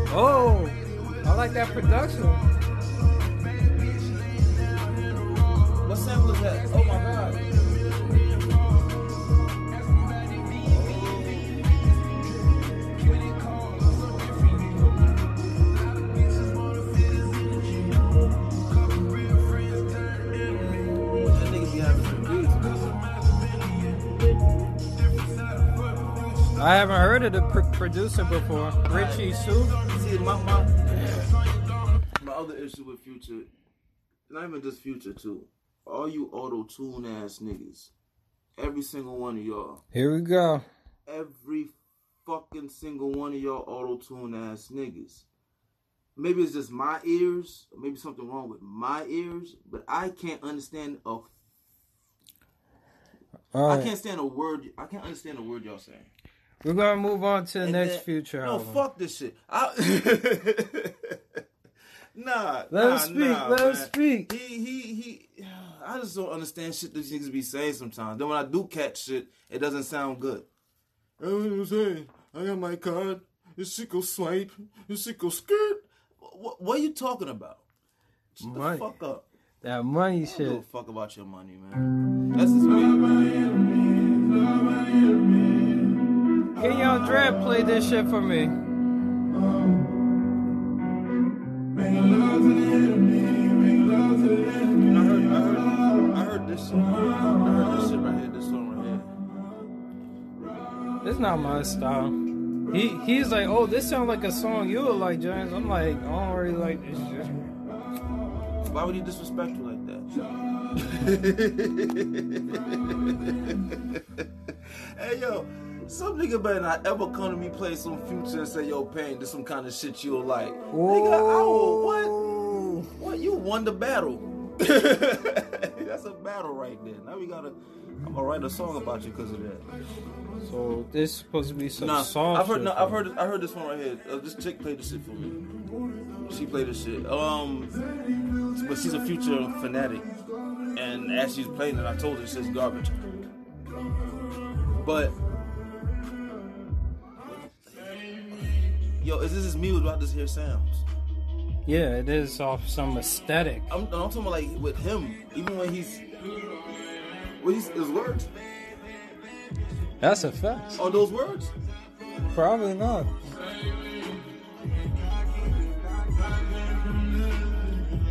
Oh, 0.10 0.70
I 1.26 1.34
like 1.34 1.52
that 1.54 1.68
production. 1.70 2.24
what 5.88 5.98
sample 5.98 6.32
is 6.32 6.42
that? 6.42 6.70
Oh 6.74 6.84
my 6.84 6.94
god. 6.94 7.57
I 26.68 26.76
haven't 26.76 27.00
heard 27.00 27.24
of 27.24 27.32
the 27.32 27.44
pr- 27.44 27.62
producer 27.78 28.26
before. 28.26 28.72
Richie 28.90 29.32
Sue. 29.32 29.64
See, 30.02 30.18
my, 30.18 30.36
my, 30.44 30.66
my 32.24 32.34
other 32.34 32.58
issue 32.58 32.84
with 32.84 33.00
Future, 33.00 33.44
not 34.30 34.44
even 34.44 34.62
just 34.62 34.82
Future, 34.82 35.14
too. 35.14 35.46
All 35.86 36.10
you 36.10 36.30
auto 36.34 36.64
tune 36.64 37.06
ass 37.06 37.40
niggas, 37.42 37.92
every 38.58 38.82
single 38.82 39.18
one 39.18 39.38
of 39.38 39.46
y'all, 39.46 39.86
Here 39.94 40.14
we 40.14 40.20
go. 40.20 40.62
every 41.08 41.68
fucking 42.26 42.68
single 42.68 43.14
one 43.14 43.32
of 43.32 43.40
y'all 43.40 43.64
auto 43.66 43.96
tune 43.96 44.36
ass 44.36 44.68
niggas. 44.70 45.24
Maybe 46.18 46.42
it's 46.44 46.52
just 46.52 46.70
my 46.70 47.00
ears, 47.06 47.68
or 47.72 47.80
maybe 47.80 47.96
something 47.96 48.28
wrong 48.28 48.50
with 48.50 48.62
my 48.62 49.06
ears, 49.06 49.56
but 49.72 49.86
I 49.88 50.10
can't 50.10 50.44
understand 50.44 50.98
a. 51.06 51.20
I 53.54 53.82
can't 53.82 53.98
stand 53.98 54.20
a 54.20 54.26
word. 54.26 54.68
I 54.78 54.86
can't 54.86 55.04
understand 55.04 55.40
a 55.40 55.42
word 55.42 55.64
y'all 55.64 55.80
saying. 55.80 56.06
We're 56.64 56.74
gonna 56.74 57.00
move 57.00 57.24
on 57.24 57.46
to 57.46 57.60
the 57.60 57.64
And 57.66 57.72
next 57.74 57.94
then- 57.96 58.04
future 58.04 58.42
No, 58.46 58.54
album. 58.54 58.74
fuck 58.74 58.98
this 58.98 59.18
shit. 59.18 59.36
I, 59.50 59.74
nah, 62.16 62.64
Let 62.70 62.72
nah, 62.72 62.92
him 62.92 62.98
speak. 63.00 63.18
nah, 63.18 63.48
let 63.50 63.60
him 63.62 63.76
speak. 63.76 64.32
He, 64.32 64.66
he, 64.66 64.82
he. 64.96 65.30
I 65.86 66.00
just 66.00 66.16
don't 66.16 66.30
understand 66.30 66.76
shit 66.76 66.94
these 66.94 67.12
niggas 67.12 67.32
be 67.32 67.42
saying 67.42 67.74
sometimes. 67.74 68.20
Then 68.20 68.28
when 68.28 68.38
I 68.38 68.44
do 68.44 68.66
catch 68.66 69.04
shit, 69.04 69.28
it 69.50 69.60
doesn't 69.60 69.84
sound 69.84 70.20
good. 70.20 70.44
I 71.22 71.26
know 71.26 71.38
what 71.38 71.46
I'm 71.46 71.66
saying. 71.66 72.08
I 72.36 72.46
got 72.46 72.60
my 72.60 72.76
card. 72.76 73.22
This 73.56 73.74
shit 73.74 73.90
go 73.90 74.02
swipe. 74.02 74.52
This 74.88 75.04
shit 75.04 75.18
go 75.18 75.30
skirt. 75.30 75.78
What, 76.20 76.62
what 76.62 76.80
are 76.80 76.82
you 76.82 76.94
talking 76.94 77.30
about? 77.30 77.60
Shut 78.36 78.54
the 78.54 78.60
Money. 78.60 78.80
fuck 78.80 79.02
up. 79.04 79.28
That 79.62 79.84
money 79.84 80.24
I 80.24 80.26
don't 80.26 80.38
give 80.38 80.48
a 80.48 80.56
shit. 80.58 80.66
fuck 80.66 80.88
about 80.88 81.16
your 81.18 81.26
money, 81.26 81.58
man. 81.58 82.34
That's 82.36 82.52
just 82.52 82.64
me. 82.64 82.84
Can 86.62 86.80
Young 86.80 87.06
Dread 87.06 87.40
play 87.44 87.62
this 87.62 87.88
shit 87.88 88.08
for 88.08 88.20
me? 88.20 88.46
I 88.46 88.50
heard, 95.04 95.28
I 95.28 95.40
heard, 95.40 96.12
I 96.16 96.24
heard 96.24 96.48
this 96.48 96.70
song. 96.70 96.82
I 96.84 97.22
heard 97.52 97.78
this 97.80 97.90
shit 97.92 98.00
right 98.00 98.20
here. 98.20 98.30
This 98.30 98.46
song 98.46 98.66
right 98.74 98.86
here. 101.04 101.12
It's 101.12 101.20
not 101.20 101.38
my 101.38 101.62
style. 101.62 102.10
He 102.74 102.98
he's 103.06 103.30
like, 103.32 103.48
oh, 103.48 103.68
this 103.68 103.88
sounds 103.88 104.08
like 104.08 104.24
a 104.24 104.32
song 104.32 104.68
you 104.68 104.82
would 104.82 104.96
like, 104.96 105.20
James. 105.20 105.54
I'm 105.54 105.70
like, 105.70 105.96
I 105.96 106.10
don't 106.10 106.34
really 106.34 106.58
like 106.58 106.82
this 106.82 106.98
shit. 106.98 107.28
Why 108.74 108.84
would 108.84 108.96
he 108.96 109.02
disrespect 109.02 109.52
you 109.52 109.64
like 109.64 109.86
that? 109.86 110.02
hey 114.98 115.20
yo, 115.20 115.46
some 115.88 116.18
nigga 116.18 116.42
better 116.42 116.60
not 116.60 116.86
ever 116.86 117.08
come 117.12 117.32
to 117.32 117.38
me 117.38 117.50
play 117.50 117.76
some 117.76 118.00
future 118.08 118.40
and 118.40 118.48
say, 118.48 118.68
yo, 118.68 118.84
Pain, 118.86 119.20
this 119.20 119.32
some 119.32 119.44
kind 119.44 119.66
of 119.66 119.74
shit 119.74 120.04
you'll 120.04 120.24
like. 120.24 120.54
Nigga, 120.72 121.14
I 121.14 121.42
will, 121.42 121.86
what? 121.86 123.00
What? 123.00 123.20
You 123.20 123.34
won 123.34 123.64
the 123.64 123.72
battle. 123.72 124.20
That's 124.58 126.06
a 126.06 126.12
battle 126.24 126.54
right 126.54 126.84
there. 126.84 126.96
Now 127.06 127.18
we 127.18 127.28
gotta, 127.28 127.54
I'm 128.06 128.14
gonna 128.14 128.24
write 128.24 128.44
a 128.44 128.50
song 128.50 128.78
about 128.78 129.04
you 129.04 129.12
because 129.12 129.32
of 129.32 129.42
that. 129.44 129.62
So 130.52 130.86
this 130.92 131.12
is 131.12 131.16
supposed 131.18 131.50
to 131.50 131.56
be 131.56 131.70
some 131.70 131.88
Nah, 131.88 132.04
song. 132.04 132.38
I've 132.38 132.48
heard, 132.48 132.68
I've 132.68 132.90
heard, 132.92 133.18
I 133.18 133.26
heard 133.28 133.42
this 133.42 133.56
one 133.56 133.68
right 133.68 133.80
here. 133.80 134.00
Uh, 134.10 134.18
this 134.18 134.36
chick 134.36 134.60
played 134.60 134.80
this 134.80 134.92
shit 134.92 135.04
for 135.04 135.12
me. 135.12 136.36
She 136.36 136.46
played 136.46 136.68
this 136.68 136.84
shit. 136.84 137.06
Um, 137.10 137.68
but 138.68 138.78
she's 138.78 138.94
a 138.94 139.04
future 139.06 139.38
fanatic, 139.62 140.02
and 140.78 141.12
as 141.18 141.36
she's 141.36 141.48
playing 141.48 141.78
it, 141.78 141.86
I 141.86 141.96
told 141.96 142.18
her 142.18 142.24
it's 142.24 142.34
just 142.34 142.54
garbage. 142.54 142.90
But 144.86 145.12
yo, 149.08 149.20
is 149.20 149.34
this 149.34 149.46
his 149.46 149.56
music? 149.56 149.86
Or 149.86 149.96
I 149.96 149.98
just 149.98 150.14
hear 150.14 150.28
sounds. 150.28 150.84
Yeah, 151.66 151.96
it 151.96 152.10
is 152.10 152.40
off 152.40 152.68
some 152.68 152.98
aesthetic. 152.98 153.62
I'm, 153.72 153.84
I'm 153.86 153.90
talking 153.90 154.22
about 154.22 154.32
like 154.32 154.50
with 154.60 154.78
him, 154.78 155.24
even 155.36 155.58
when 155.58 155.74
he's, 155.74 156.02
when 157.42 157.56
he's 157.56 157.70
his 157.70 157.88
words. 157.88 158.28
That's 160.02 160.24
a 160.26 160.32
fact. 160.32 160.80
Are 160.80 160.92
those 160.92 161.12
words? 161.12 161.50
Probably 162.36 162.74
not. 162.74 163.06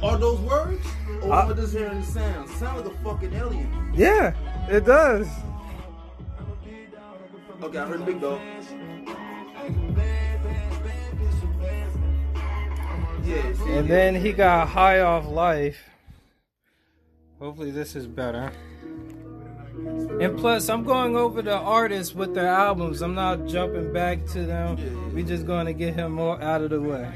Are 0.02 0.18
those 0.18 0.40
words? 0.40 0.86
Or 1.22 1.32
I- 1.32 1.44
am 1.44 1.50
I 1.50 1.54
just 1.54 1.72
hearing 1.72 2.00
the 2.00 2.06
sounds? 2.06 2.54
Sound 2.56 2.84
like 2.84 2.94
a 2.94 2.98
fucking 2.98 3.34
alien. 3.34 3.92
Yeah, 3.94 4.34
it 4.68 4.84
does. 4.84 5.28
Okay, 7.62 7.78
I 7.78 7.86
heard 7.86 8.00
a 8.00 8.04
Big 8.04 8.20
Dog. 8.20 8.40
And 13.26 13.88
then 13.88 14.14
he 14.14 14.32
got 14.32 14.68
high 14.68 15.00
off 15.00 15.26
life. 15.26 15.78
Hopefully, 17.38 17.70
this 17.70 17.96
is 17.96 18.06
better. 18.06 18.52
And 20.20 20.38
plus, 20.38 20.68
I'm 20.68 20.84
going 20.84 21.16
over 21.16 21.42
the 21.42 21.56
artists 21.56 22.14
with 22.14 22.34
their 22.34 22.48
albums. 22.48 23.02
I'm 23.02 23.14
not 23.14 23.46
jumping 23.46 23.92
back 23.92 24.24
to 24.26 24.44
them. 24.46 24.78
Yeah, 24.78 24.84
yeah. 24.84 25.08
we 25.08 25.22
just 25.22 25.46
going 25.46 25.66
to 25.66 25.74
get 25.74 25.94
him 25.94 26.12
more 26.12 26.40
out 26.40 26.62
of 26.62 26.70
the 26.70 26.80
way. 26.80 27.12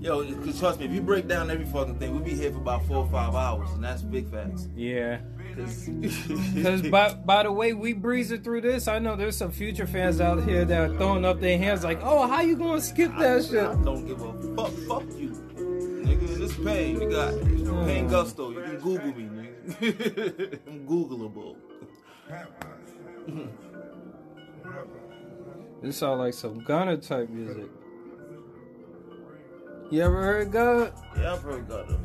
Yo, 0.00 0.24
cause 0.36 0.58
trust 0.58 0.80
me, 0.80 0.86
if 0.86 0.92
you 0.92 1.00
break 1.00 1.28
down 1.28 1.50
every 1.50 1.66
fucking 1.66 1.98
thing, 1.98 2.12
we'll 2.12 2.24
be 2.24 2.34
here 2.34 2.50
for 2.50 2.58
about 2.58 2.86
four 2.86 2.98
or 2.98 3.08
five 3.08 3.34
hours, 3.34 3.70
and 3.70 3.84
that's 3.84 4.02
big 4.02 4.30
facts. 4.30 4.68
Yeah. 4.74 5.20
Cause, 5.60 5.88
Because 6.54 6.82
by, 6.82 7.14
by 7.14 7.42
the 7.42 7.52
way 7.52 7.72
we 7.72 7.92
breezing 7.92 8.42
through 8.42 8.62
this, 8.62 8.88
I 8.88 8.98
know 8.98 9.16
there's 9.16 9.36
some 9.36 9.50
future 9.50 9.86
fans 9.86 10.20
out 10.20 10.42
here 10.44 10.64
that 10.64 10.90
are 10.90 10.96
throwing 10.96 11.24
up 11.24 11.40
their 11.40 11.58
hands 11.58 11.84
like, 11.84 12.00
oh, 12.02 12.26
how 12.26 12.40
you 12.40 12.56
going 12.56 12.80
to 12.80 12.84
skip 12.86 13.12
that 13.18 13.44
shit? 13.44 13.64
I 13.64 13.74
don't 13.82 14.06
give 14.06 14.20
a 14.22 14.32
fuck. 14.56 14.72
Fuck 14.88 15.18
you, 15.18 15.30
nigga. 15.56 16.38
This 16.38 16.56
pain, 16.56 17.00
you 17.00 17.10
got 17.10 17.34
pain 17.86 18.08
gusto. 18.08 18.50
You 18.50 18.62
can 18.62 18.78
Google 18.78 19.14
me, 19.14 19.24
nigga. 19.24 20.60
I'm 20.66 20.86
Googleable. 20.86 21.56
This 25.82 25.96
sound 25.96 26.20
like 26.20 26.34
some 26.34 26.62
Gunner 26.62 26.98
type 26.98 27.30
music. 27.30 27.70
You 29.90 30.02
ever 30.02 30.22
heard 30.22 30.52
God? 30.52 30.92
Yeah, 31.16 31.32
I've 31.32 31.42
heard 31.42 31.66
God. 31.68 31.98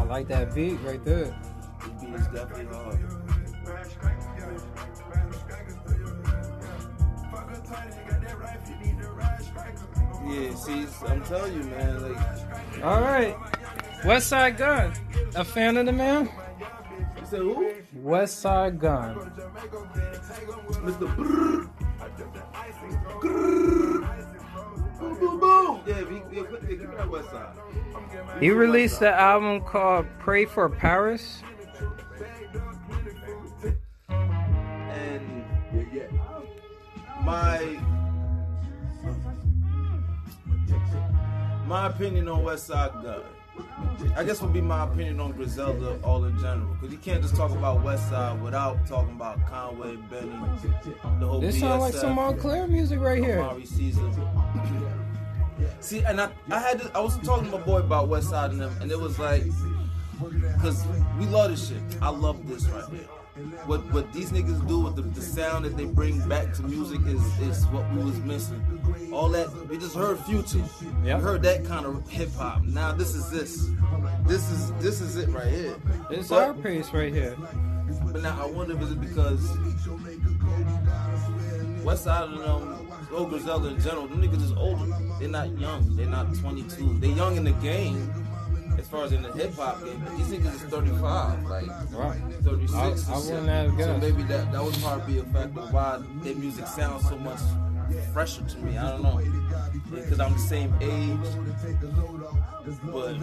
I 0.00 0.04
like 0.04 0.28
that 0.28 0.54
beat 0.54 0.78
right 0.82 1.04
there. 1.04 1.36
This 1.82 1.92
beat 2.00 2.14
is 2.14 2.26
definitely 2.28 2.74
hard. 2.74 2.98
Yeah, 10.26 10.54
see, 10.54 10.86
I'm 11.06 11.22
telling 11.24 11.52
you, 11.54 11.62
man. 11.64 12.02
Like, 12.02 12.84
All 12.84 13.00
right. 13.02 13.36
Westside 14.02 14.56
Gunn. 14.56 14.92
A 15.34 15.44
fan 15.44 15.76
of 15.76 15.86
the 15.86 15.92
man? 15.92 16.28
you 17.18 17.26
said 17.26 17.40
who? 17.40 17.72
Westside 17.98 18.78
Gunn. 18.78 19.16
Mr. 19.16 21.16
Brrr. 21.16 21.70
Grrr. 23.20 24.98
Boom, 24.98 25.18
boom, 25.18 25.40
boom. 25.40 25.80
Yeah, 25.86 26.02
we, 26.04 26.16
yeah, 26.36 26.42
put- 26.44 26.62
yeah, 26.62 26.68
give 26.68 26.80
me 26.90 26.96
that 26.96 27.06
Westside. 27.06 27.56
He 28.40 28.50
released 28.50 29.00
the 29.00 29.12
album 29.12 29.60
called 29.62 30.06
Pray 30.18 30.46
for 30.46 30.68
Paris. 30.68 31.42
and 34.08 35.44
my 37.24 37.78
my 41.66 41.86
opinion 41.86 42.28
on 42.28 42.42
West 42.42 42.66
Side 42.66 42.92
Gun. 43.02 43.22
I 44.16 44.24
guess 44.24 44.40
would 44.40 44.52
be 44.52 44.60
my 44.60 44.84
opinion 44.84 45.20
on 45.20 45.32
Griselda 45.32 45.98
all 46.02 46.24
in 46.24 46.38
general, 46.38 46.74
because 46.74 46.90
you 46.90 46.98
can't 46.98 47.22
just 47.22 47.36
talk 47.36 47.50
about 47.50 47.84
Westside 47.84 48.40
without 48.40 48.86
talking 48.86 49.14
about 49.14 49.46
Conway, 49.46 49.96
Benny, 50.10 50.32
the 51.18 51.26
whole 51.26 51.40
This 51.40 51.60
sounds 51.60 51.80
like 51.80 51.94
BSF, 51.94 52.00
some 52.00 52.14
Montclair 52.14 52.66
music 52.66 53.00
right 53.00 53.22
here. 53.22 53.46
Caesar. 53.64 54.00
See, 55.80 56.00
and 56.02 56.20
I, 56.20 56.30
I 56.50 56.58
had 56.58 56.80
to, 56.80 56.90
I 56.94 57.00
was 57.00 57.18
talking 57.18 57.50
to 57.50 57.58
my 57.58 57.64
boy 57.64 57.78
about 57.78 58.08
Westside 58.08 58.50
and 58.50 58.60
them, 58.60 58.74
and 58.80 58.90
it 58.90 58.98
was 58.98 59.18
like, 59.18 59.44
because 60.54 60.84
we 61.18 61.26
love 61.26 61.50
this 61.50 61.68
shit. 61.68 61.78
I 62.02 62.10
love 62.10 62.46
this 62.48 62.66
right 62.68 62.88
here. 62.90 63.08
What 63.64 63.80
what 63.94 64.12
these 64.12 64.32
niggas 64.32 64.66
do 64.68 64.80
with 64.80 64.96
the, 64.96 65.02
the 65.02 65.22
sound 65.22 65.64
that 65.64 65.74
they 65.76 65.86
bring 65.86 66.20
back 66.28 66.52
to 66.54 66.62
music 66.62 67.00
is 67.06 67.22
is 67.40 67.64
what 67.68 67.90
we 67.92 68.02
was 68.04 68.18
missing. 68.20 68.60
All 69.14 69.30
that 69.30 69.48
we 69.68 69.78
just 69.78 69.94
heard 69.94 70.18
Future, 70.20 70.62
Yep. 71.04 71.18
we 71.18 71.24
heard 71.24 71.42
that 71.44 71.64
kind 71.64 71.86
of 71.86 72.06
hip 72.10 72.30
hop. 72.34 72.62
Now 72.64 72.92
this 72.92 73.14
is 73.14 73.30
this, 73.30 73.70
this 74.26 74.50
is 74.50 74.72
this 74.74 75.00
is 75.00 75.16
it 75.16 75.30
right 75.30 75.46
here. 75.50 75.76
It's 76.10 76.28
But- 76.28 76.48
our 76.48 76.52
pace 76.54 76.92
right 76.92 77.12
here. 77.14 77.34
but 78.12 78.20
now 78.20 78.38
I 78.42 78.46
wonder 78.46 78.74
if 78.76 78.82
it's 78.82 78.92
because 78.92 79.40
Westside 81.82 82.34
of 82.34 82.38
them, 82.38 82.89
old 83.12 83.30
Griselda 83.30 83.68
in 83.68 83.80
general, 83.80 84.06
them 84.06 84.22
niggas 84.22 84.42
is 84.42 84.52
older. 84.52 84.86
They're 85.18 85.28
not 85.28 85.56
young. 85.58 85.96
They're 85.96 86.06
not 86.06 86.34
22. 86.36 86.98
They're 87.00 87.10
young 87.10 87.36
in 87.36 87.44
the 87.44 87.52
game, 87.52 88.12
as 88.78 88.88
far 88.88 89.04
as 89.04 89.12
in 89.12 89.22
the 89.22 89.32
hip 89.32 89.54
hop 89.54 89.82
game. 89.84 90.00
But 90.04 90.16
these 90.16 90.28
niggas 90.28 90.54
is 90.54 90.62
35, 90.62 91.44
like 91.46 91.66
Right. 91.92 92.18
36. 92.42 92.74
I- 93.08 93.14
I 93.14 93.20
So 93.20 93.98
maybe 93.98 94.22
that 94.24 94.52
that 94.52 94.64
would 94.64 94.74
probably 94.74 95.14
be 95.14 95.20
a 95.20 95.24
factor 95.24 95.60
why 95.72 95.98
their 96.22 96.34
music 96.36 96.66
sounds 96.66 97.08
so 97.08 97.16
much 97.18 97.40
fresher 98.12 98.42
to 98.44 98.58
me. 98.58 98.78
I 98.78 98.90
don't 98.90 99.02
know. 99.02 99.20
Because 99.90 100.20
I'm 100.20 100.32
the 100.34 100.38
same 100.38 100.72
age. 100.80 101.18
But 102.84 103.16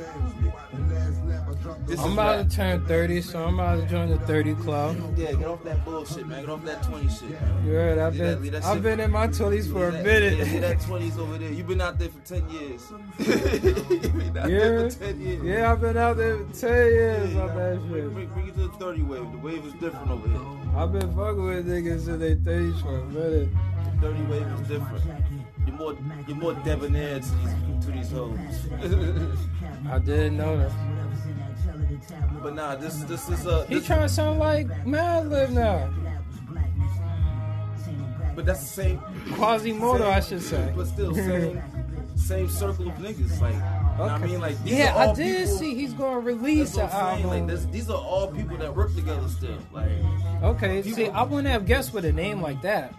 I'm 1.99 2.13
about 2.13 2.49
to 2.49 2.55
turn 2.55 2.85
30, 2.85 3.21
so 3.21 3.43
I'm 3.45 3.53
about 3.59 3.81
to 3.81 3.87
join 3.87 4.09
the 4.09 4.17
30 4.19 4.55
club. 4.55 4.97
Yeah, 5.17 5.31
get 5.33 5.45
off 5.45 5.63
that 5.63 5.83
bullshit, 5.85 6.27
man. 6.27 6.41
Get 6.41 6.49
off 6.49 6.63
that 6.65 6.83
20 6.83 7.07
shit, 7.09 7.29
man. 7.31 7.65
You 7.65 7.71
heard, 7.73 7.97
I've 7.97 8.13
Leave 8.13 8.21
that- 8.23 8.41
been, 8.41 8.51
that 8.53 8.65
I've 8.65 8.83
been 8.83 8.99
in 8.99 9.11
my 9.11 9.27
20s 9.27 9.71
for 9.71 9.87
a 9.87 9.91
that- 9.91 10.05
Yeah, 10.05 10.19
minute. 10.35 10.61
that 10.61 10.79
20s 10.79 11.17
over 11.17 11.37
there. 11.37 11.51
You've 11.51 11.67
been 11.67 11.81
out 11.81 11.97
there 11.97 12.09
for 12.09 12.19
10 12.27 12.49
years. 12.49 12.81
Been 13.17 14.33
Yeah, 14.35 14.59
there 14.59 14.89
for 14.89 14.99
10 14.99 15.21
years. 15.21 15.43
yeah, 15.43 15.71
I've 15.71 15.81
been 15.81 15.97
out 15.97 16.17
there 16.17 16.37
for 16.37 16.53
10 16.53 16.69
years 16.69 17.35
on 17.35 17.47
that 17.47 17.55
Bring, 17.89 18.03
shit. 18.03 18.13
bring, 18.13 18.27
bring 18.29 18.47
it 18.49 18.53
to 18.55 18.61
the 18.67 18.69
30 18.77 19.03
wave. 19.03 19.31
The 19.31 19.37
wave 19.39 19.65
is 19.65 19.73
different 19.73 20.11
over 20.11 20.27
here. 20.27 20.41
I've 20.75 20.91
been 20.91 21.15
fucking 21.15 21.43
with 21.45 21.67
niggas 21.67 22.07
in 22.07 22.19
their 22.19 22.35
30s 22.35 22.81
for 22.81 22.97
a 22.99 23.05
minute. 23.05 23.49
The 24.01 24.07
30 24.07 24.21
wave 24.23 24.47
is 24.61 24.67
different. 24.67 25.03
You're 25.77 25.93
more, 25.93 25.97
you're 26.27 26.37
more 26.37 26.53
debonair 26.55 27.19
to 27.19 27.31
these, 27.35 27.85
to 27.85 27.91
these 27.91 28.11
hoes. 28.11 28.37
I 29.91 29.99
didn't 29.99 30.37
know 30.37 30.57
that. 30.57 30.71
but 32.41 32.55
nah, 32.55 32.75
this, 32.75 32.95
this 33.03 33.29
is 33.29 33.45
a. 33.45 33.65
He 33.67 33.79
trying 33.81 34.01
to 34.01 34.09
sound 34.09 34.39
like 34.39 34.67
Madlib 34.85 35.51
now. 35.51 35.93
but 38.35 38.45
that's 38.47 38.61
the 38.61 38.65
same. 38.67 38.99
Quasimoto, 39.29 39.99
same- 39.99 40.07
I 40.07 40.19
should 40.19 40.41
say. 40.41 40.73
But 40.75 40.87
still, 40.87 41.13
same, 41.13 41.61
same 42.15 42.49
circle 42.49 42.87
of 42.87 42.95
niggas. 42.95 43.39
Like, 43.39 43.53
what 43.99 44.09
I 44.11 44.17
mean? 44.17 44.39
Like, 44.41 44.61
these 44.63 44.73
Yeah, 44.73 44.95
I 44.97 45.13
did 45.13 45.41
people, 45.45 45.57
see 45.59 45.75
he's 45.75 45.93
gonna 45.93 46.19
release 46.21 46.75
an 46.75 46.89
I'm 46.91 47.17
saying. 47.19 47.27
Like, 47.27 47.47
this, 47.47 47.65
these 47.65 47.89
are 47.91 47.97
all 48.01 48.31
people 48.31 48.57
that 48.57 48.75
work 48.75 48.95
together 48.95 49.27
still. 49.29 49.57
Like, 49.71 49.89
Okay, 50.41 50.81
people- 50.81 50.95
see, 50.97 51.09
I 51.09 51.21
wouldn't 51.23 51.47
have 51.47 51.67
guessed 51.67 51.93
with 51.93 52.05
a 52.05 52.11
name 52.11 52.41
like 52.41 52.61
that. 52.63 52.93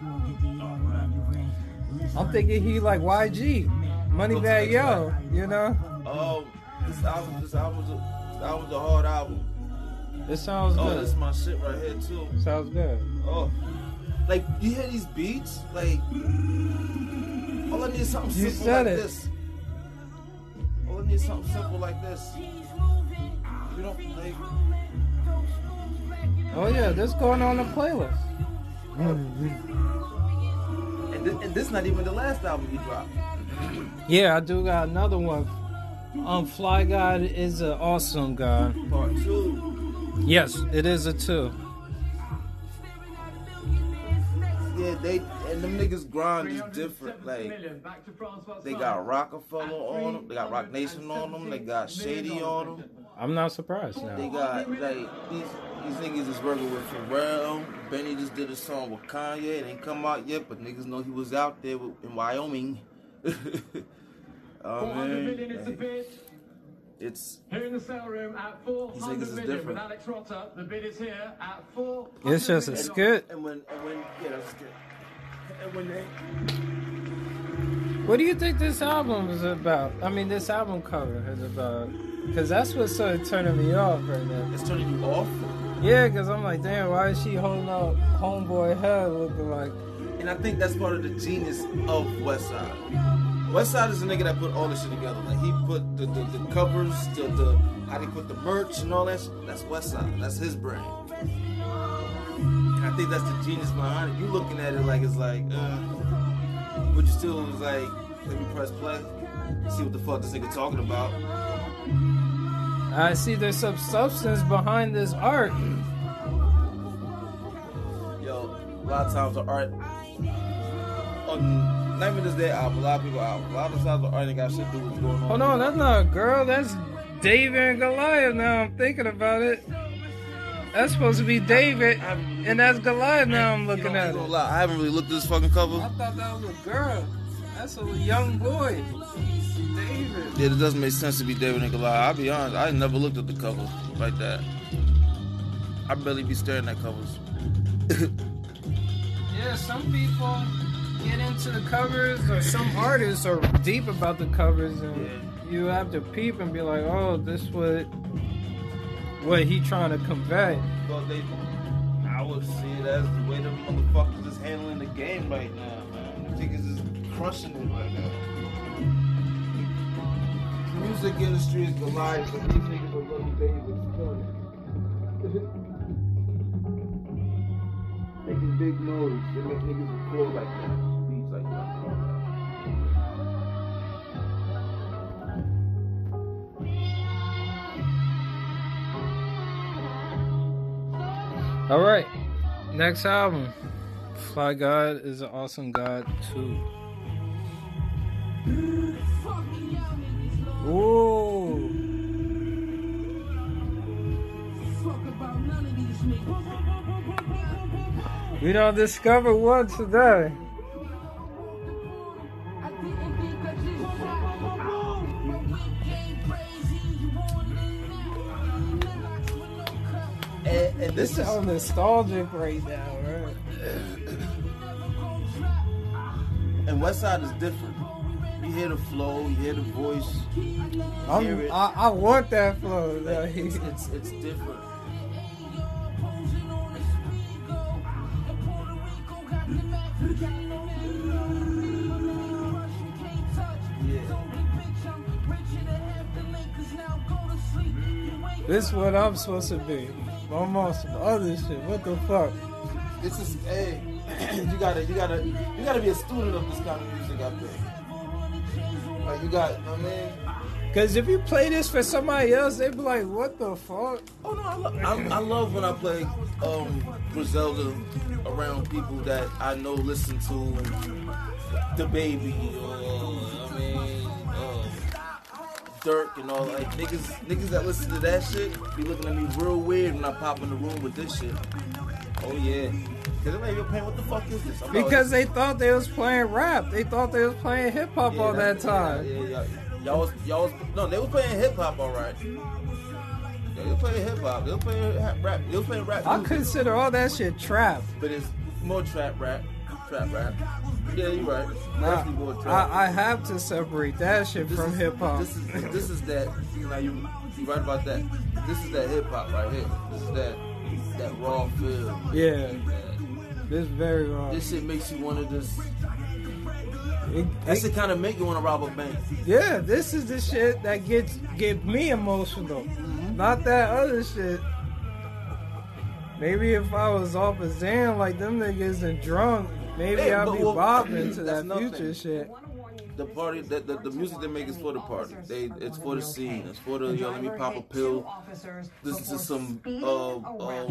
I'm 2.17 2.31
thinking 2.31 2.63
he 2.63 2.79
like 2.79 3.01
YG, 3.01 3.67
Moneybagg 4.11 4.71
Yo, 4.71 5.13
you 5.31 5.47
know. 5.47 5.77
Oh, 6.05 6.45
this 6.87 7.03
album, 7.03 7.41
this 7.41 7.53
album's 7.55 7.89
a, 7.89 7.93
this 8.33 8.41
album's 8.43 8.73
a 8.73 8.79
hard 8.79 9.05
album. 9.05 9.45
It 10.27 10.37
sounds 10.37 10.75
Oh, 10.77 10.85
good. 10.89 11.01
this 11.01 11.09
is 11.09 11.15
my 11.15 11.31
shit 11.31 11.59
right 11.61 11.77
here 11.81 11.93
too. 11.95 12.27
Sounds 12.43 12.69
good. 12.73 12.99
Oh, 13.25 13.49
like 14.27 14.43
you 14.61 14.71
hear 14.75 14.87
these 14.87 15.05
beats? 15.07 15.59
Like, 15.73 15.99
all 17.71 17.83
I 17.83 17.89
need 17.91 18.01
is 18.01 18.09
something 18.09 18.31
You 18.31 18.49
simple 18.49 18.65
said 18.65 18.85
like 18.85 18.93
it. 18.93 18.97
this. 18.97 19.27
All 20.89 20.99
I 21.01 21.05
need 21.05 21.13
is 21.13 21.25
something 21.25 21.51
simple 21.53 21.79
like 21.79 22.01
this. 22.01 22.31
You 23.77 23.83
don't 23.83 24.17
like. 24.17 24.33
Oh 26.55 26.67
yeah, 26.67 26.89
this 26.91 27.13
going 27.13 27.41
on 27.41 27.57
the 27.57 27.63
playlist. 27.65 28.17
Mm-hmm. 28.97 29.98
And 31.19 31.27
this, 31.27 31.43
and 31.43 31.53
this 31.53 31.65
is 31.65 31.71
not 31.71 31.85
even 31.85 32.05
the 32.05 32.13
last 32.13 32.45
album 32.45 32.69
you 32.71 32.77
dropped. 32.79 33.09
Yeah, 34.07 34.37
I 34.37 34.39
do 34.39 34.63
got 34.63 34.87
another 34.87 35.17
one. 35.17 35.49
Um, 36.25 36.45
Fly 36.45 36.85
God 36.85 37.23
is 37.23 37.59
an 37.59 37.73
awesome 37.73 38.35
guy. 38.35 38.71
Part 38.89 39.17
two. 39.17 40.15
Yes, 40.19 40.57
it 40.71 40.85
is 40.85 41.07
a 41.07 41.13
two. 41.13 41.51
Yeah, 44.77 44.95
they 45.01 45.17
and 45.49 45.61
them 45.61 45.77
niggas 45.77 46.09
grind 46.09 46.47
is 46.47 46.61
different. 46.71 47.25
Like 47.25 47.51
they 48.63 48.73
got 48.73 49.05
Rockefeller 49.05 49.63
on 49.65 50.13
them, 50.13 50.27
they 50.29 50.35
got 50.35 50.51
Roc 50.51 50.71
Nation 50.71 51.11
on 51.11 51.33
them, 51.33 51.49
they 51.49 51.59
got 51.59 51.89
Shady 51.89 52.41
on 52.41 52.77
them. 52.77 52.89
I'm 53.17 53.33
not 53.33 53.51
surprised 53.51 54.01
now. 54.01 54.15
They 54.15 54.29
got 54.29 54.71
like 54.71 55.29
these 55.29 55.43
these 55.83 55.95
niggas 55.95 56.29
is 56.29 56.41
working 56.41 56.71
with 56.71 56.87
Pharrell. 56.91 57.65
Benny 57.89 58.15
just 58.15 58.35
did 58.35 58.51
a 58.51 58.55
song 58.55 58.91
with 58.91 59.01
Kanye. 59.03 59.43
It 59.43 59.65
ain't 59.65 59.81
come 59.81 60.05
out 60.05 60.27
yet, 60.27 60.47
but 60.47 60.61
niggas 60.61 60.85
know 60.85 61.01
he 61.01 61.11
was 61.11 61.33
out 61.33 61.61
there 61.61 61.77
with, 61.77 62.03
in 62.03 62.15
Wyoming. 62.15 62.79
oh 64.63 64.93
man, 64.93 65.25
like, 65.25 66.05
it's 66.99 67.39
Here 67.49 67.63
in 67.63 67.73
the 67.73 67.79
sale 67.79 68.07
room 68.07 68.35
at 68.35 68.63
400 68.65 69.17
niggas 69.17 69.21
is 69.21 69.35
million 69.35 69.65
with. 69.65 69.77
Alex 69.77 70.07
Rotter. 70.07 70.43
The 70.55 70.63
bid 70.63 70.85
is 70.85 70.97
here 70.97 71.33
at 71.39 71.63
400 71.73 72.35
It's 72.35 72.47
just 72.47 72.67
a 72.67 72.71
million. 72.71 72.91
skit. 72.91 73.25
and 73.29 73.43
when 73.43 73.61
and 73.71 73.83
when 73.85 73.97
yeah 74.21 74.29
that's 74.29 74.53
good. 74.53 74.67
And 75.63 75.73
when 75.73 75.87
they 75.87 76.03
What 78.05 78.17
do 78.17 78.23
you 78.25 78.35
think 78.35 78.59
this 78.59 78.81
album 78.81 79.29
is 79.29 79.43
about? 79.43 79.93
I 80.03 80.09
mean, 80.09 80.27
this 80.27 80.49
album 80.49 80.81
cover 80.81 81.23
is 81.29 81.41
about. 81.41 81.89
Because 82.27 82.49
that's 82.49 82.73
what's 82.75 82.95
sort 82.95 83.15
of 83.15 83.27
turning 83.27 83.57
me 83.57 83.73
off 83.73 84.01
right 84.07 84.25
now. 84.25 84.49
it's 84.53 84.67
turning 84.67 84.99
you 84.99 85.05
off, 85.05 85.27
Yeah, 85.81 86.07
because 86.07 86.27
I'm 86.27 86.43
like, 86.43 86.61
damn, 86.61 86.89
why 86.89 87.09
is 87.09 87.23
she 87.23 87.35
holding 87.35 87.69
up 87.69 87.95
homeboy 88.19 88.79
head 88.81 89.11
looking 89.11 89.49
like. 89.49 89.71
and 90.19 90.29
I 90.29 90.35
think 90.35 90.59
that's 90.59 90.75
part 90.75 90.93
of 90.93 91.03
the 91.03 91.09
genius 91.09 91.61
of 91.87 92.05
Westside. 92.21 92.75
Westside 93.51 93.89
is 93.91 94.01
a 94.01 94.05
nigga 94.05 94.23
that 94.23 94.39
put 94.39 94.51
all 94.53 94.67
this 94.67 94.81
shit 94.81 94.91
together. 94.91 95.19
Like 95.21 95.39
he 95.39 95.53
put 95.65 95.97
the, 95.97 96.05
the, 96.05 96.37
the 96.37 96.45
covers, 96.53 96.93
the, 97.15 97.23
the 97.29 97.57
how 97.89 97.97
they 97.97 98.07
put 98.07 98.27
the 98.27 98.33
merch 98.35 98.79
and 98.81 98.93
all 98.93 99.05
that. 99.05 99.21
Shit. 99.21 99.47
That's 99.47 99.63
Westside. 99.63 100.19
That's 100.19 100.37
his 100.37 100.55
brand. 100.55 100.85
And 101.11 102.85
I 102.85 102.93
think 102.97 103.09
that's 103.09 103.23
the 103.23 103.41
genius 103.45 103.71
behind 103.71 104.13
it. 104.13 104.19
You 104.19 104.27
looking 104.27 104.59
at 104.59 104.73
it 104.73 104.81
like 104.81 105.01
it's 105.01 105.15
like, 105.15 105.43
uh, 105.51 105.77
but 106.93 107.05
you 107.05 107.11
still 107.11 107.41
was 107.43 107.61
like, 107.61 107.89
let 108.27 108.37
me 108.39 108.45
press 108.53 108.71
play, 108.71 108.99
see 109.75 109.83
what 109.83 109.93
the 109.93 109.99
fuck 109.99 110.21
this 110.21 110.33
nigga 110.33 110.53
talking 110.53 110.79
about. 110.79 111.11
I 112.91 113.13
see 113.13 113.35
there's 113.35 113.55
some 113.57 113.77
substance 113.77 114.41
behind 114.43 114.95
this 114.95 115.13
art. 115.13 115.51
Yo, 118.21 118.55
a 118.83 118.85
lot 118.85 119.05
of 119.07 119.13
times 119.13 119.35
the 119.35 119.43
art 119.43 119.71
on 121.27 121.99
not 121.99 122.11
even 122.13 122.23
just 122.23 122.37
that 122.37 122.51
album, 122.51 122.79
a 122.79 122.81
lot 122.81 122.99
of 122.99 123.05
people 123.05 123.19
out. 123.19 123.41
A 123.51 123.53
lot 123.53 123.73
of 123.73 123.83
times 123.83 124.01
the 124.03 124.07
art 124.09 124.27
ain't 124.27 124.37
got 124.37 124.51
shit 124.51 124.65
to 124.65 124.71
do 124.71 124.79
with 124.79 124.87
what's 124.91 124.99
going 125.01 125.15
on. 125.15 125.21
Hold 125.21 125.41
on, 125.41 125.59
that's 125.59 125.75
not 125.77 126.01
a 126.01 126.03
girl. 126.05 126.45
That's 126.45 126.73
David 127.21 127.61
and 127.61 127.79
Goliath. 127.79 128.35
Now 128.35 128.61
I'm 128.61 128.77
thinking 128.77 129.05
about 129.07 129.41
it. 129.41 129.63
That's 130.73 130.93
supposed 130.93 131.19
to 131.19 131.25
be 131.25 131.39
David, 131.39 131.99
and 132.45 132.59
that's 132.59 132.79
Goliath. 132.79 133.27
Now 133.27 133.53
I'm 133.53 133.61
You 133.63 133.67
looking 133.67 133.93
know, 133.93 133.99
at 133.99 134.15
it. 134.15 134.17
lie, 134.17 134.49
I 134.49 134.59
haven't 134.59 134.77
really 134.77 134.89
looked 134.89 135.07
at 135.07 135.11
this 135.15 135.25
fucking 135.25 135.49
cover. 135.49 135.77
I 135.77 135.89
thought 135.89 136.15
that 136.15 136.41
was 136.41 136.43
a 136.49 136.69
girl. 136.69 137.05
That's 137.57 137.77
a 137.77 137.85
young 137.97 138.37
boy. 138.37 138.81
David. 139.75 140.37
Yeah, 140.37 140.45
it 140.47 140.59
doesn't 140.59 140.79
make 140.79 140.91
sense 140.91 141.17
to 141.19 141.23
be 141.23 141.33
David 141.33 141.63
and 141.63 141.71
Goliath. 141.71 141.95
I'll 141.95 142.13
be 142.13 142.29
honest, 142.29 142.55
I 142.55 142.71
never 142.71 142.97
looked 142.97 143.17
at 143.17 143.27
the 143.27 143.33
cover 143.33 143.67
like 143.97 144.17
that. 144.17 144.41
I 145.89 145.95
barely 145.95 146.23
be 146.23 146.35
staring 146.35 146.67
at 146.69 146.77
covers. 146.81 147.17
Yeah, 149.37 149.55
some 149.55 149.81
people 149.91 150.43
get 151.05 151.19
into 151.19 151.49
the 151.51 151.61
covers, 151.69 152.19
or 152.29 152.41
some 152.41 152.67
artists 152.75 153.25
are 153.25 153.39
deep 153.63 153.87
about 153.87 154.17
the 154.17 154.25
covers, 154.27 154.81
and 154.81 155.05
Yeah. 155.05 155.49
you 155.49 155.65
have 155.65 155.91
to 155.93 156.01
peep 156.01 156.41
and 156.41 156.51
be 156.51 156.61
like, 156.61 156.83
"Oh, 156.83 157.15
this 157.15 157.43
what 157.51 157.83
what 159.23 159.43
he 159.45 159.61
trying 159.61 159.91
to 159.91 159.97
convey." 160.05 160.59
Well, 160.89 161.01
they, 161.05 161.21
I 162.07 162.21
would 162.21 162.45
see 162.45 162.71
it 162.81 162.85
as 162.85 163.03
the 163.05 163.31
way 163.31 163.41
the 163.41 163.49
motherfuckers 163.49 164.27
is 164.27 164.37
handling 164.39 164.79
the 164.79 164.87
game 164.87 165.29
right 165.29 165.55
now, 165.55 165.83
man. 165.93 166.35
The 166.37 166.43
niggas 166.43 166.75
is 166.75 167.15
crushing 167.17 167.51
it 167.55 167.73
right 167.73 167.93
now. 167.93 168.11
The 170.79 170.85
music 170.85 171.15
industry 171.19 171.63
is 171.65 171.71
Goliath, 171.71 172.31
but 172.31 172.41
these 172.43 172.63
niggas 172.63 172.93
are 172.93 172.99
little 172.99 173.31
David 173.31 173.63
exploited. 173.67 174.27
Making 178.25 178.57
big 178.57 178.79
noise, 178.79 179.21
they 179.35 179.41
make 179.41 179.59
niggas 179.59 180.09
flow 180.09 180.27
like 180.29 180.47
that, 180.47 180.71
beats 181.09 181.31
like 181.33 181.47
that. 181.51 181.67
All 191.71 191.81
right, 191.81 192.07
next 192.73 193.05
album, 193.05 193.51
Fly 194.31 194.53
God 194.53 195.01
is 195.03 195.19
an 195.19 195.29
awesome 195.29 195.73
God 195.73 196.05
too. 196.31 196.57
Ooh. 200.67 201.69
We 208.41 208.53
don't 208.53 208.75
discover 208.75 209.35
one 209.35 209.67
today. 209.67 210.31
And, 220.45 220.81
and 220.81 220.95
This 220.95 221.11
this 221.11 221.19
is 221.19 221.19
is 221.19 221.45
nostalgic 221.45 222.31
right 222.33 222.63
now, 222.65 222.97
right? 223.05 223.35
and 226.67 226.81
Westside 226.81 227.23
is 227.23 227.31
different. 227.33 227.75
You 228.49 228.55
hear 228.55 228.69
the 228.69 228.77
flow, 228.77 229.27
you 229.27 229.35
hear 229.35 229.53
the 229.53 229.61
voice. 229.61 230.21
hear. 230.33 231.49
I, 231.51 231.71
I 231.75 231.87
want 231.89 232.31
that 232.31 232.59
flow. 232.59 232.97
Like, 232.97 233.35
it's, 233.37 233.57
it's 233.57 233.89
it's 233.89 234.09
different. 234.09 234.59
Yeah. 243.85 244.01
this 248.47 248.65
is 248.65 248.73
what 248.73 248.95
I'm 248.95 249.15
supposed 249.15 249.49
to 249.49 249.57
be. 249.59 249.89
I'm 250.31 250.57
on 250.57 250.73
some 250.73 250.95
other 250.95 251.37
shit. 251.37 251.59
What 251.65 251.83
the 251.83 251.95
fuck? 252.07 252.33
This 253.03 253.19
is 253.19 253.37
hey, 253.45 253.79
you 254.33 254.57
gotta 254.57 254.85
you 254.85 254.95
gotta 254.95 255.23
you 255.23 255.63
gotta 255.63 255.81
be 255.81 255.89
a 255.89 255.95
student 255.95 256.35
of 256.35 256.49
this 256.49 256.57
kind 256.65 256.81
of 256.81 256.93
music 256.95 257.21
out 257.21 257.39
there. 257.39 257.78
Like 259.09 259.23
you 259.23 259.29
got, 259.29 259.57
you 259.57 259.65
know 259.65 259.71
what 259.71 259.79
I 259.79 259.83
mean? 259.83 260.67
Because 260.67 260.95
if 260.95 261.07
you 261.07 261.17
play 261.17 261.49
this 261.49 261.67
for 261.67 261.81
somebody 261.81 262.31
else, 262.31 262.57
they'd 262.57 262.73
be 262.73 262.77
like, 262.77 263.07
what 263.07 263.39
the 263.39 263.55
fuck? 263.55 264.03
Oh 264.23 264.33
no, 264.33 264.41
I, 264.41 264.55
lo- 264.55 264.79
I, 265.09 265.15
I 265.15 265.17
love 265.17 265.55
when 265.55 265.65
I 265.65 265.71
play 265.73 266.03
um 266.43 266.83
Griselda 267.11 267.73
around 268.27 268.69
people 268.69 268.97
that 268.97 269.27
I 269.39 269.55
know 269.55 269.73
listen 269.73 270.19
to 270.19 270.55
the 271.75 271.87
baby 271.87 272.35
or 272.61 272.75
I 272.75 273.57
mean 273.57 274.07
uh, 274.27 274.69
Durk 275.81 276.17
and 276.21 276.29
all 276.29 276.45
like 276.45 276.69
niggas 276.77 277.07
niggas 277.25 277.49
that 277.49 277.65
listen 277.65 277.89
to 277.91 277.99
that 278.01 278.21
shit 278.23 278.53
be 278.77 278.83
looking 278.83 279.07
at 279.09 279.15
me 279.15 279.27
real 279.43 279.59
weird 279.59 279.95
when 279.95 280.05
I 280.05 280.11
pop 280.11 280.39
in 280.43 280.51
the 280.51 280.55
room 280.55 280.83
with 280.83 280.93
this 280.93 281.17
shit. 281.19 281.33
Oh 282.23 282.33
yeah. 282.33 282.69
Cause 283.23 283.35
I'm 283.35 283.41
like, 283.41 283.55
yo, 283.55 283.63
Payne, 283.65 283.85
what 283.85 283.95
the 283.97 284.03
fuck 284.03 284.25
is 284.31 284.41
this? 284.43 284.61
I'm 284.61 284.73
like, 284.73 284.85
Because 284.85 285.09
they 285.09 285.25
thought 285.25 285.59
they 285.59 285.71
was 285.73 285.87
playing 285.87 286.25
rap. 286.27 286.69
They 286.71 286.83
thought 286.83 287.11
they 287.11 287.25
was 287.25 287.35
playing 287.35 287.73
hip 287.73 287.93
hop 287.93 288.13
Yeah, 288.13 288.21
all 288.21 288.33
that 288.33 288.59
time. 288.59 289.05
Yeah, 289.05 289.11
yeah, 289.13 289.27
yeah. 289.27 289.83
Y'all 289.83 289.99
was, 289.99 290.11
y'all 290.25 290.43
was, 290.43 290.53
no, 290.75 290.87
they 290.87 290.97
was 290.97 291.09
playing 291.09 291.39
hip 291.39 291.55
hop, 291.55 291.79
all 291.79 291.89
right. 291.91 292.15
They 292.19 293.65
was 293.65 293.79
playing 293.79 294.07
hip 294.07 294.19
hop. 294.19 294.45
They 294.45 294.51
was 294.53 294.63
playing 294.63 295.21
rap. 295.21 295.41
They 295.49 295.57
was 295.57 295.65
playing 295.65 295.85
rap. 295.85 296.07
I 296.07 296.17
music, 296.17 296.37
consider 296.37 296.73
all 296.75 296.91
that 296.91 297.11
shit 297.11 297.37
trap. 297.37 297.81
but 297.99 298.09
it's 298.11 298.27
more 298.63 298.83
trap 298.83 299.15
rap, 299.19 299.41
trap 299.89 300.11
rap. 300.13 300.33
Yeah, 300.95 301.09
you're 301.09 301.23
right. 301.23 301.47
Nah, 301.79 302.03
more 302.05 302.33
trap. 302.41 302.71
I, 302.71 302.83
I 302.83 302.87
have 302.87 303.23
to 303.27 303.37
separate 303.39 303.97
that 303.97 304.27
shit 304.27 304.47
This 304.49 304.57
from 304.57 304.75
hip 304.75 304.97
hop. 304.97 305.19
This 305.19 305.35
is 305.35 305.45
this 305.71 305.89
is 305.89 306.01
that. 306.03 306.27
Now 306.57 306.77
you 306.77 307.07
you 307.37 307.45
right 307.45 307.57
about 307.59 307.85
that. 307.85 308.01
This 308.47 308.63
is 308.63 308.71
that 308.71 308.89
hip 308.89 309.05
hop 309.07 309.31
right 309.31 309.51
here. 309.51 309.65
This 309.91 310.01
is 310.03 310.11
that 310.11 310.35
that 310.97 311.19
raw 311.19 311.47
feel. 311.59 312.01
Yeah, 312.13 312.51
Yeah. 312.51 312.88
This 313.49 313.67
very 313.67 314.07
wrong. 314.09 314.31
This 314.33 314.49
shit 314.51 314.63
makes 314.63 314.91
you 314.91 315.03
want 315.03 315.19
to 315.19 315.25
just. 315.39 315.59
It- 317.13 317.25
That 317.45 317.57
it- 317.57 317.61
shit 317.61 317.73
kind 317.73 317.91
of 317.91 317.99
make 317.99 318.19
you 318.19 318.25
want 318.25 318.37
to 318.37 318.43
rob 318.43 318.63
a 318.63 318.69
bank. 318.71 318.95
yeah, 319.25 319.57
this 319.57 319.93
is 319.93 320.05
the 320.05 320.21
shit 320.21 320.61
that 320.63 320.85
gets 320.87 321.17
get 321.37 321.65
me 321.65 321.89
emotional. 321.89 322.61
Mm-hmm. 322.61 323.17
Not 323.17 323.43
that 323.45 323.69
other 323.71 324.03
shit. 324.03 324.39
Maybe 326.19 326.53
if 326.53 326.73
I 326.73 326.89
was 326.89 327.15
off 327.15 327.39
a 327.39 327.49
Zan 327.49 327.97
like 327.97 328.19
them 328.19 328.39
niggas 328.39 328.83
and 328.83 329.01
drunk, 329.01 329.49
maybe 329.77 330.01
Yeah, 330.03 330.21
I'd 330.21 330.25
but 330.25 330.37
be 330.37 330.43
well, 330.43 330.55
bopping 330.55 331.15
to 331.15 331.23
that 331.23 331.45
nothing. 331.45 331.69
future 331.73 331.93
shit. 331.93 332.29
the 332.97 333.05
party 333.05 333.39
that 333.41 333.65
the, 333.65 333.77
the 333.77 333.89
music 333.91 334.19
they 334.19 334.27
make 334.27 334.47
is 334.49 334.57
for 334.57 334.73
the 334.73 334.81
party. 334.81 335.15
They 335.27 335.49
it's 335.59 335.77
for 335.77 335.95
the 335.95 336.01
scene. 336.01 336.45
It's 336.49 336.59
for 336.59 336.77
the 336.77 336.87
yo 336.95 337.09
let 337.11 337.23
me 337.23 337.29
pop 337.37 337.55
a 337.55 337.61
pill. 337.61 338.05
Listen 338.83 339.17
to 339.17 339.23
some 339.23 339.61
uh 339.65 340.17
uh 340.17 340.67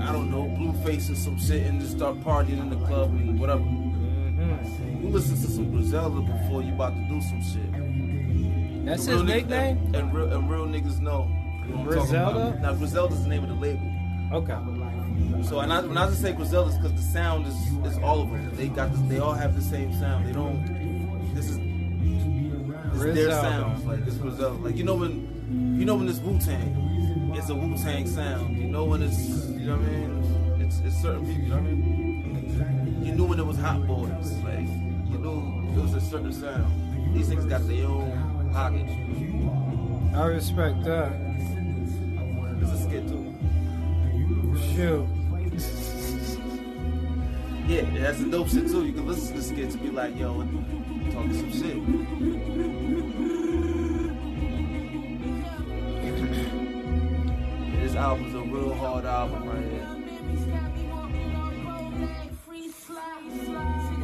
I 0.00 0.12
don't 0.12 0.30
know, 0.30 0.44
Blueface 0.56 1.10
or 1.10 1.14
some 1.14 1.38
shit 1.38 1.66
and 1.66 1.80
just 1.80 1.96
start 1.96 2.20
partying 2.20 2.60
in 2.60 2.70
the 2.70 2.76
club 2.86 3.10
and 3.10 3.38
whatever. 3.38 3.60
hmm 3.62 5.02
You 5.02 5.08
listen 5.08 5.36
to 5.36 5.50
some 5.50 5.70
Griselda 5.70 6.20
before 6.20 6.62
you 6.62 6.72
about 6.72 6.94
to 6.94 7.00
do 7.08 7.20
some 7.20 7.42
shit. 7.42 8.84
That's 8.86 9.04
his 9.04 9.22
nickname. 9.22 9.78
And, 9.86 9.96
and 9.96 10.14
real, 10.14 10.32
and 10.32 10.50
real 10.50 10.66
niggas 10.66 11.00
know. 11.00 11.28
You 11.66 11.74
know 11.74 11.82
what 11.82 11.98
I'm 11.98 12.06
talking 12.06 12.06
Griselda? 12.06 12.58
Now 12.62 12.72
Griselda's 12.74 13.22
the 13.22 13.28
name 13.28 13.42
of 13.42 13.48
the 13.50 13.54
label. 13.56 13.92
Okay. 14.32 14.56
So 15.42 15.60
and 15.60 15.72
I, 15.72 15.80
when 15.80 15.96
I 15.98 16.06
just 16.08 16.22
say 16.22 16.32
Griselda, 16.32 16.70
it's 16.70 16.78
because 16.78 16.94
the 16.94 17.12
sound 17.12 17.46
is, 17.46 17.54
is 17.92 17.98
all 17.98 18.20
of 18.22 18.30
them. 18.30 18.50
They 18.56 18.68
got 18.68 18.90
this, 18.92 19.00
they 19.02 19.18
all 19.18 19.32
have 19.34 19.54
the 19.56 19.62
same 19.62 19.92
sound. 19.98 20.26
They 20.26 20.32
don't. 20.32 20.64
This 21.34 21.50
is 21.50 21.58
it's 21.58 23.14
their 23.14 23.30
sounds. 23.30 23.84
Like 23.84 24.00
it's 24.06 24.16
Griselda. 24.16 24.56
Like 24.62 24.76
you 24.76 24.84
know 24.84 24.94
when 24.94 25.76
you 25.78 25.84
know 25.84 25.96
when 25.96 26.08
it's 26.08 26.18
Wu 26.20 26.38
Tang, 26.38 26.74
it's 27.34 27.48
a 27.48 27.54
Wu 27.54 27.76
Tang 27.76 28.06
sound. 28.06 28.56
You 28.56 28.68
know 28.68 28.84
when 28.84 29.02
it's 29.02 29.46
you 29.48 29.66
know 29.66 29.76
what 29.76 29.86
I 29.86 29.92
mean. 29.92 30.60
It's, 30.60 30.80
it's 30.80 30.96
certain 30.96 31.24
people. 31.26 31.42
You 31.42 31.48
know 31.48 31.56
what 31.56 31.64
I 31.64 31.72
mean. 31.72 33.04
You 33.04 33.12
knew 33.12 33.24
when 33.24 33.38
it 33.38 33.46
was 33.46 33.56
Hot 33.58 33.86
Boys. 33.86 34.32
Like 34.44 34.68
you 35.10 35.18
knew 35.18 35.72
it 35.76 35.82
was 35.82 35.94
a 35.94 36.00
certain 36.00 36.32
sound. 36.32 37.14
These 37.14 37.28
things 37.28 37.44
got 37.46 37.66
their 37.66 37.86
own 37.86 38.50
pocket. 38.52 38.88
I 40.14 40.26
respect 40.26 40.84
that. 40.84 41.12
It's 42.60 42.72
a 42.72 42.78
skit 42.82 43.08
too. 43.08 43.34
Shoot. 44.74 45.06
Yeah, 47.68 47.80
it 47.80 48.00
has 48.00 48.16
some 48.16 48.30
dope 48.30 48.48
shit 48.48 48.66
too. 48.68 48.86
You 48.86 48.92
can 48.92 49.06
listen 49.06 49.28
to 49.28 49.34
the 49.34 49.42
skits 49.42 49.74
and 49.74 49.82
be 49.82 49.90
like, 49.90 50.18
yo, 50.18 50.42
talking 51.12 51.34
some 51.34 51.52
shit. 51.52 53.27
Album's 57.98 58.34
a 58.34 58.40
real 58.40 58.74
hard 58.74 59.04
album 59.04 59.48
right 59.48 59.64
here. 59.64 59.94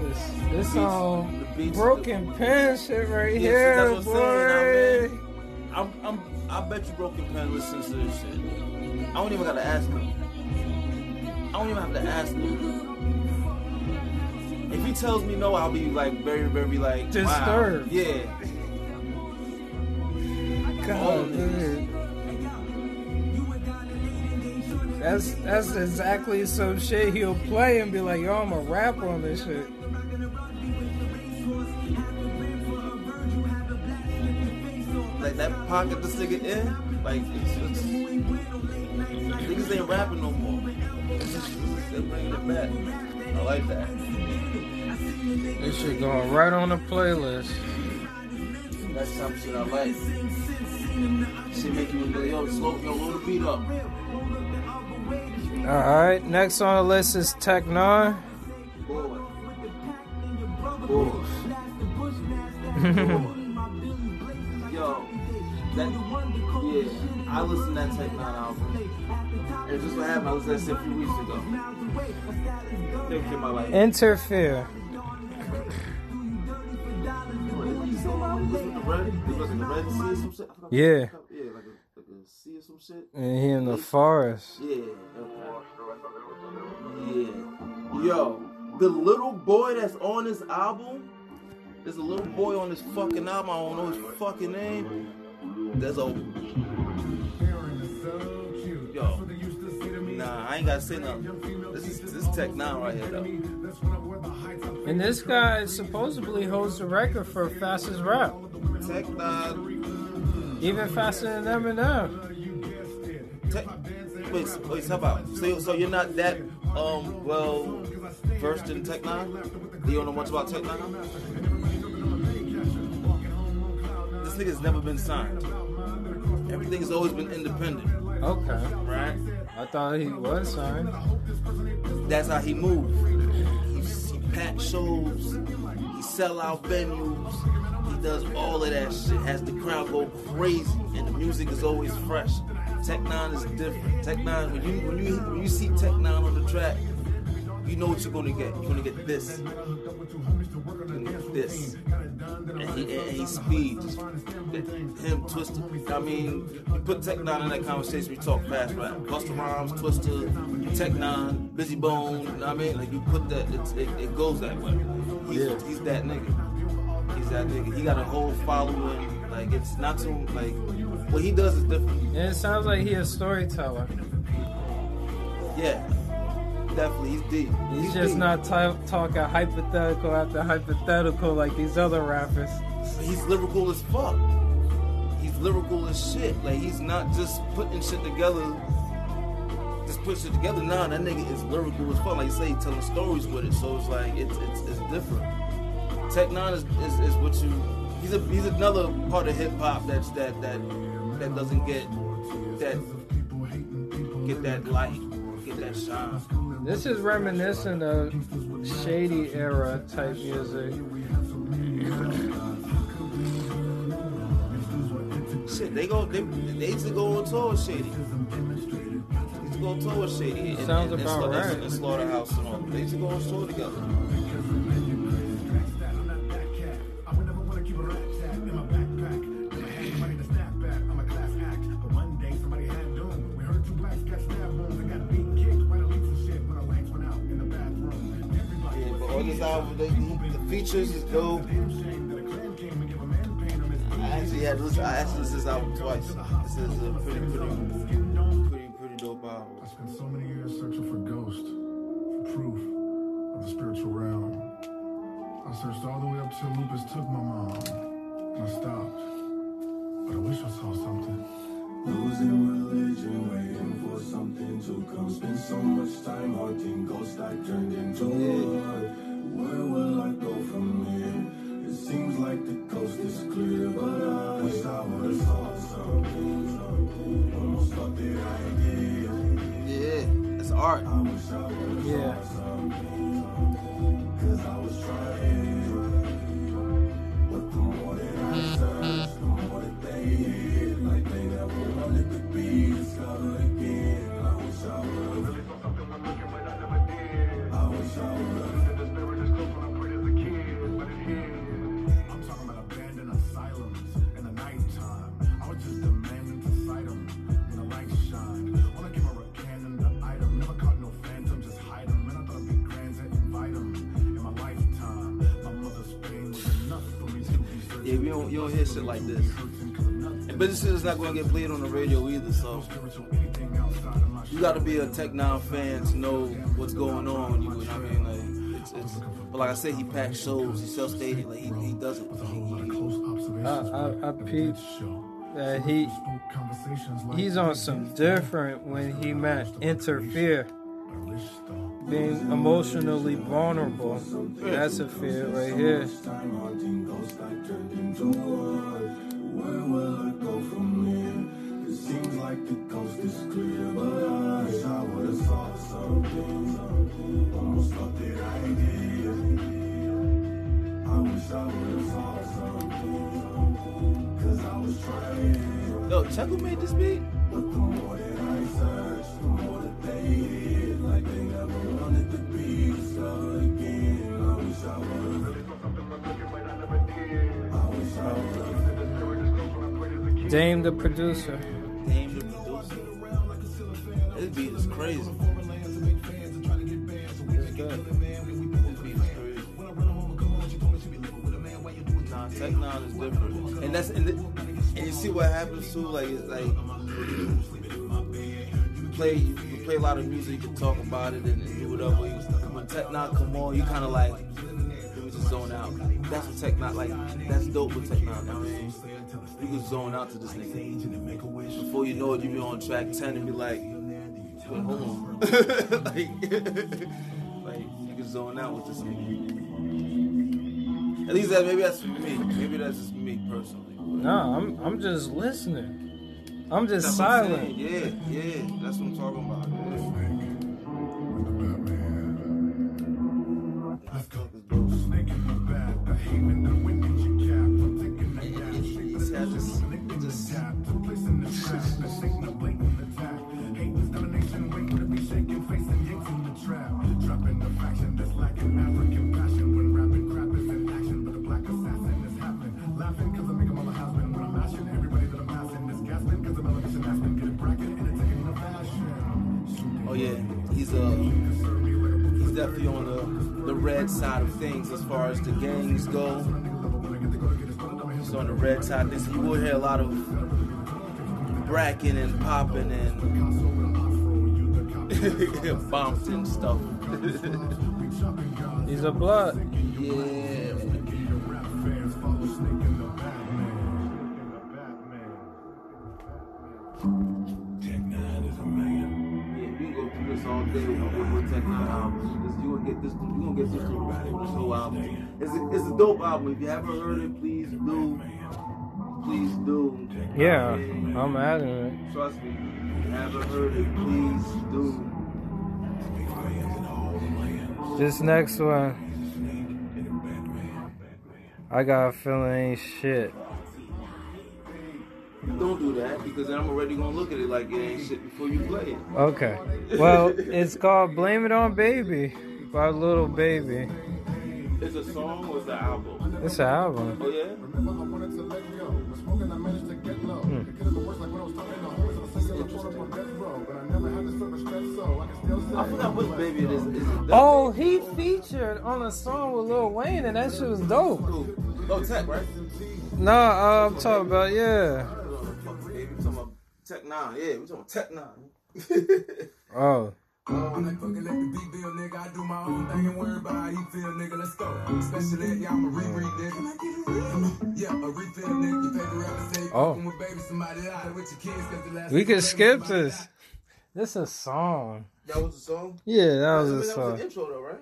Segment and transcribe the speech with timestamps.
[0.03, 5.25] This, this song, broken pen shit right Yeah, here, that's what I'm boy.
[5.75, 6.21] I'm, I'm,
[6.51, 8.39] I bet you Broken Pen listens to this shit.
[9.11, 10.13] I don't even gotta ask him.
[11.49, 12.85] I don't even have to ask him.
[14.73, 17.93] If he tells me no, I'll be like very, very like Disturbed.
[17.93, 17.99] Wow.
[17.99, 18.25] Yeah.
[20.87, 21.94] God,
[25.05, 29.21] That's that's exactly some shit he'll play and be like, yo, I'm a rapper on
[29.21, 29.69] this shit.
[35.21, 37.83] like that pocket this nigga in, like it's, it's
[39.43, 40.71] niggas ain't rapping no more.
[40.71, 42.71] They bringing it back.
[43.37, 43.89] I like that.
[45.61, 47.53] This shit going right on the playlist.
[48.95, 49.95] That's some shit I like.
[51.55, 53.61] Shit make you yo, slow, yo, load the beat up.
[55.65, 58.17] Alright, next on the list is Tech N9ne.
[64.73, 65.07] Yo,
[65.75, 68.67] that, yeah, I listened to that Tech N9ne album.
[69.71, 71.37] And just what happened, I listened to that shit a few weeks ago.
[73.09, 73.71] Think in my life.
[73.73, 74.67] Interfere.
[80.71, 81.09] Yeah.
[81.31, 83.09] Yeah, like a, like a sea or some shit.
[83.15, 84.61] And he in the forest.
[84.61, 84.77] Yeah.
[87.15, 87.29] Yeah.
[88.03, 88.43] Yo,
[88.81, 91.09] the little boy that's on this album,
[91.85, 93.51] there's a little boy on this fucking album.
[93.51, 95.13] I don't know his fucking name.
[95.75, 96.07] There's a
[98.93, 99.25] yo.
[100.17, 101.73] Nah, I ain't gotta say nothing.
[101.73, 104.89] This is this is Tech N9ne right here though.
[104.91, 108.35] And this guy supposedly holds the record for fastest rap.
[108.87, 110.63] Tech N9ne.
[110.63, 112.33] Even faster than Eminem.
[113.53, 113.67] Tech,
[114.33, 115.29] wait, wait, how about?
[115.37, 116.39] So, so you're not that
[116.77, 117.83] um well
[118.41, 119.89] versed in Tech N9ne?
[119.89, 121.05] You don't know much about Tech N9ne?
[124.25, 125.43] This nigga's never been signed.
[126.53, 127.89] Everything's always been independent,
[128.23, 128.61] Okay.
[128.85, 129.17] right?
[129.57, 130.89] I thought he was signed.
[132.09, 132.93] That's how he moves.
[134.11, 135.39] He, he pack shows,
[135.97, 137.33] he sell out venues,
[137.95, 139.21] he does all of that shit.
[139.23, 142.33] Has the crowd go crazy, and the music is always fresh.
[142.85, 144.05] Tech N9ne is different.
[144.05, 146.77] Tech N9ne, when you when you when you see Tech N9ne on the track,
[147.67, 148.55] you know what you're gonna get.
[148.57, 153.95] You're gonna get this, You're gonna get this, and he, and he speeds.
[153.95, 155.91] Him, Twista.
[155.93, 156.27] I mean,
[156.73, 158.11] you put Tech N9ne in that conversation.
[158.11, 158.93] We talk fast rap.
[158.99, 162.21] Busta Rhymes, Twista, Tech N9ne, Bizzy Bone.
[162.21, 162.77] You know what I mean?
[162.77, 163.49] Like you put that,
[163.79, 164.79] it, it goes that way.
[165.29, 165.67] He's, Yeah.
[165.67, 167.17] he's that nigga.
[167.17, 167.75] He's that nigga.
[167.75, 169.31] He got a whole following.
[169.31, 170.55] Like it's not too like
[171.11, 172.01] what he does is different.
[172.17, 173.87] And it sounds like he a storyteller.
[175.57, 175.87] Yeah,
[176.75, 177.11] definitely.
[177.11, 177.49] He's deep.
[177.73, 178.19] He's just deep.
[178.19, 182.51] not ta talking hypothetical after hypothetical like these other rappers.
[183.01, 184.17] He's lyrical as fuck.
[185.21, 186.37] He's lyrical as shit.
[186.45, 188.45] Like he's not just putting shit together.
[189.87, 190.63] Just put shit together.
[190.63, 192.17] Nah, that nigga is lyrical as fuck.
[192.17, 193.53] Like you say, he telling stories with it.
[193.55, 195.45] So it's like it's it's, it's different.
[196.13, 197.84] Tech N9ne is, is, is what you.
[198.05, 200.61] He's a he's another part of hip hop that's that that
[201.19, 201.91] that doesn't get
[202.59, 202.77] that
[204.27, 205.01] get that light,
[205.47, 206.21] get that shine.
[206.67, 208.13] This is reminiscent of
[208.85, 210.75] shady era type music.
[215.49, 217.85] Shit, they go they they used to go on tour with Shady.
[217.85, 220.51] They used to go on tour with Shady.
[220.51, 221.57] And, Sounds and, and, about Slaughter- right.
[221.57, 222.59] And Slaughterhouse and all.
[222.59, 224.04] They used to go on tour together.
[240.65, 241.43] Features is dope.
[243.93, 244.85] I actually had to listen.
[244.85, 246.07] I actually listened to this album twice.
[246.07, 247.39] This is a pretty, pretty,
[248.49, 249.57] pretty, pretty dope album.
[249.63, 252.61] I spent so many years searching for ghosts, for proof
[253.37, 254.41] of the spiritual realm.
[255.47, 257.57] I searched all the way up till lupus took my mom,
[258.35, 258.97] and I stopped.
[260.07, 261.25] But I wish I saw something.
[261.85, 265.13] Losing religion, waiting for something to come.
[265.13, 269.14] Spend so much time haunting ghosts I turned into wood.
[269.33, 271.71] Where will I go from here?
[271.71, 276.59] It seems like the coast is clear, but I wish I would've saw something.
[276.59, 277.35] something.
[277.35, 279.11] Almost thought that I did.
[279.67, 280.85] Yeah, it's art.
[280.87, 282.15] I wish I would've Yeah.
[318.75, 319.25] Shit like this.
[319.39, 322.33] And but this is not going to get played on the radio either.
[322.33, 325.97] So Spiritual anything outside of my you got to be a Tech N9ne fan to
[325.97, 326.27] know
[326.57, 327.43] what's going on.
[327.43, 328.53] You know what I mean?
[328.53, 328.93] Like, it's, it's,
[329.31, 330.61] but like I said, he packs shows.
[330.61, 331.31] He sells stadium.
[331.31, 332.11] Like he, he does it.
[332.11, 334.59] With a whole lot of He- I- I- I of peeped
[335.37, 340.47] that he Spoke conversations like he's on some different when he meant interfere,
[340.93, 341.64] I wish though.
[341.89, 344.01] Being emotionally vulnerable.
[344.37, 345.87] That's a fear right here.
[349.35, 351.21] Where will I go from here?
[351.69, 356.57] It seems like the coast is clear, but I wish I would've saw something.
[356.57, 357.35] something.
[357.35, 358.35] Almost thought that I.
[360.87, 364.19] I wish I would've saw something.
[364.23, 365.91] Cause I was trying.
[365.91, 367.03] Yo, check who made this beat.
[380.35, 381.37] Dame the producer.
[381.87, 382.75] Dame the producer.
[384.17, 385.13] This beat is crazy.
[387.29, 387.87] This is different,
[393.63, 394.13] and that's and, the,
[394.77, 395.87] and you see what happens too.
[395.87, 397.39] Like it's like you
[398.95, 401.71] play you play a lot of music, you can talk about it and, and do
[401.71, 402.09] whatever.
[402.09, 402.15] You,
[402.51, 404.15] when Tech N9ne come on, you kind of like
[405.35, 405.73] zone out.
[406.11, 407.29] That's what Tech N9ne like.
[407.29, 408.05] That's dope with Tech N9ne.
[408.05, 408.73] You know what I mean?
[409.41, 411.61] You can zone out to this nigga.
[411.61, 415.21] Before you know it, you be on track ten and be like, wait, hold on.
[415.85, 416.09] like,
[417.49, 419.39] like you can zone out with this nigga.
[421.09, 422.17] At least that maybe that's me.
[422.17, 423.75] Maybe that's just me personally.
[423.77, 425.81] No, I'm I'm just listening.
[426.51, 427.57] I'm just That's I'm silent.
[427.59, 429.49] Yeah, yeah, that's what I'm talking about.
[429.49, 430.14] Yeah.
[463.85, 466.23] Red side of things as far as the gangs go.
[467.99, 469.07] He's on the red side this.
[469.09, 469.91] You will hear a lot of
[471.47, 472.99] bracking and popping and
[475.71, 476.59] bumped and stuff.
[478.67, 479.55] He's a blood.
[479.79, 480.55] Yeah,
[490.55, 492.11] all with, with Tech N9ne albums.
[492.25, 492.93] This, you gonna get this.
[492.93, 495.17] You gonna get this through album.
[495.21, 496.33] It's a, it's a dope album.
[496.33, 498.01] If you haven't heard it, please do.
[499.05, 499.89] Please do.
[500.17, 501.93] Yeah, I'm adding it.
[501.93, 502.31] Trust me.
[502.31, 504.91] If you haven't heard it, please do.
[507.79, 508.77] This next one,
[511.51, 513.13] I got a feeling ain't shit.
[515.27, 518.03] Don't do that because then I'm already gonna look at it like it ain't shit
[518.03, 518.79] before you play it.
[518.97, 519.39] Okay.
[519.79, 522.15] Well, it's called "Blame It on Baby"
[522.53, 523.69] by Little Baby.
[524.61, 526.21] It's a song or it's an album?
[526.25, 526.99] It's an album.
[527.03, 527.35] Oh yeah.
[527.39, 528.67] Remember, I wanted to let go.
[529.09, 530.21] I managed to get low.
[530.21, 532.47] It could have been like when I was talking to homies, I was saying, I
[532.47, 533.47] put up on death row.
[533.47, 535.57] But I never had to serve a stress, so so I can still say.
[535.57, 536.63] I forgot which baby it is.
[536.67, 540.49] Is it that Oh, he featured on a song with Lil Wayne, and that shit
[540.49, 541.01] was dope.
[541.01, 541.35] Who?
[541.69, 542.27] Oh, Tech, right?
[542.97, 544.87] Nah, uh, I'm talking about yeah.
[546.67, 547.17] Tech N9ne.
[547.19, 549.29] Yeah, we talking about Tech N9ne.
[549.57, 549.93] Oh,
[550.27, 551.99] I'm like, fucking let the beat bill, nigga.
[551.99, 554.19] I do my own thing and worry about how he feel, nigga.
[554.19, 554.51] Let's go.
[554.79, 557.59] Especially that, yeah, I'm a reread, nigga.
[557.61, 558.65] Yeah, a refill, nigga.
[558.65, 559.73] Your favorite rapper say, Oh.
[559.75, 562.99] with baby, somebody lie with your kids, cause the last we time could skip this.
[563.01, 563.09] lied.
[563.75, 564.87] This is a song.
[565.07, 565.81] that was a song.
[565.85, 566.97] Yeah, that I was mean, a that was song.
[566.97, 567.61] the intro, though, right?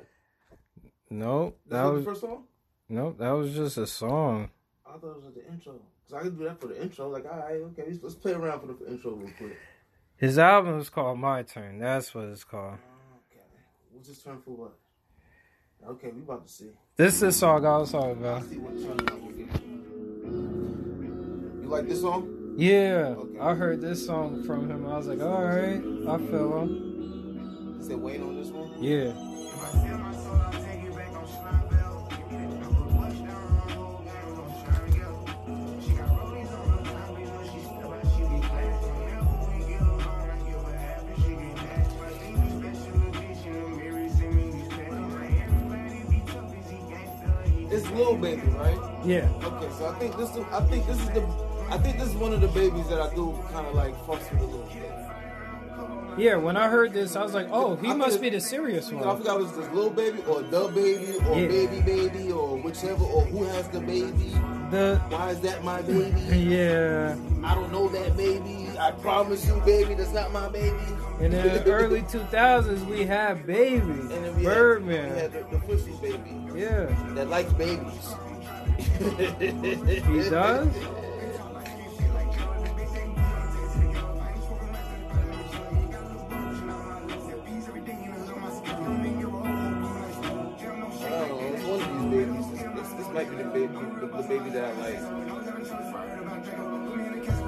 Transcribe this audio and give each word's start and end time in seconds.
Nope, 1.10 1.58
That 1.66 1.76
that 1.76 1.82
was 1.82 1.92
was 1.92 2.04
the 2.04 2.10
first 2.12 2.20
song. 2.20 2.44
nope, 2.88 3.18
that 3.18 3.30
was 3.32 3.54
just 3.54 3.76
a 3.78 3.86
song. 3.88 4.50
I 4.86 4.92
thought 4.98 5.16
it 5.18 5.24
was 5.24 5.34
the 5.34 5.46
intro. 5.50 5.80
Cause 6.08 6.18
I 6.18 6.22
could 6.22 6.38
do 6.38 6.44
that 6.44 6.60
for 6.60 6.66
the 6.68 6.80
intro. 6.82 7.08
Like, 7.08 7.24
all 7.24 7.38
right, 7.38 7.60
okay, 7.72 7.84
let's, 7.88 8.02
let's 8.02 8.14
play 8.14 8.32
around 8.32 8.60
for 8.60 8.66
the 8.66 8.90
intro 8.90 9.12
real 9.12 9.30
quick. 9.38 9.56
His 10.16 10.38
album 10.38 10.78
is 10.78 10.88
called 10.90 11.18
My 11.18 11.42
Turn. 11.42 11.78
That's 11.78 12.14
what 12.14 12.24
it's 12.26 12.44
called. 12.44 12.74
Okay, 13.30 13.42
what's 13.92 14.08
this 14.08 14.22
turn 14.22 14.40
for 14.44 14.50
what? 14.50 14.72
Okay, 15.88 16.08
we 16.14 16.20
about 16.20 16.46
to 16.46 16.52
see. 16.52 16.70
This 16.96 17.14
is 17.14 17.20
the 17.20 17.32
song 17.32 17.66
I 17.66 17.78
was 17.78 17.90
talking 17.92 18.12
about. 18.12 18.44
see 18.44 18.58
what 18.58 18.74
turn 18.74 19.08
I 19.08 19.14
will 19.14 19.32
get. 19.32 19.62
You 21.62 21.68
like 21.68 21.88
this 21.88 22.00
song? 22.02 22.54
Yeah, 22.56 23.14
Okay. 23.18 23.38
I 23.40 23.54
heard 23.54 23.80
this 23.80 24.04
song 24.04 24.44
from 24.44 24.70
him. 24.70 24.86
I 24.86 24.96
was 24.98 25.06
like, 25.06 25.22
all 25.22 25.42
right, 25.42 25.78
I 25.80 26.18
feel 26.30 26.60
him. 26.60 27.78
Is 27.80 27.88
it 27.88 27.98
Wayne 27.98 28.22
on 28.22 28.36
this 28.36 28.48
one? 28.48 28.70
Yeah. 28.80 29.12
Lil 48.02 48.16
Baby, 48.16 48.42
right? 48.58 48.78
Yeah. 49.04 49.28
Okay, 49.42 49.68
so 49.78 49.86
I 49.86 49.94
think 49.98 50.16
this 50.16 50.30
is 50.30 50.44
I 50.52 50.60
think 50.66 50.86
this 50.86 50.98
is 50.98 51.08
the 51.10 51.22
I 51.70 51.78
think 51.78 51.98
this 51.98 52.08
is 52.08 52.14
one 52.16 52.32
of 52.32 52.40
the 52.40 52.48
babies 52.48 52.88
that 52.88 53.00
I 53.00 53.14
do 53.14 53.38
kind 53.52 53.66
of 53.66 53.74
like 53.74 53.94
fucks 54.06 54.30
with 54.32 54.40
a 54.42 54.44
little 54.44 54.66
bit. 54.66 54.92
Yeah, 56.18 56.36
when 56.36 56.58
I 56.58 56.68
heard 56.68 56.92
this, 56.92 57.16
I 57.16 57.22
was 57.22 57.32
like, 57.32 57.48
oh, 57.50 57.76
he 57.76 57.88
I 57.88 57.94
must 57.94 58.20
be 58.20 58.28
the 58.28 58.40
serious 58.40 58.92
one." 58.92 59.02
I 59.08 59.16
forgot 59.16 59.40
if 59.40 59.48
it's 59.48 59.56
this 59.56 59.70
little 59.72 59.90
baby 59.90 60.22
or 60.28 60.42
the 60.42 60.68
baby 60.68 61.16
or 61.26 61.38
Yeah. 61.40 61.46
baby 61.48 61.80
baby 61.80 62.30
or 62.32 62.58
whichever 62.58 63.04
or 63.04 63.22
who 63.22 63.44
has 63.44 63.68
the 63.68 63.80
baby. 63.80 64.34
The 64.72 64.96
Why 65.10 65.28
is 65.30 65.40
that 65.40 65.62
my 65.62 65.82
baby? 65.82 66.18
yeah. 66.48 67.14
I 67.44 67.54
don't 67.54 67.70
know 67.70 67.88
that 67.88 68.16
baby. 68.16 68.70
I 68.78 68.90
promise 68.92 69.46
you, 69.46 69.60
baby, 69.66 69.92
that's 69.94 70.12
not 70.14 70.32
my 70.32 70.48
baby. 70.48 70.76
In 71.20 71.30
the 71.32 71.62
early 71.70 72.00
2000s, 72.02 72.86
we 72.86 73.04
had 73.04 73.46
Baby, 73.46 73.80
And 73.82 74.10
then 74.10 74.34
we 74.36 74.44
Birdman. 74.44 75.08
Had, 75.14 75.32
we 75.32 75.38
had 75.38 75.50
the, 75.50 75.56
the 75.58 75.62
pussy 75.66 75.92
baby 76.00 76.30
Yeah. 76.58 76.86
that 77.14 77.28
likes 77.28 77.52
babies. 77.52 78.14
He 79.38 80.30
does? 80.30 80.68
That 94.52 94.78
like, 94.78 95.00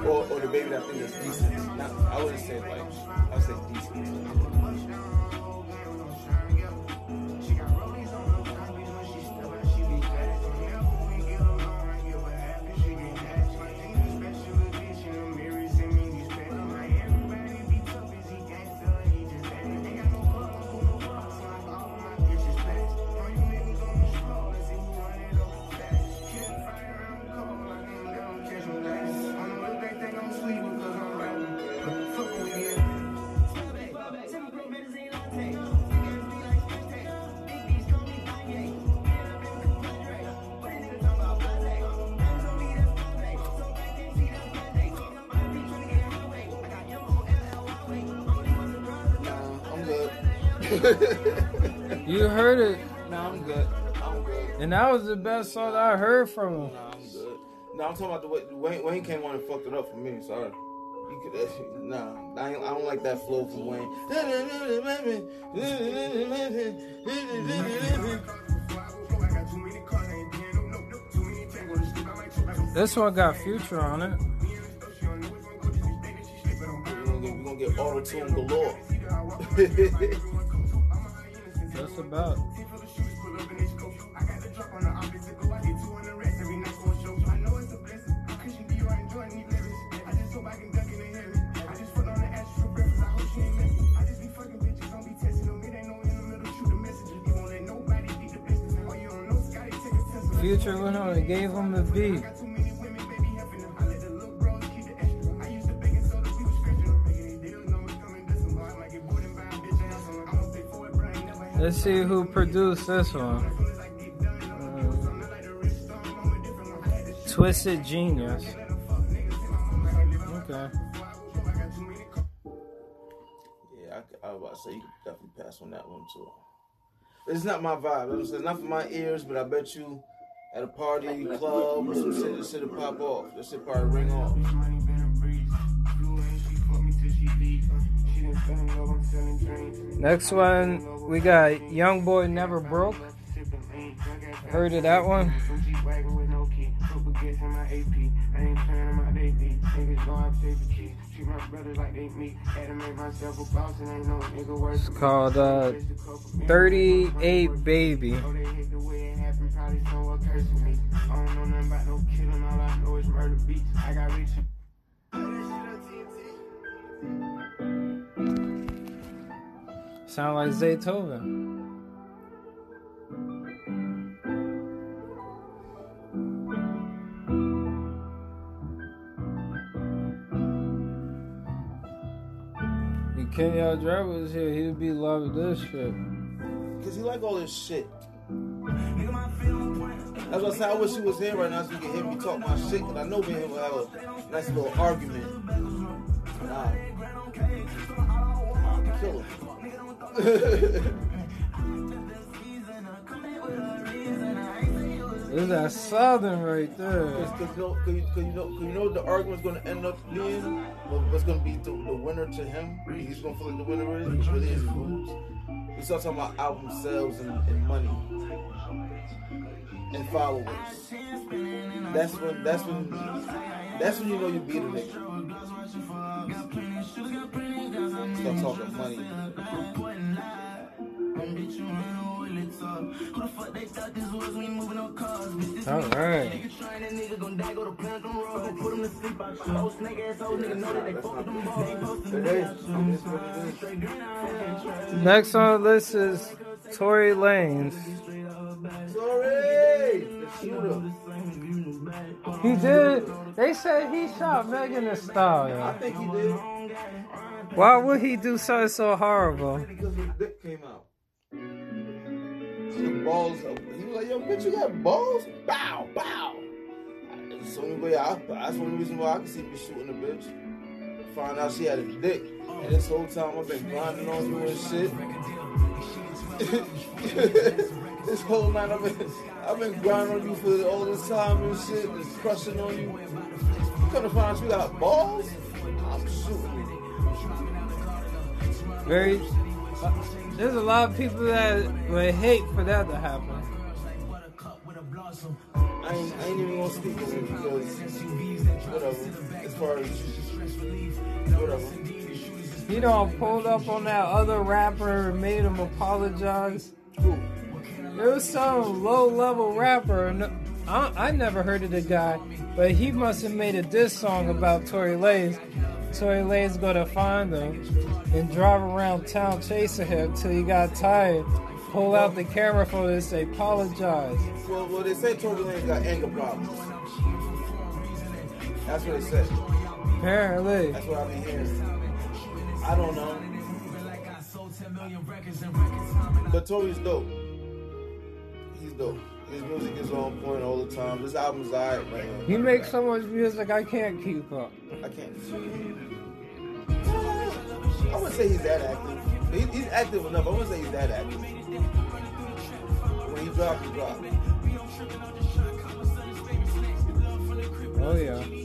or, 0.05 0.25
or 0.27 0.39
the 0.39 0.47
baby 0.47 0.69
that 0.69 0.81
I 0.81 0.85
think 0.87 1.01
is 1.01 1.13
decent. 1.13 1.77
Not, 1.77 1.91
I 1.91 2.23
wouldn't 2.23 2.41
say 2.41 2.59
like, 2.59 2.71
I 2.71 3.35
would 3.35 3.43
say 3.43 3.53
decent. 3.73 5.54
You 52.25 52.31
heard 52.31 52.57
it, 52.57 52.79
nah, 53.11 53.29
I'm 53.29 53.43
good. 53.43 53.67
I'm 54.01 54.23
good. 54.23 54.49
and 54.59 54.73
that 54.73 54.91
was 54.91 55.05
the 55.05 55.15
best 55.15 55.53
song 55.53 55.75
I 55.75 55.95
heard 55.95 56.27
from 56.27 56.53
him. 56.55 56.73
Nah, 56.73 56.91
I'm 56.91 57.11
good. 57.11 57.37
Nah, 57.75 57.87
I'm 57.89 57.93
talking 57.93 58.05
about 58.07 58.23
the 58.23 58.27
way 58.27 58.41
Wayne, 58.49 58.83
Wayne 58.83 59.03
came 59.03 59.23
on 59.23 59.35
and 59.35 59.43
fucked 59.43 59.67
it 59.67 59.75
up 59.75 59.91
for 59.91 59.97
me. 59.97 60.23
Sorry. 60.23 60.49
You 60.49 61.21
could, 61.21 61.39
uh, 61.39 61.45
nah, 61.81 62.41
I, 62.41 62.49
I 62.49 62.53
don't 62.53 62.83
like 62.83 63.03
that 63.03 63.23
flow 63.27 63.45
from 63.45 63.67
Wayne. 63.67 63.87
This 72.73 72.95
one 72.95 73.13
got 73.13 73.37
Future 73.37 73.81
on 73.81 74.01
it. 74.01 74.19
We're 76.89 77.05
gonna 77.05 77.21
get, 77.21 77.37
we 77.37 77.43
gonna 77.43 77.55
get 77.55 77.77
auto 77.77 78.01
tune 78.01 78.33
galore. 78.33 78.79
Just 81.75 81.97
about. 81.99 82.37
Future 100.39 100.81
went 100.81 100.95
on 100.95 101.09
and 101.09 101.27
gave 101.27 101.51
him 101.51 101.71
the 101.71 101.81
beat. 101.91 102.44
Let's 111.57 111.77
see 111.77 112.03
who 112.03 112.25
produced 112.25 112.87
this 112.87 113.13
one. 113.13 113.23
Uh, 113.23 113.53
Twisted 117.29 117.83
Genius. 117.83 118.43
Okay. 120.35 120.69
Yeah, 123.81 124.01
I, 124.23 124.27
I 124.27 124.31
was 124.31 124.41
about 124.41 124.55
to 124.55 124.61
say 124.61 124.71
you 124.71 124.81
could 124.81 125.11
definitely 125.11 125.43
pass 125.43 125.61
on 125.61 125.71
that 125.71 125.87
one 125.87 126.01
too. 126.13 126.29
It's 127.27 127.43
not 127.43 127.63
my 127.63 127.75
vibe. 127.75 128.19
It's 128.19 128.31
not 128.31 128.59
for 128.59 128.65
my 128.65 128.87
ears, 128.89 129.23
but 129.23 129.37
I 129.37 129.43
bet 129.43 129.73
you 129.75 130.03
at 130.55 130.63
a 130.63 130.67
party, 130.67 131.25
club, 131.25 131.87
or 131.87 131.93
some 131.95 132.13
shit, 132.13 132.37
this 132.37 132.51
shit'll 132.51 132.69
pop 132.69 132.99
off. 132.99 133.35
This 133.35 133.49
shit 133.49 133.65
probably 133.65 134.01
ring 134.01 134.11
off. 134.11 134.37
Next 139.97 140.31
one, 140.31 141.07
we 141.07 141.19
got 141.19 141.71
Young 141.71 142.05
Boy 142.05 142.27
Never 142.27 142.59
Broke. 142.59 142.95
Heard 144.49 144.73
of 144.73 144.83
that 144.83 145.03
one? 145.03 145.33
It's 154.73 154.89
called 154.89 155.37
uh, 155.37 155.73
38 156.47 157.63
Baby. 157.63 158.15
Sound 170.15 170.35
like 170.35 170.51
Zaytoven. 170.51 171.43
Kenyon 183.35 183.79
Drake 183.81 184.05
was 184.05 184.31
here, 184.31 184.53
he'd 184.53 184.79
be 184.79 184.91
loving 184.91 185.35
this 185.35 185.59
shit. 185.59 185.93
Cause 186.81 186.95
he 186.95 187.01
like 187.01 187.21
all 187.21 187.35
this 187.35 187.53
shit. 187.53 187.85
That's 190.29 190.41
what 190.41 190.53
I 190.53 190.57
said. 190.57 190.69
I 190.69 190.75
wish 190.75 190.91
he 190.91 191.01
was 191.01 191.19
here 191.19 191.35
right 191.35 191.51
now 191.51 191.63
so 191.63 191.71
he 191.71 191.75
could 191.75 191.93
hear 191.93 192.05
me 192.05 192.15
talk 192.15 192.39
my 192.39 192.57
shit. 192.69 192.79
Cause 192.79 192.95
I 192.95 193.03
know 193.03 193.19
me 193.19 193.33
and 193.33 193.43
him 193.43 193.51
will 193.51 193.57
have 193.57 193.73
a 193.73 194.31
nice 194.31 194.49
little 194.51 194.71
argument. 194.79 195.45
Nah. 196.41 196.71
I'll 197.97 198.99
kill 199.01 199.19
him. 199.19 199.54
This 200.15 200.83
is 205.43 205.49
that 205.49 205.71
Southern 205.71 206.41
right 206.41 206.75
there. 206.77 207.11
Cause, 207.11 207.29
cause, 207.31 207.49
you 207.57 207.63
know, 207.63 207.77
cause, 207.83 207.93
you- 207.95 208.03
cause 208.13 208.23
you 208.23 208.31
know, 208.31 208.47
you 208.59 208.67
know 208.71 208.89
the 208.89 209.03
argument's 209.03 209.43
gonna 209.43 209.61
end 209.65 209.85
up 209.85 209.97
being? 210.13 210.41
What's 211.11 211.23
gonna 211.25 211.43
be 211.43 211.57
the, 211.57 211.71
the 211.71 211.93
winner 211.95 212.25
to 212.25 212.43
him? 212.45 212.79
He's 212.95 213.19
gonna 213.19 213.37
feel 213.37 213.49
like 213.49 213.57
the 213.57 213.63
winner 213.63 213.99
is, 213.99 214.07
which 214.07 214.27
really 214.27 214.49
is 214.49 214.63
lose. 214.63 215.09
We 215.75 215.81
start 215.83 216.03
talking 216.03 216.17
about 216.17 216.37
album 216.39 216.71
sales 216.81 217.19
and, 217.19 217.31
and 217.49 217.67
money 217.67 217.89
and 219.93 220.09
followers. 220.09 220.47
That's 221.93 222.13
when 222.19 222.43
that's 222.43 222.63
when 222.63 222.89
that's 223.79 223.99
when 223.99 224.09
you 224.09 224.19
know 224.19 224.27
you 224.27 224.39
beat 224.39 224.61
a 224.61 224.65
nigga. 224.65 225.01
Start 227.95 228.37
talking 228.41 228.77
money. 228.77 228.99
All 235.67 235.81
right. 235.81 236.51
Next 245.03 245.35
on 245.35 245.61
the 245.63 245.69
list 245.69 245.95
is 245.95 246.35
Tory 246.73 247.13
Lanez. 247.13 247.73
Sorry, 248.91 250.07
the. 250.39 250.91
He 252.41 252.55
did. 252.55 253.03
They 253.35 253.53
said 253.53 253.93
he 253.93 254.07
shot 254.17 254.49
Megan 254.49 254.85
Thee 254.85 254.95
Stallion. 254.95 255.61
I 255.61 255.73
think 255.73 255.97
he 255.97 256.05
did 256.07 256.35
Why 257.55 257.77
would 257.77 258.01
he 258.01 258.15
do 258.17 258.37
something 258.37 258.69
so 258.69 258.95
horrible? 258.95 259.59
because 259.59 259.95
his 259.95 260.09
dick 260.17 260.41
came 260.41 260.59
out. 260.63 260.85
His 261.31 263.03
balls. 263.05 263.39
He 263.39 263.85
was 263.85 263.95
like, 263.95 264.07
"Yo, 264.09 264.19
bitch, 264.19 264.43
you 264.45 264.51
got 264.51 264.83
balls? 264.83 265.23
Bow, 265.45 265.87
bow." 265.95 266.35
That's 267.29 267.55
the 267.55 267.61
only 267.61 267.75
way 267.75 267.95
I. 267.95 268.15
That's 268.27 268.55
the 268.57 268.61
only 268.63 268.77
reason 268.77 268.97
why 268.97 269.13
I 269.13 269.17
can 269.17 269.27
see 269.27 269.43
me 269.43 269.57
shooting 269.57 269.89
a 269.89 269.93
bitch. 269.93 270.25
Find 271.15 271.39
out 271.39 271.53
she 271.53 271.63
had 271.63 271.79
a 271.79 271.83
dick, 272.01 272.23
and 272.49 272.75
this 272.75 272.89
whole 272.89 273.07
time 273.07 273.39
I've 273.39 273.47
been 273.47 273.69
grinding 273.69 274.09
on 274.09 274.29
you 274.29 274.37
and 274.37 274.59
shit. 274.59 274.91
this 278.05 278.21
whole 278.23 278.51
night 278.51 278.69
I've 278.69 278.83
been, 278.83 279.11
I've 279.47 279.57
been 279.57 279.81
grinding 279.81 280.19
on 280.19 280.29
you 280.29 280.35
for 280.35 280.67
all 280.67 280.83
this 280.83 281.07
time 281.07 281.41
and 281.41 281.57
shit, 281.57 281.89
just 281.95 282.17
crushing 282.17 282.59
on 282.59 282.77
you. 282.77 282.81
You 282.81 283.87
come 283.91 284.03
to 284.03 284.09
find 284.09 284.35
out 284.35 284.43
you 284.43 284.49
got 284.49 284.77
balls? 284.77 285.31
I'm 285.89 286.01
shooting. 286.01 286.65
Very. 288.85 289.21
there's 290.35 290.55
a 290.55 290.61
lot 290.61 290.89
of 290.89 290.97
people 290.97 291.23
that 291.23 291.89
would 291.89 292.13
hate 292.15 292.43
for 292.53 292.65
that 292.65 292.89
to 292.89 292.97
happen. 292.97 293.31
I 295.63 295.93
ain't, 295.93 296.13
I 296.13 296.25
ain't 296.25 296.39
even 296.41 296.57
gonna 296.57 296.73
speak 296.73 296.97
on 296.97 297.11
it 297.13 297.21
because 297.21 297.45
whatever. 298.67 299.45
As 299.45 299.53
far 299.55 299.77
as 299.77 299.87
He 302.67 302.79
don't 302.79 303.17
pulled 303.19 303.45
up 303.45 303.67
on 303.69 303.83
that 303.83 304.05
other 304.05 304.41
rapper 304.41 305.09
and 305.09 305.21
made 305.21 305.43
him 305.43 305.59
apologize. 305.59 306.73
It 306.97 307.95
was 307.95 308.23
some 308.23 308.83
low 308.83 309.07
level 309.07 309.53
rapper. 309.53 310.31
I, 310.67 310.91
I 310.97 311.11
never 311.11 311.43
heard 311.43 311.63
of 311.63 311.71
the 311.71 311.81
guy, 311.81 312.19
but 312.55 312.71
he 312.71 312.91
must 312.91 313.21
have 313.21 313.33
made 313.33 313.55
a 313.55 313.61
diss 313.61 313.93
song 313.93 314.29
about 314.29 314.65
Tory 314.65 314.95
Lanez. 314.95 315.37
Tory 315.97 316.21
Lanez 316.21 316.59
go 316.59 316.73
to 316.73 316.85
find 316.87 317.33
him 317.33 317.63
and 318.13 318.31
drive 318.31 318.61
around 318.61 319.07
town 319.07 319.41
chasing 319.41 319.87
him 319.87 320.13
till 320.15 320.31
he 320.31 320.41
got 320.41 320.73
tired. 320.75 321.25
Pull 321.71 321.93
out 321.95 322.15
the 322.15 322.23
camera 322.23 322.65
for 322.65 322.87
this, 322.87 323.13
apologize. 323.13 324.17
Well, 324.49 324.67
well, 324.67 324.83
they 324.83 324.93
say 324.95 325.15
Tory 325.15 325.43
Lanez 325.43 325.67
got 325.67 325.83
anger 325.83 326.07
problems. 326.07 326.49
That's 328.65 328.83
what 328.85 328.95
it 328.95 329.03
said. 329.03 329.64
Apparently. 329.97 330.71
That's 330.71 330.85
what 330.85 330.97
I've 330.99 331.07
been 331.07 331.23
hearing. 331.23 331.61
I 332.63 332.75
don't 332.75 332.95
know. 332.95 333.17
But 336.31 336.45
Tory's 336.45 336.77
dope. 336.79 337.05
He's 338.59 338.73
dope. 338.73 338.99
His 339.31 339.41
music 339.43 339.77
is 339.77 339.91
on 339.91 340.17
point 340.19 340.43
all 340.43 340.63
the 340.63 340.75
time. 340.75 341.01
This 341.01 341.15
album's 341.15 341.51
alright, 341.51 341.89
man. 341.91 342.25
He 342.25 342.37
makes 342.37 342.69
so 342.69 342.85
much 342.85 343.03
music 343.03 343.49
I 343.49 343.63
can't 343.63 344.03
keep 344.03 344.31
up. 344.31 344.51
I 344.83 344.89
can't. 344.89 345.17
I 347.91 347.95
wouldn't 347.97 348.13
say 348.13 348.27
he's 348.29 348.41
that 348.43 348.61
active. 348.61 349.33
He, 349.33 349.41
he's 349.57 349.67
active 349.67 350.05
enough. 350.05 350.27
I 350.27 350.29
wouldn't 350.29 350.49
say 350.49 350.59
he's 350.59 350.71
that 350.71 350.91
active. 350.91 351.21
When 353.11 353.25
he 353.25 353.29
drop, 353.33 353.61
he 353.63 353.69
drop. 353.71 353.97
Oh 357.81 357.95
yeah. 357.95 358.44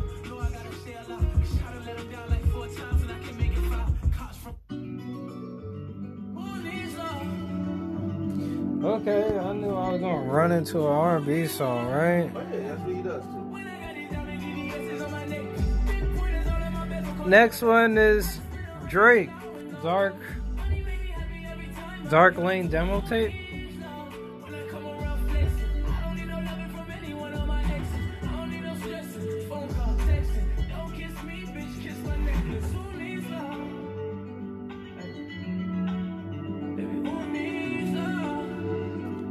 Okay, 8.83 9.37
I 9.37 9.53
knew 9.53 9.75
I 9.75 9.91
was 9.91 10.01
gonna 10.01 10.23
run 10.23 10.51
into 10.51 10.79
an 10.79 10.93
R&B 10.93 11.45
song, 11.45 11.87
right? 11.87 12.31
Next 17.27 17.61
one 17.61 17.99
is 17.99 18.39
Drake, 18.89 19.29
Dark, 19.83 20.15
Dark 22.09 22.37
Lane 22.37 22.69
demo 22.69 23.01
tape. 23.01 23.50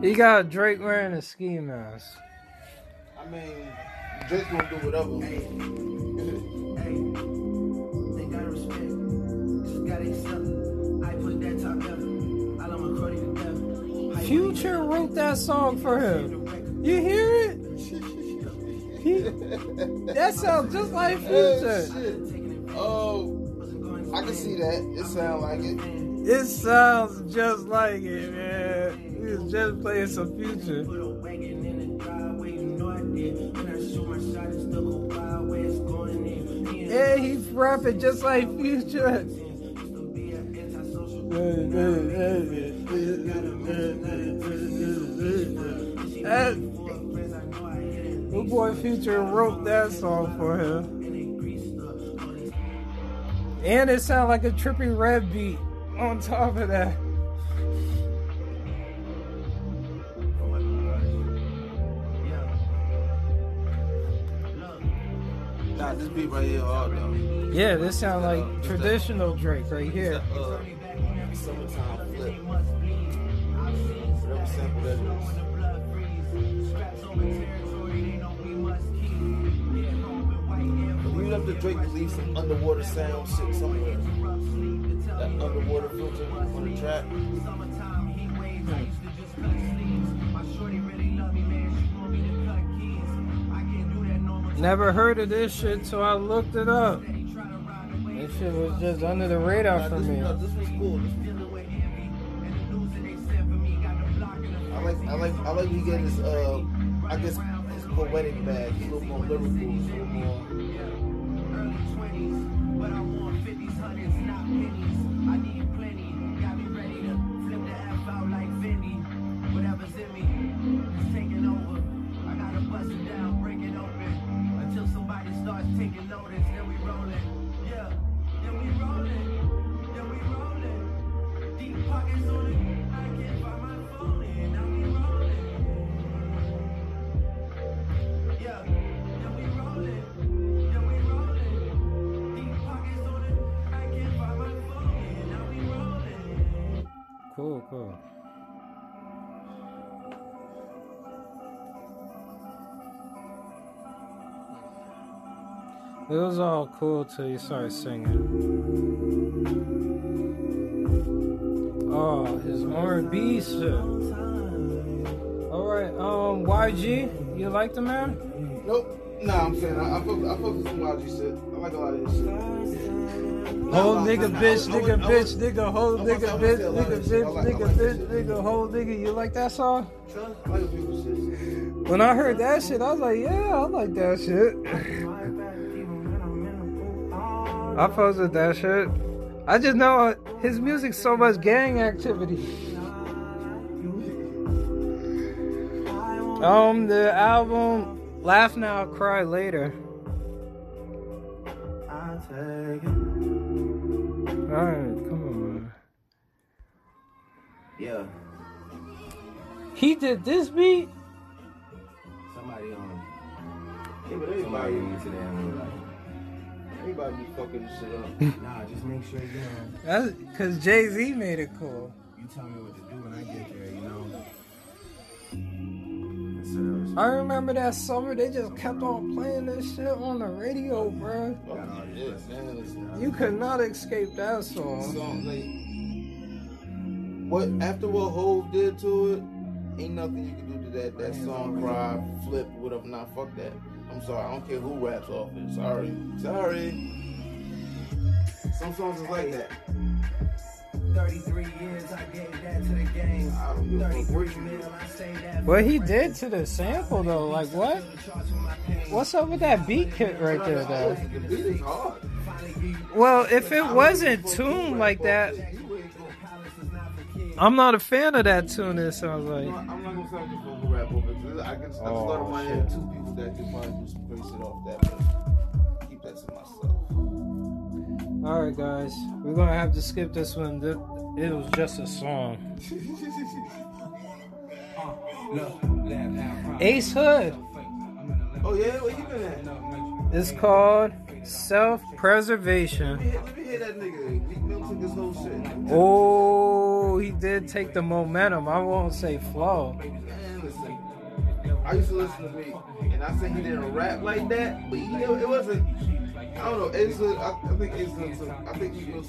He 0.00 0.14
got 0.14 0.48
Drake 0.50 0.80
wearing 0.80 1.12
a 1.12 1.20
ski 1.22 1.58
mask. 1.58 2.16
I 3.18 3.26
mean, 3.30 3.68
Drake's 4.28 4.44
gonna 4.50 4.70
do 4.70 4.76
whatever. 4.86 5.18
They 8.16 8.24
gotta 8.24 8.50
respect. 8.50 8.90
Just 9.66 9.86
gotta 9.86 10.08
accept. 10.08 10.46
I 11.04 11.14
put 11.22 11.40
that 11.40 11.60
top 11.62 11.78
down. 11.86 12.58
I 12.60 12.66
love 12.66 12.80
my 12.80 12.88
cruddy 12.98 13.18
to 13.20 14.14
death. 14.14 14.26
Future 14.26 14.82
wrote 14.84 15.14
that 15.14 15.36
song 15.38 15.78
for 15.78 15.98
him. 16.00 16.82
You 16.84 16.96
hear 17.00 17.50
it? 17.50 17.56
He, 19.02 19.18
that 20.12 20.34
sounds 20.34 20.72
just 20.72 20.92
like 20.92 21.16
Oh, 21.26 21.58
Future. 21.60 21.86
shit. 21.92 22.16
Oh, 22.76 23.36
I 24.14 24.22
can 24.22 24.34
see 24.34 24.56
that. 24.56 24.94
It 24.98 25.06
sounds 25.06 25.42
like 25.42 25.60
it. 25.60 26.09
It 26.22 26.44
sounds 26.46 27.34
just 27.34 27.64
like 27.64 28.02
it, 28.02 28.32
man. 28.34 28.98
He 28.98 29.20
was 29.20 29.50
just 29.50 29.80
playing 29.80 30.06
some 30.08 30.36
Future. 30.36 30.84
Put 30.84 31.00
a 31.00 31.08
wagon 31.08 31.64
in 31.64 31.98
the 31.98 32.04
driveway, 32.04 32.52
you 32.52 32.62
know 32.62 32.90
I 32.90 33.00
did. 33.00 33.56
When 33.56 33.68
I 33.68 33.78
shoot 33.80 34.06
my 34.06 34.18
shot, 34.34 34.52
it's 34.52 34.66
the 34.66 34.82
whole 34.82 35.08
wild 35.08 35.48
west 35.48 35.86
going 35.86 36.26
in. 36.26 36.64
Me 36.64 36.82
and 36.82 36.92
And 36.92 37.24
he 37.24 37.36
rapping 37.54 38.00
just 38.00 38.22
like 38.22 38.54
Future. 38.58 39.24
That, 46.22 46.54
the 48.30 48.46
boy 48.48 48.74
Future 48.74 49.22
wrote 49.22 49.64
that 49.64 49.90
song 49.92 50.36
for 50.36 50.58
him. 50.58 51.00
And 53.64 53.88
it 53.90 54.02
sounded 54.02 54.28
like 54.28 54.44
a 54.44 54.50
trippy 54.50 54.96
red 54.96 55.32
beat 55.32 55.58
on 56.00 56.18
top 56.18 56.56
of 56.56 56.68
that. 56.68 56.96
Nah, 65.76 65.94
this 65.94 66.08
beat 66.08 66.30
right 66.30 66.46
here 66.46 66.60
hard 66.60 66.96
though. 66.96 67.50
Yeah, 67.52 67.76
this 67.76 67.98
sounds 67.98 68.24
like 68.24 68.62
traditional 68.62 69.34
Drake 69.34 69.70
right 69.70 69.90
here. 69.90 70.22
Uh, 70.34 70.58
summertime 71.32 72.14
flip. 72.14 72.34
Whatever 74.30 74.46
sample 74.46 74.82
that 74.82 74.98
is. 74.98 75.40
Leave 81.16 81.32
up 81.32 81.44
to 81.46 81.54
Drake 81.54 81.80
to 81.80 81.88
leave 81.88 82.10
some 82.10 82.36
underwater 82.36 82.84
sound 82.84 83.28
shit 83.28 83.54
somewhere. 83.54 83.98
That 85.20 85.28
underwater 85.38 85.90
filter 85.90 86.24
on 86.32 86.64
the 86.64 86.80
track. 86.80 87.04
Never 94.58 94.92
heard 94.92 95.18
of 95.18 95.28
this 95.28 95.54
shit, 95.54 95.84
so 95.84 96.00
I 96.00 96.14
looked 96.14 96.54
it 96.56 96.70
up. 96.70 97.02
This 97.02 98.38
shit 98.38 98.50
was 98.50 98.80
just 98.80 99.02
under 99.02 99.28
the 99.28 99.38
radar 99.38 99.80
Nah, 99.80 99.88
for 99.90 99.98
this, 99.98 100.08
me. 100.08 100.20
nah, 100.20 100.32
this 100.32 100.54
was 100.54 100.68
cool. 100.68 100.96
This 100.96 101.12
I 104.72 104.82
like, 104.82 104.96
I 105.06 105.14
like, 105.16 105.34
I 105.34 105.50
like 105.50 105.68
he 105.68 105.82
get 105.82 106.00
his, 106.00 106.18
uh, 106.20 106.64
I 107.10 107.16
guess 107.18 107.38
his 107.74 107.84
poetic 107.92 108.42
bag. 108.46 108.72
He's 108.72 108.90
a 108.90 108.94
little 108.94 109.06
more 109.06 109.18
lyrical. 109.18 109.50
He's 109.50 109.86
a 109.86 109.92
little 109.92 110.06
more. 110.06 110.46
Taking 114.60 115.09
It 156.10 156.14
was 156.16 156.40
all 156.40 156.66
cool 156.80 157.04
till 157.04 157.28
you 157.28 157.38
started 157.38 157.72
singing. 157.72 158.10
Oh, 161.92 162.36
his 162.38 162.64
R&B 162.64 163.40
shit. 163.40 163.72
All 165.52 165.66
right, 165.66 165.94
um, 165.94 166.44
YG, 166.44 167.38
you 167.38 167.48
like 167.48 167.74
the 167.74 167.80
man? 167.82 168.18
Nope. 168.66 168.96
Nah, 169.22 169.44
I'm 169.46 169.60
saying 169.60 169.78
I, 169.78 169.98
I 169.98 170.00
fuck, 170.00 170.18
I 170.18 170.34
fuck 170.34 170.40
with 170.40 170.64
some 170.66 170.80
YG 170.80 171.06
shit. 171.16 171.34
I 171.54 171.58
like 171.58 171.72
a 171.74 171.78
lot 171.78 171.94
of 171.94 172.00
his 172.00 172.16
shit. 172.16 173.70
Whole 173.72 173.94
Nah, 173.94 174.04
nigga, 174.06 174.30
bitch, 174.40 174.66
nigga, 174.68 174.96
bitch, 175.00 175.36
nigga, 175.36 175.70
whole 175.70 175.96
nigga, 175.98 176.40
bitch, 176.40 176.56
say 176.56 176.62
a 176.64 176.70
lot 176.70 176.86
nigga, 176.86 176.96
of 176.98 177.04
shit. 177.04 177.24
I 177.24 177.26
bitch, 177.28 177.44
nigga, 177.44 177.60
like 177.60 177.76
bitch, 177.76 178.06
nigga, 178.08 178.42
whole 178.42 178.68
nigga. 178.68 178.98
You 178.98 179.12
like 179.12 179.32
that 179.34 179.52
song? 179.52 179.88
I 180.16 180.48
like 180.48 180.62
a 180.62 180.68
few 180.68 181.02
shit. 181.04 181.88
When 181.88 182.00
I 182.00 182.14
heard 182.14 182.38
that 182.38 182.62
shit, 182.64 182.80
I 182.82 182.90
was 182.90 183.00
like, 183.00 183.18
yeah, 183.18 183.54
I 183.54 183.66
like 183.66 183.94
that 183.94 184.18
shit. 184.18 184.56
I 187.78 187.86
fucks 187.88 188.18
with 188.18 188.32
that 188.34 188.56
shit. 188.56 188.88
I 189.46 189.58
just 189.58 189.76
know 189.76 190.14
his 190.40 190.60
music's 190.60 190.98
so 190.98 191.16
much 191.16 191.40
gang 191.40 191.80
activity. 191.80 192.36
Um, 196.42 196.86
the 196.86 197.12
album 197.14 198.22
Laugh 198.22 198.56
Now, 198.56 198.84
Cry 198.86 199.22
Later. 199.22 199.74
Alright, 204.50 205.08
come 205.08 205.22
on, 205.22 205.54
man. 205.54 205.72
Yeah, 207.78 208.04
He 209.74 209.94
did 209.94 210.24
this 210.24 210.48
beat? 210.50 210.88
somebody 212.34 212.72
on 212.72 213.06
but 214.10 214.40
somebody 214.40 214.76
into 214.76 215.10
that 215.10 215.79
and 216.80 216.90
everybody 216.90 217.16
be 217.16 217.30
fucking 217.36 217.66
this 217.66 217.78
shit 217.78 217.94
up. 217.94 218.20
nah, 218.42 218.64
just 218.64 218.84
make 218.84 219.04
sure 219.10 219.20
you 219.20 219.40
know. 219.40 219.46
That's 219.84 220.12
because 220.12 220.58
Jay 220.62 220.88
Z 220.88 221.12
made 221.14 221.38
it 221.38 221.50
cool. 221.58 221.92
You 222.18 222.26
tell 222.34 222.44
me 222.44 222.62
what 222.62 222.74
to 222.74 222.80
do 222.82 223.02
when 223.02 223.14
I 223.14 223.22
get 223.22 223.52
there, 223.52 223.66
you 223.66 223.80
know. 223.80 224.24
I 226.96 227.06
remember 227.06 227.52
that 227.54 227.74
summer 227.74 228.14
they 228.16 228.30
just 228.30 228.56
kept 228.56 228.82
on 228.82 229.14
playing 229.14 229.46
this 229.46 229.76
shit 229.76 229.86
on 229.86 230.18
the 230.18 230.26
radio, 230.26 230.90
bro. 230.90 231.38
Oh, 231.48 231.54
yeah, 231.94 232.14
man. 232.28 233.00
You 233.00 233.12
could 233.12 233.38
not 233.38 233.60
escape 233.60 234.16
that 234.16 234.42
song. 234.42 234.92
song 234.92 235.24
like 235.24 235.44
what 237.30 237.48
after 237.62 237.86
what 237.86 238.10
Hove 238.10 238.50
did 238.50 238.76
to 238.80 239.12
it, 239.12 239.22
ain't 239.80 239.94
nothing 239.94 240.28
you 240.28 240.34
can 240.34 240.58
do 240.58 240.64
to 240.64 240.70
that 240.78 240.98
that 240.98 241.14
song 241.14 241.60
cry, 241.62 242.02
flip, 242.28 242.48
whatever. 242.58 242.88
Not 242.88 243.14
fuck 243.14 243.32
that. 243.36 243.52
I'm 243.90 244.02
sorry, 244.04 244.24
I 244.24 244.30
don't 244.30 244.48
care 244.48 244.60
who 244.60 244.86
raps 244.86 245.08
off 245.08 245.30
it. 245.36 245.54
Sorry. 245.54 245.92
Sorry. 246.20 246.70
Some 248.58 248.74
songs 248.74 249.00
is 249.00 249.08
like 249.08 249.32
that. 249.32 249.50
33 250.94 251.46
years 251.60 251.92
I 251.92 252.02
gave 252.12 252.42
that 252.42 252.62
to 252.62 252.68
the 252.68 252.84
game. 252.92 253.32
I 253.38 253.54
don't 253.54 253.70
give 253.70 254.06
33 254.06 254.16
what 254.16 254.36
mil. 254.36 254.72
I 254.80 254.86
say 254.86 255.12
that. 255.22 255.44
What 255.44 255.64
he 255.64 255.78
did 255.78 256.14
to 256.16 256.28
the 256.28 256.46
sample 256.46 257.02
though, 257.02 257.28
like 257.28 257.48
what? 257.48 257.78
What's 258.90 259.14
up 259.14 259.28
with 259.28 259.40
that 259.40 259.66
beat 259.66 259.94
kit 259.94 260.20
right 260.20 260.44
there 260.44 260.64
though? 260.64 260.94
The 260.94 261.20
beat 261.20 261.46
is 261.46 261.60
hard. 261.60 262.02
Well, 262.94 263.26
if 263.30 263.52
it 263.52 263.64
wasn't 263.66 264.26
tuned 264.26 264.78
like 264.78 265.00
that, 265.02 265.34
I'm 267.40 267.56
not 267.56 267.74
a 267.74 267.78
fan 267.78 268.14
of 268.14 268.24
that 268.24 268.48
tune. 268.48 268.78
It 268.78 268.92
sounds 268.92 269.28
I'm 269.28 269.46
like. 269.46 269.48
not, 269.66 269.74
I'm 269.74 269.82
not 269.82 269.94
gonna 269.94 270.08
say 270.10 270.18
just 270.30 270.44
for 270.44 270.54
who 270.56 270.74
rap 270.74 270.92
over 270.92 271.10
it. 271.10 271.22
'cause 271.22 271.40
I 271.40 271.54
can 271.54 271.64
I 271.64 271.66
just 271.68 271.80
Oh, 271.82 272.06
thought 272.06 272.20
of 272.20 272.30
my 272.30 272.42
head 272.42 272.68
two 272.68 272.90
people 272.92 273.14
that 273.14 273.36
could 273.36 273.50
probably 273.50 273.70
do 273.70 273.86
some 273.90 274.06
great 274.08 274.24
shit 274.24 274.40
off 274.42 274.64
that, 274.66 274.80
but 274.82 275.88
keep 275.88 276.02
that 276.02 276.16
to 276.16 276.34
myself. 276.34 276.76
All 278.22 278.42
right, 278.44 278.54
guys, 278.56 278.92
we're 279.24 279.32
gonna 279.34 279.54
have 279.54 279.72
to 279.72 279.80
skip 279.80 280.12
this 280.12 280.36
one. 280.36 280.62
It 281.18 281.32
was 281.32 281.48
just 281.56 281.78
a 281.80 281.86
song. 281.86 282.36
Ace 286.60 286.92
Hood. 286.92 287.34
Oh 288.44 288.54
yeah, 288.54 288.82
where 288.82 288.90
you 288.90 289.04
been 289.04 289.22
at? 289.22 290.14
It's 290.14 290.32
called 290.32 290.92
Self 291.24 291.82
Preservation. 291.96 292.98
Let 292.98 293.00
me 293.00 293.10
hear- 293.10 293.20
let 293.24 293.36
me 293.36 293.44
hear 293.44 293.58
that 293.60 293.78
nigga. 293.80 294.28
Meek 294.28 294.42
Mill 294.42 294.60
whole 294.62 295.14
shit. 295.14 295.32
Oh, 295.70 296.69
he 297.00 297.10
did 297.10 297.48
take 297.48 297.72
the 297.74 297.82
momentum. 297.82 298.46
I 298.48 298.58
won't 298.60 298.94
say 298.94 299.18
flow. 299.32 299.72
Man, 299.74 300.40
listen. 300.44 300.78
I 301.64 301.72
used 301.74 301.88
to 301.88 301.94
listen 301.96 302.22
to 302.22 302.30
Meek, 302.30 302.54
and 302.92 303.02
I 303.02 303.16
said 303.18 303.32
he 303.32 303.42
didn't 303.42 303.72
rap 303.74 304.02
like 304.02 304.28
that, 304.28 304.70
but 304.70 304.78
he, 304.78 304.94
it 305.02 305.28
wasn't. 305.28 305.66
I 306.16 306.44
don't 306.48 306.58
know. 306.58 306.78
Ace 306.78 306.96
Hood, 306.96 307.16
I, 307.18 307.30
I 307.44 307.56
think 307.56 307.72
Hood. 307.74 308.16
some- 308.18 308.48
I 308.48 308.52
think 308.58 308.74
he 308.74 308.92
was 308.92 309.08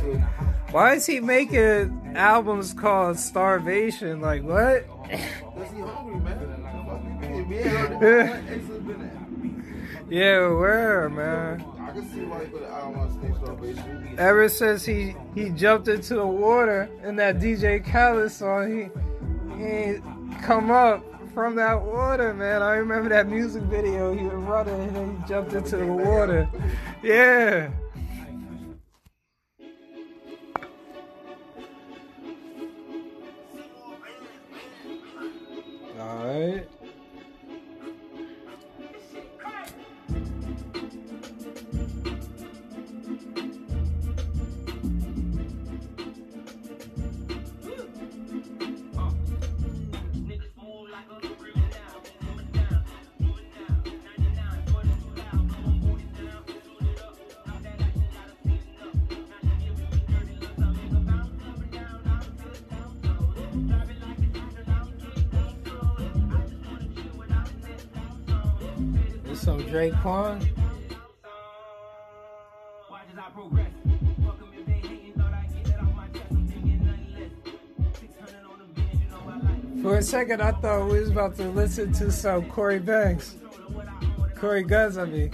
Hood. 0.00 0.24
Why 0.70 0.94
is 0.94 1.06
he 1.06 1.20
making 1.20 2.12
albums 2.16 2.72
called 2.72 3.18
Starvation? 3.18 4.20
Like 4.20 4.42
what? 4.42 4.86
Cause 4.88 5.70
he 5.72 5.80
hungry, 5.80 6.20
man. 6.20 7.48
We 7.48 7.56
ain't 7.58 7.66
heard 7.68 7.92
it. 7.92 8.00
Where 8.00 8.44
Ace 8.50 8.66
Hood 8.66 8.86
been 8.86 9.02
at? 9.02 10.12
Yeah, 10.12 10.48
where 10.48 11.08
man? 11.08 11.64
See 12.02 12.20
he 12.20 12.26
put 12.26 12.62
on. 12.64 14.16
Ever 14.18 14.48
since 14.48 14.84
he 14.84 15.14
he 15.34 15.48
jumped 15.50 15.88
into 15.88 16.14
the 16.14 16.26
water 16.26 16.90
in 17.02 17.16
that 17.16 17.38
DJ 17.38 17.84
Khaled 17.84 18.30
song, 18.30 18.70
he 18.70 19.56
he 19.56 19.64
ain't 19.64 20.04
come 20.42 20.70
up 20.70 21.02
from 21.32 21.56
that 21.56 21.82
water, 21.82 22.34
man. 22.34 22.62
I 22.62 22.76
remember 22.76 23.08
that 23.10 23.28
music 23.28 23.62
video. 23.64 24.14
He 24.14 24.24
was 24.24 24.34
running 24.34 24.74
and 24.74 24.96
then 24.96 25.16
he 25.16 25.28
jumped 25.28 25.52
into 25.54 25.76
the 25.76 25.86
water. 25.86 26.48
Yeah. 27.02 27.70
All 35.98 36.16
right. 36.26 36.75
For 79.82 79.98
a 79.98 80.02
second, 80.02 80.40
I 80.40 80.52
thought 80.52 80.90
we 80.90 81.00
was 81.00 81.10
about 81.10 81.36
to 81.36 81.48
listen 81.50 81.92
to 81.92 82.10
some 82.10 82.48
Corey 82.50 82.78
Banks. 82.78 83.36
Corey 84.36 84.64
Gunz, 84.64 84.96
I 84.96 85.04
mean. 85.04 85.30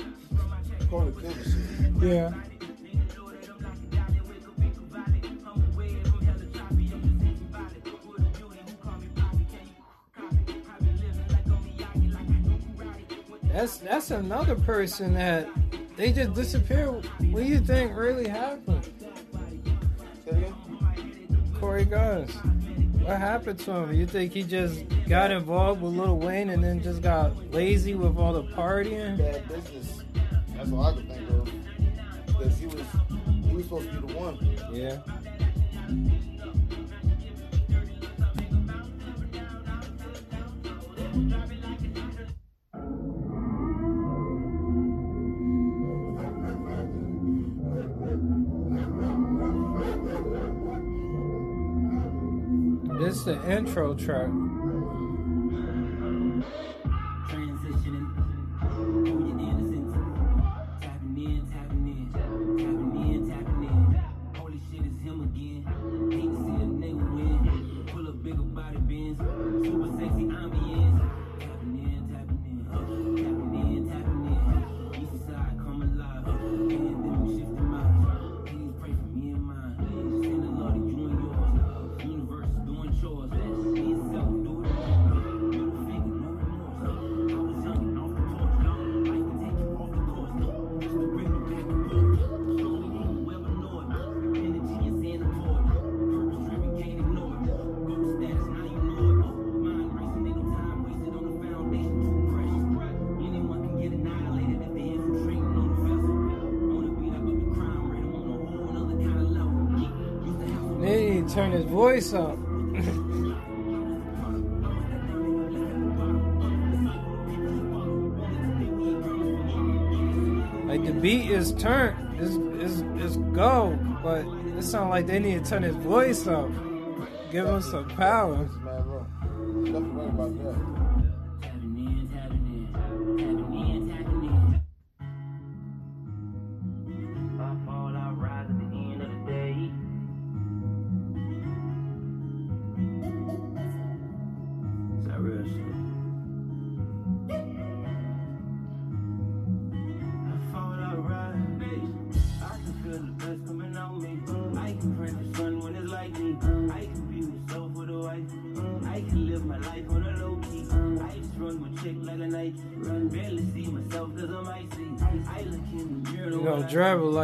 Yeah. 2.02 2.34
That's 13.52 13.76
that's 13.78 14.10
another 14.10 14.54
person 14.54 15.12
that 15.14 15.46
they 15.96 16.10
just 16.10 16.32
disappear. 16.32 16.90
What 16.90 17.42
do 17.42 17.42
you 17.42 17.60
think 17.60 17.94
really 17.94 18.26
happened? 18.26 18.88
Corey 21.60 21.84
Gunz. 21.84 22.32
What 23.02 23.18
happened 23.18 23.58
to 23.60 23.72
him? 23.72 23.92
You 23.94 24.06
think 24.06 24.32
he 24.32 24.42
just 24.42 24.84
got 25.08 25.30
involved 25.30 25.82
with 25.82 25.92
Lil 25.92 26.18
Wayne 26.18 26.50
and 26.50 26.64
then 26.64 26.82
just 26.82 27.02
got 27.02 27.36
lazy 27.50 27.94
with 27.94 28.16
all 28.16 28.32
the 28.32 28.44
partying? 28.54 29.18
Bad 29.18 29.46
business. 29.48 30.02
That's 30.56 30.72
all 30.72 30.86
I 30.86 30.94
could 30.94 31.08
think 31.08 31.28
of. 31.30 31.50
Because 32.26 32.58
he 32.58 32.66
was 32.66 32.82
he 33.44 33.54
was 33.54 33.64
supposed 33.64 33.90
to 33.90 34.00
be 34.00 34.06
the 34.06 34.18
one. 34.18 34.38
Yeah. 34.72 34.98
This 53.02 53.16
is 53.16 53.24
the 53.24 53.50
intro 53.50 53.94
track. 53.94 54.30
Like 120.66 120.84
the 120.84 120.92
beat 121.00 121.30
is 121.30 121.52
turned, 121.52 122.20
is 122.20 122.36
is 122.60 122.80
is 123.00 123.16
go, 123.34 123.78
but 124.02 124.26
it 124.58 124.62
sounds 124.62 124.90
like 124.90 125.06
they 125.06 125.18
need 125.18 125.44
to 125.44 125.50
turn 125.50 125.62
his 125.62 125.76
voice 125.76 126.26
up. 126.26 126.50
Give 127.30 127.46
him 127.46 127.62
some 127.62 127.88
power. 127.90 128.48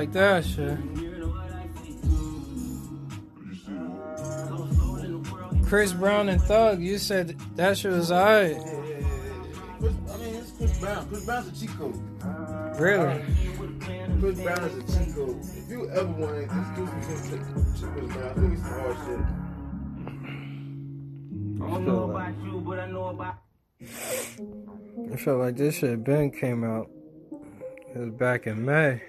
Like 0.09 0.15
that, 0.15 0.45
shit. 0.45 0.79
Chris 5.67 5.93
Brown 5.93 6.29
and 6.31 6.41
Thug, 6.41 6.81
you 6.81 6.97
said 6.99 7.37
that 7.57 7.77
shit 7.77 7.93
was 7.93 8.11
alright. 8.11 8.53
Yeah, 8.53 8.57
yeah, 8.57 8.73
yeah, 8.73 8.99
yeah. 8.99 9.05
Chris, 9.79 9.93
I 10.11 10.17
mean, 10.17 10.35
it's 10.35 10.51
Chris 10.53 10.79
Brown. 10.79 11.09
Chris 11.09 11.25
Brown's 11.27 11.49
a 11.49 11.53
cheat 11.61 11.77
code. 11.77 12.81
Really? 12.81 13.23
Chris 14.21 14.41
Brown 14.41 14.65
is 14.65 14.77
a 14.77 14.83
cheat 14.83 15.15
code. 15.15 15.41
If 15.41 15.71
you 15.71 15.91
ever 15.91 16.07
want 16.07 16.35
to 16.35 16.41
excuse 16.43 16.91
me 16.91 17.01
from 17.03 17.93
Chris 17.93 18.13
Brown, 18.15 18.35
give 18.35 18.51
me 18.51 18.57
some 18.57 18.65
hard 18.65 18.97
shit. 19.05 19.21
I 21.61 21.71
don't 21.71 21.87
know 21.87 22.11
about 22.11 22.35
you, 22.43 22.61
but 22.61 22.79
I 22.79 22.87
know 22.91 23.09
about. 23.09 23.35
I 25.13 25.17
felt 25.17 25.41
like 25.41 25.57
this 25.57 25.75
shit 25.77 26.03
been 26.03 26.31
came 26.31 26.65
out. 26.65 26.91
It 27.95 27.99
was 27.99 28.11
back 28.11 28.47
in 28.47 28.65
May. 28.65 29.03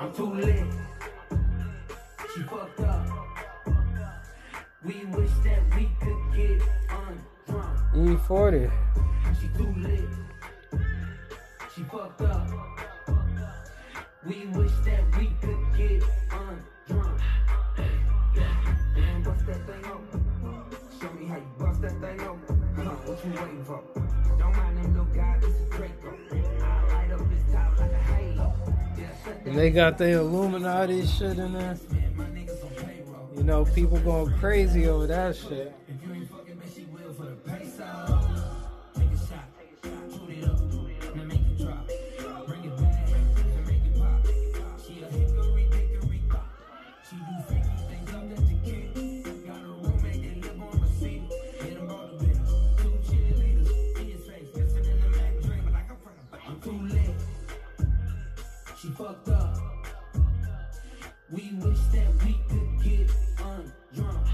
I'm 0.00 0.14
too 0.14 0.32
lit. 0.32 0.64
She 2.34 2.40
fucked 2.44 2.80
up. 2.80 3.06
We 4.82 5.04
wish 5.04 5.30
that 5.44 5.60
we 5.76 5.90
could 6.00 6.22
get 6.34 6.62
undrunk. 6.88 7.76
E40. 7.94 8.72
She 9.38 9.48
too 9.58 9.74
lit. 9.76 10.08
She 11.74 11.82
fucked 11.82 12.22
up. 12.22 12.48
We 14.26 14.46
wish 14.46 14.72
that 14.86 15.04
we 15.18 15.26
could 15.42 15.76
get 15.76 16.02
undrunk. 16.30 17.20
Bust 19.22 19.46
that 19.46 19.66
thing 19.66 19.84
open. 19.84 20.24
Show 20.98 21.12
me 21.12 21.26
how 21.26 21.36
you 21.36 21.50
bust 21.58 21.82
that 21.82 22.00
thing 22.00 22.20
open. 22.22 22.72
Huh, 22.74 22.84
what 22.84 23.22
you 23.22 23.32
waiting 23.32 23.64
for? 23.64 23.82
Don't 24.38 24.56
mind 24.56 24.78
them 24.78 24.94
little 24.94 25.14
guys, 25.14 25.42
this 25.42 25.54
is 25.54 25.68
Draco. 25.68 26.29
And 29.50 29.58
they 29.58 29.70
got 29.70 29.98
the 29.98 30.12
Illuminati 30.12 31.04
shit 31.04 31.36
in 31.36 31.52
there. 31.52 31.76
You 33.36 33.42
know, 33.42 33.64
people 33.64 33.98
going 33.98 34.32
crazy 34.38 34.86
over 34.86 35.08
that 35.08 35.34
shit. 35.34 35.74
We 61.32 61.52
wish 61.60 61.78
that 61.92 62.08
we 62.24 62.36
could 62.48 62.82
get 62.82 63.08
undrunk. 63.36 64.28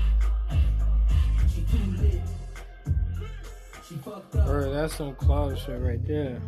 She 1.55 1.61
too 1.63 2.03
lit. 2.03 2.23
She 3.87 3.95
fucked 3.97 4.37
up. 4.37 4.47
Bro, 4.47 4.73
that's 4.73 4.95
some 4.95 5.15
cloud 5.15 5.59
shit 5.59 5.79
right 5.79 6.03
there. 6.07 6.41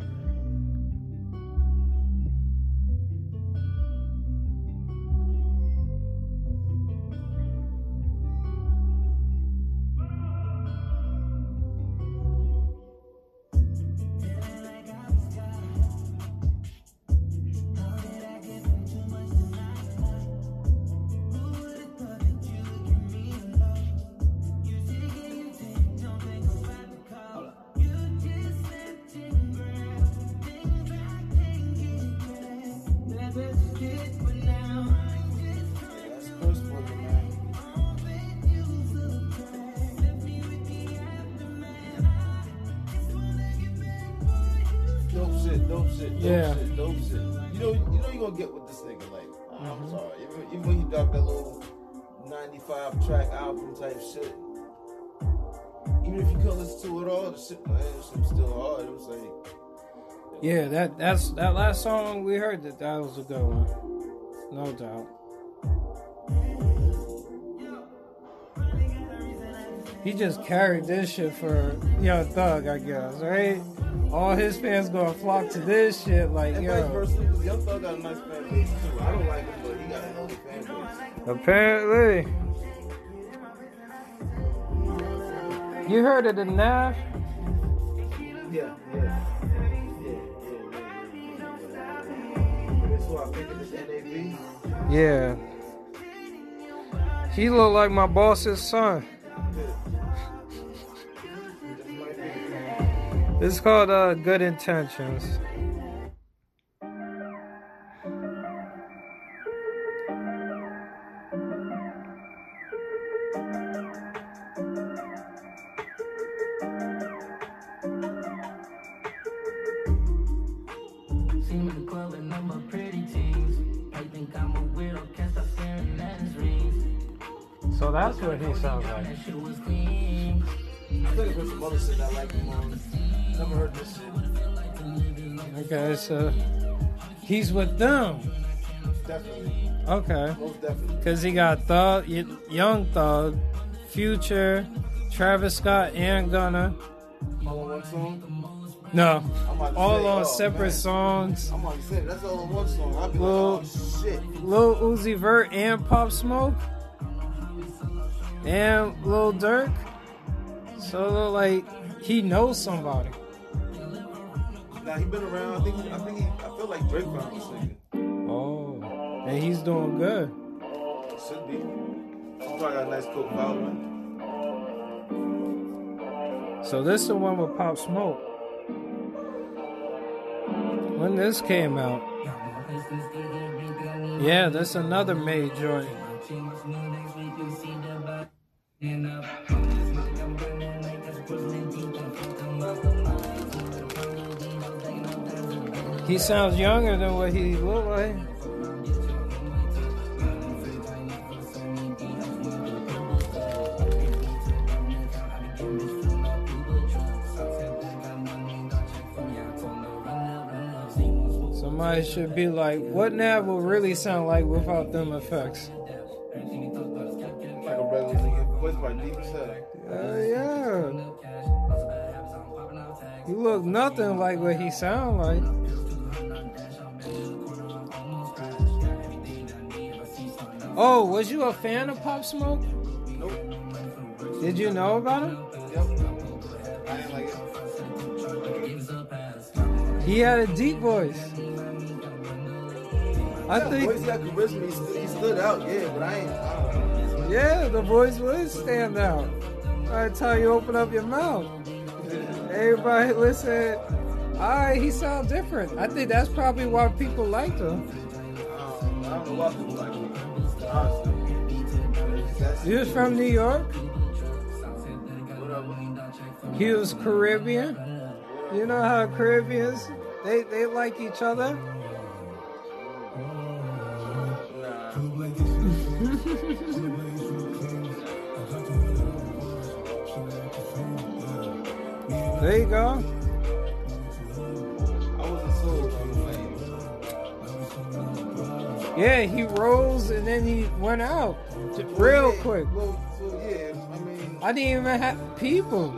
Shit, 46.21 46.47
dope 46.49 46.59
shit, 46.59 46.77
dope 46.77 46.95
Yeah. 46.95 47.01
shit, 47.01 47.09
shit. 47.09 47.13
You 47.13 47.61
know, 47.61 47.73
you 47.73 48.01
know 48.01 48.11
you 48.13 48.21
gonna 48.21 48.37
get 48.37 48.53
with 48.53 48.67
this 48.67 48.81
nigga. 48.83 49.11
Like, 49.13 49.29
oh, 49.29 49.57
I'm 49.59 49.67
mm-hmm. 49.67 49.91
sorry, 49.91 50.23
even, 50.23 50.47
even 50.49 50.63
when 50.63 50.79
he 50.79 50.85
dropped 50.85 51.13
that 51.13 51.23
little 51.23 51.65
95 52.29 53.07
track 53.07 53.29
album 53.33 53.75
type 53.77 54.01
shit. 54.13 54.35
Even 56.07 56.21
if 56.21 56.31
you 56.31 56.37
couldn't 56.39 56.59
listen 56.59 56.91
to 56.91 57.03
it 57.03 57.09
all, 57.09 57.31
the 57.31 57.39
shit, 57.39 57.67
man, 57.67 57.77
it 57.77 57.95
was 57.97 58.29
still 58.29 58.53
hard. 58.53 58.87
It 58.87 58.93
was 58.93 59.07
like, 59.09 60.43
Yeah, 60.43 60.69
that 60.69 60.99
that's 60.99 61.31
that 61.31 61.55
last 61.55 61.83
song 61.83 62.25
we 62.25 62.37
heard 62.37 62.63
that 62.63 62.79
that 62.79 62.97
was 63.01 63.19
a 63.19 63.23
good 63.23 63.43
one, 63.43 63.67
no 64.53 64.73
doubt. 64.73 65.18
He 70.09 70.15
just 70.15 70.43
carried 70.43 70.87
this 70.87 71.11
shit 71.13 71.35
for 71.35 71.77
Young 72.01 72.25
Thug, 72.29 72.67
I 72.67 72.79
guess, 72.79 73.17
right? 73.17 73.61
All 74.11 74.35
his 74.35 74.57
fans 74.57 74.89
gonna 74.89 75.13
flock 75.13 75.51
to 75.51 75.59
this 75.59 76.03
shit, 76.03 76.31
like 76.31 76.55
and 76.55 76.65
yo. 76.65 76.89
versa, 76.89 77.13
Young 77.45 77.61
Thug 77.61 77.83
got 77.83 77.93
a 77.93 77.99
nice 77.99 78.17
fan 78.21 78.49
base 78.49 78.71
too. 78.71 79.01
I 79.01 79.13
don't 79.13 79.27
like 79.27 79.45
him, 79.45 79.61
but 79.63 79.79
he 79.79 79.87
got 79.87 80.03
a 80.03 80.07
healthy 80.07 80.37
fan 80.49 80.65
base. 80.65 81.27
Apparently, 81.27 82.27
you 85.93 86.03
heard 86.03 86.25
of 86.25 86.37
the 86.37 86.47
Nav? 86.47 86.97
Yeah, 88.51 88.73
yeah. 88.95 89.25
Yeah. 94.89 95.37
He 97.35 97.51
look 97.51 97.75
like 97.75 97.91
my 97.91 98.07
boss's 98.07 98.63
son. 98.63 99.05
Uh, 103.41 104.15
stop 125.31 125.45
called 125.47 126.01
at 126.01 126.21
his 126.21 126.37
rings. 126.37 127.79
So 127.79 127.93
that's 127.93 128.21
what 128.21 128.41
he 128.41 128.53
sounds 128.55 128.85
like. 128.85 129.05
That 129.05 129.17
shit 129.25 129.41
was 129.41 129.59
clean. 129.61 130.45
I 131.07 131.15
some 131.47 131.63
other 131.63 131.79
shit 131.79 132.01
I 132.01 132.11
like 132.11 132.33
him 132.33 132.49
on. 132.49 132.98
Never 133.39 133.55
heard 133.55 133.75
this 133.75 133.97
shit. 133.97 135.73
Okay, 135.73 135.97
so 135.97 136.33
he's 137.23 137.53
with 137.53 137.79
them. 137.79 138.21
Definitely. 139.07 139.71
Okay. 139.87 140.37
Most 140.39 140.61
definitely. 140.61 140.97
Because 140.97 141.23
he 141.23 141.33
got 141.33 141.63
Thug, 141.65 142.09
Young 142.09 142.87
Thug, 142.87 143.39
Future, 143.89 144.67
Travis 145.11 145.57
Scott, 145.57 145.95
and 145.95 146.31
Gunna. 146.31 146.75
All 147.47 147.61
on 147.61 147.69
one 147.69 147.85
song? 147.85 148.29
No, 148.93 149.23
I'm 149.49 149.57
about 149.57 149.73
to 149.73 149.79
all 149.79 149.99
say, 150.01 150.09
on 150.09 150.21
oh, 150.21 150.25
separate 150.25 150.61
man. 150.61 150.71
songs. 150.71 151.53
I'm 151.53 151.83
say 151.83 152.01
that's 152.01 152.25
all 152.25 152.41
on 152.41 152.49
one 152.51 152.69
song. 152.69 152.97
I'll 152.97 153.09
be 153.11 153.19
Lil, 153.19 153.57
like, 153.57 153.65
oh 153.65 154.03
shit. 154.03 154.45
Lil 154.45 154.77
Uzi 154.77 155.17
Vert 155.17 155.53
and 155.53 155.87
Pop 155.87 156.11
Smoke. 156.11 156.55
And 158.47 159.05
Lil 159.05 159.35
Durk. 159.35 159.73
So 160.81 161.31
like 161.31 161.65
he 162.03 162.23
knows 162.23 162.61
somebody. 162.61 163.11
Now 164.89 164.97
he 164.97 165.05
been 165.05 165.23
around. 165.23 165.61
I 165.61 165.65
think. 165.65 165.77
I 165.93 165.99
think. 165.99 166.19
He, 166.19 166.25
I 166.25 166.57
feel 166.57 166.67
like 166.67 166.89
Drake 166.89 167.05
found 167.05 167.37
this 167.37 167.45
nigga. 167.45 167.77
Oh, 168.31 168.81
and 169.29 169.43
he's 169.43 169.59
doing 169.59 169.99
good. 169.99 170.33
Should 171.29 171.47
be. 171.47 171.59
Probably 172.39 172.73
got 172.73 172.87
a 172.87 172.89
nice 172.89 173.05
coke 173.05 173.29
following. 173.33 173.85
So 176.65 176.83
this 176.83 177.03
is 177.03 177.09
the 177.09 177.17
one 177.17 177.37
with 177.37 177.55
Pop 177.59 177.77
Smoke. 177.77 178.19
When 180.97 181.17
this 181.17 181.43
came 181.43 181.77
out. 181.77 182.03
Yeah, 184.23 184.49
that's 184.49 184.75
another 184.75 185.15
made 185.15 185.55
joint. 185.57 185.87
He 196.09 196.17
sounds 196.17 196.59
younger 196.59 196.97
than 196.97 197.15
what 197.17 197.35
he 197.35 197.55
look 197.57 197.85
like. 197.85 198.17
Somebody 211.53 212.05
should 212.05 212.35
be 212.35 212.49
like, 212.49 212.81
what 212.81 213.13
Nav 213.13 213.45
will 213.45 213.61
really 213.61 213.95
sound 213.95 214.29
like 214.29 214.47
without 214.47 214.91
them 214.91 215.13
effects? 215.13 215.71
Like 216.33 216.45
a 217.77 217.85
regular. 217.93 218.47
Voice 218.61 218.77
by 218.77 218.95
deep 218.95 219.15
hell. 219.15 219.57
Uh, 219.93 220.17
yeah. 220.17 220.89
You 223.29 223.43
look 223.43 223.63
nothing 223.63 224.17
like 224.17 224.39
what 224.39 224.59
he 224.59 224.71
sound 224.71 225.19
like. 225.19 225.58
Oh, 230.81 231.05
was 231.05 231.29
you 231.29 231.43
a 231.43 231.53
fan 231.53 231.91
of 231.91 232.01
Pop 232.05 232.25
Smoke? 232.25 232.61
Nope. 233.09 233.33
Did 234.41 234.57
you 234.57 234.71
know 234.71 234.99
about 234.99 235.25
him? 235.25 235.37
Yep. 235.73 235.87
I 236.87 236.97
didn't 236.97 237.13
like 237.13 237.27
it. 237.27 237.35
He 240.05 240.21
had 240.21 240.39
a 240.39 240.47
deep 240.55 240.79
voice. 240.79 241.19
I 243.49 243.59
Yeah, 243.59 243.71
think, 243.71 243.91
voice 243.93 244.03
got 244.03 244.21
charisma. 244.21 244.65
He 244.67 244.71
stood, 244.71 244.97
he 245.01 245.07
stood 245.09 245.39
out. 245.41 245.63
Yeah, 245.69 245.89
but 245.89 246.03
I 246.05 246.15
ain't. 246.21 246.31
I 246.31 247.29
yeah, 247.29 247.67
the 247.69 247.83
voice 247.83 248.21
would 248.21 248.49
stand 248.49 248.97
out. 248.99 249.29
By 249.87 250.09
the 250.09 250.15
time 250.15 250.39
you 250.41 250.53
open 250.53 250.77
up 250.77 250.93
your 250.93 251.03
mouth, 251.03 251.47
everybody 252.53 253.13
listen. 253.15 253.75
All 254.35 254.49
right, 254.51 254.81
he 254.81 254.93
sounds 254.93 255.29
different. 255.29 255.77
I 255.77 255.89
think 255.89 256.09
that's 256.09 256.29
probably 256.29 256.67
why 256.67 256.87
people 256.87 257.25
liked 257.25 257.59
him. 257.59 257.91
I 259.03 259.09
don't 259.09 259.27
know 259.27 259.35
why 259.35 259.53
people 259.53 259.75
He 262.65 262.75
was 262.75 262.93
from 262.93 263.17
New 263.17 263.25
York. 263.25 263.67
He 266.57 266.73
was 266.73 266.93
Caribbean. 266.93 267.77
You 268.53 268.67
know 268.67 268.83
how 268.83 269.07
Caribbeans 269.07 269.89
they 270.25 270.43
they 270.43 270.67
like 270.67 271.01
each 271.01 271.23
other. 271.23 271.57
There 282.41 282.59
you 282.59 282.67
go. 282.67 283.18
Yeah, 288.99 289.23
he 289.23 289.45
rose 289.45 290.11
and 290.11 290.27
then 290.27 290.45
he 290.45 290.65
went 290.81 291.03
out 291.03 291.39
real 291.97 292.35
yeah, 292.35 292.43
quick. 292.43 292.67
Well, 292.75 293.01
so 293.17 293.41
yeah, 293.49 293.73
I 293.93 293.99
mean, 294.01 294.39
I 294.43 294.53
didn't 294.53 294.81
even 294.81 295.01
have 295.01 295.39
people 295.39 295.91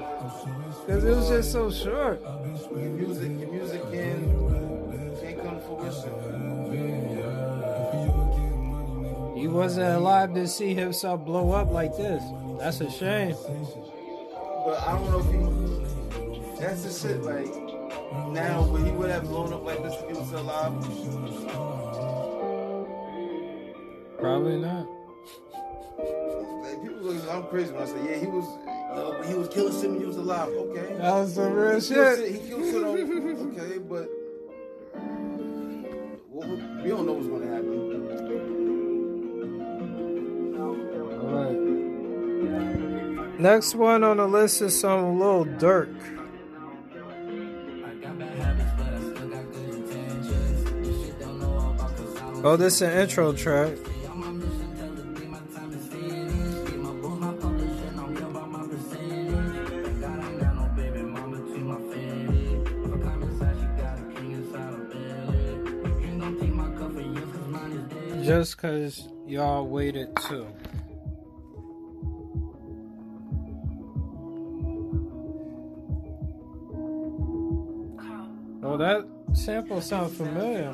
because 0.85 1.05
it 1.05 1.17
was 1.17 1.29
just 1.31 1.51
so 1.53 1.71
short. 1.71 2.21
your 2.21 2.79
music, 2.79 3.41
your 3.41 3.51
music 3.51 3.83
can 3.91 5.17
can't 5.19 5.43
come 5.43 5.57
to 5.57 5.63
fruition. 5.63 6.13
He 9.35 9.49
wasn't 9.49 9.97
alive 9.97 10.35
to 10.35 10.47
see 10.47 10.75
himself 10.75 11.25
blow 11.25 11.53
up 11.53 11.71
like 11.71 11.97
this. 11.97 12.23
That's 12.59 12.83
a 12.83 12.91
shame. 12.91 13.35
But 14.67 14.79
I 14.79 14.93
don't 14.93 15.11
know 15.11 15.21
if 15.21 15.31
he. 15.33 16.61
That's 16.61 16.83
the 16.83 16.93
shit. 16.93 17.23
Like 17.23 17.47
now, 18.35 18.63
would 18.65 18.85
he 18.85 18.91
would 18.91 19.09
have 19.11 19.25
blown 19.25 19.55
up 19.55 19.65
like 19.65 19.83
this 19.83 19.95
if 20.03 20.09
he 20.09 20.15
was 20.15 20.33
alive? 20.33 21.80
Probably 24.21 24.59
not. 24.59 24.87
Like 26.63 26.83
people 26.83 26.99
look, 27.01 27.17
I'm 27.31 27.45
crazy 27.49 27.73
when 27.73 27.83
I 27.83 27.87
say, 27.87 28.05
yeah, 28.11 28.17
he 28.19 28.27
was. 28.27 28.45
Uh, 28.91 29.13
but 29.19 29.27
he 29.27 29.35
was 29.35 29.49
killing 29.49 29.73
shit 29.81 29.91
when 29.91 30.01
he 30.01 30.07
was 30.07 30.17
alive. 30.17 30.49
Okay. 30.49 30.95
That 30.99 31.15
was 31.15 31.35
some 31.35 31.53
real 31.53 31.81
He 31.81 31.89
killed 31.89 32.19
shit. 32.19 32.33
He 32.33 32.39
killed 32.49 32.65
shit 32.65 32.85
on. 32.85 33.59
Okay, 33.59 33.79
but 33.79 34.09
what- 36.31 36.49
we 36.83 36.89
don't 36.89 37.07
know 37.07 37.13
what's 37.13 37.27
going 37.29 37.43
to 37.43 37.49
happen. 37.49 37.91
Alright. 41.31 43.41
Next 43.41 43.75
one 43.75 44.03
on 44.05 44.17
the 44.19 44.27
list 44.27 44.61
is 44.63 44.79
some 44.79 45.19
Lil 45.19 45.45
Durk. 45.47 45.95
Oh, 52.43 52.57
this 52.57 52.77
is 52.77 52.83
an 52.83 53.01
intro 53.03 53.33
track. 53.33 53.73
Just 68.31 68.59
cause 68.59 69.09
y'all 69.27 69.67
waited 69.67 70.15
too. 70.29 70.47
Oh, 78.63 78.77
that 78.77 79.05
sample 79.33 79.81
sounds 79.81 80.17
familiar. 80.17 80.73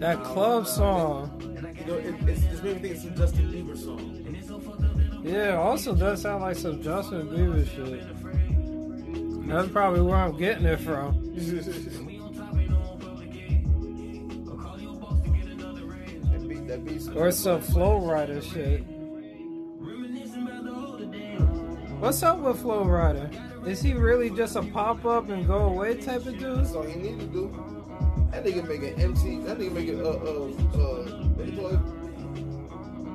That 0.00 0.24
club 0.24 0.66
song. 0.66 1.40
you 1.40 1.86
know, 1.86 1.94
it, 1.94 2.14
it's, 2.28 2.42
it's 2.46 2.62
made 2.64 2.82
me 2.82 2.88
think 2.88 2.96
it's 2.96 3.04
a 3.04 3.10
Justin 3.10 3.52
Bieber 3.52 3.78
song. 3.78 5.22
Yeah, 5.24 5.54
also 5.54 5.94
does 5.94 6.22
sound 6.22 6.42
like 6.42 6.56
some 6.56 6.82
Justin 6.82 7.28
Bieber 7.28 7.64
shit. 7.64 8.45
That's 9.46 9.68
probably 9.68 10.00
where 10.02 10.16
I'm 10.16 10.36
getting 10.36 10.64
it 10.66 10.80
from. 10.80 11.22
that 16.32 16.48
beat, 16.48 16.66
that 16.66 16.84
beat's 16.84 17.08
Or 17.08 17.30
some 17.30 17.60
Flo 17.60 18.00
Rida 18.00 18.42
shit. 18.42 18.82
What's 22.00 22.22
up 22.22 22.38
with 22.40 22.60
Flo 22.60 22.84
Rida? 22.84 23.66
Is 23.66 23.80
he 23.80 23.94
really 23.94 24.30
just 24.30 24.56
a 24.56 24.62
pop 24.62 25.04
up 25.04 25.28
and 25.28 25.46
go 25.46 25.64
away 25.66 25.94
type 25.96 26.26
of 26.26 26.38
dude? 26.38 26.58
That's 26.58 26.72
all 26.74 26.82
he 26.82 26.94
need 26.96 27.18
to 27.20 27.26
do. 27.26 27.50
That 28.32 28.44
nigga 28.44 28.66
make 28.68 28.82
an 28.82 29.00
MC. 29.00 29.38
That 29.40 29.58
nigga 29.58 29.72
make 29.72 29.88
a 29.88 30.04
uh 30.04 30.10
uh 30.10 30.12
uh 30.12 31.04
what 31.34 31.46
do 31.46 31.52
you 31.52 31.58
call 31.58 31.70
it? 31.70 31.80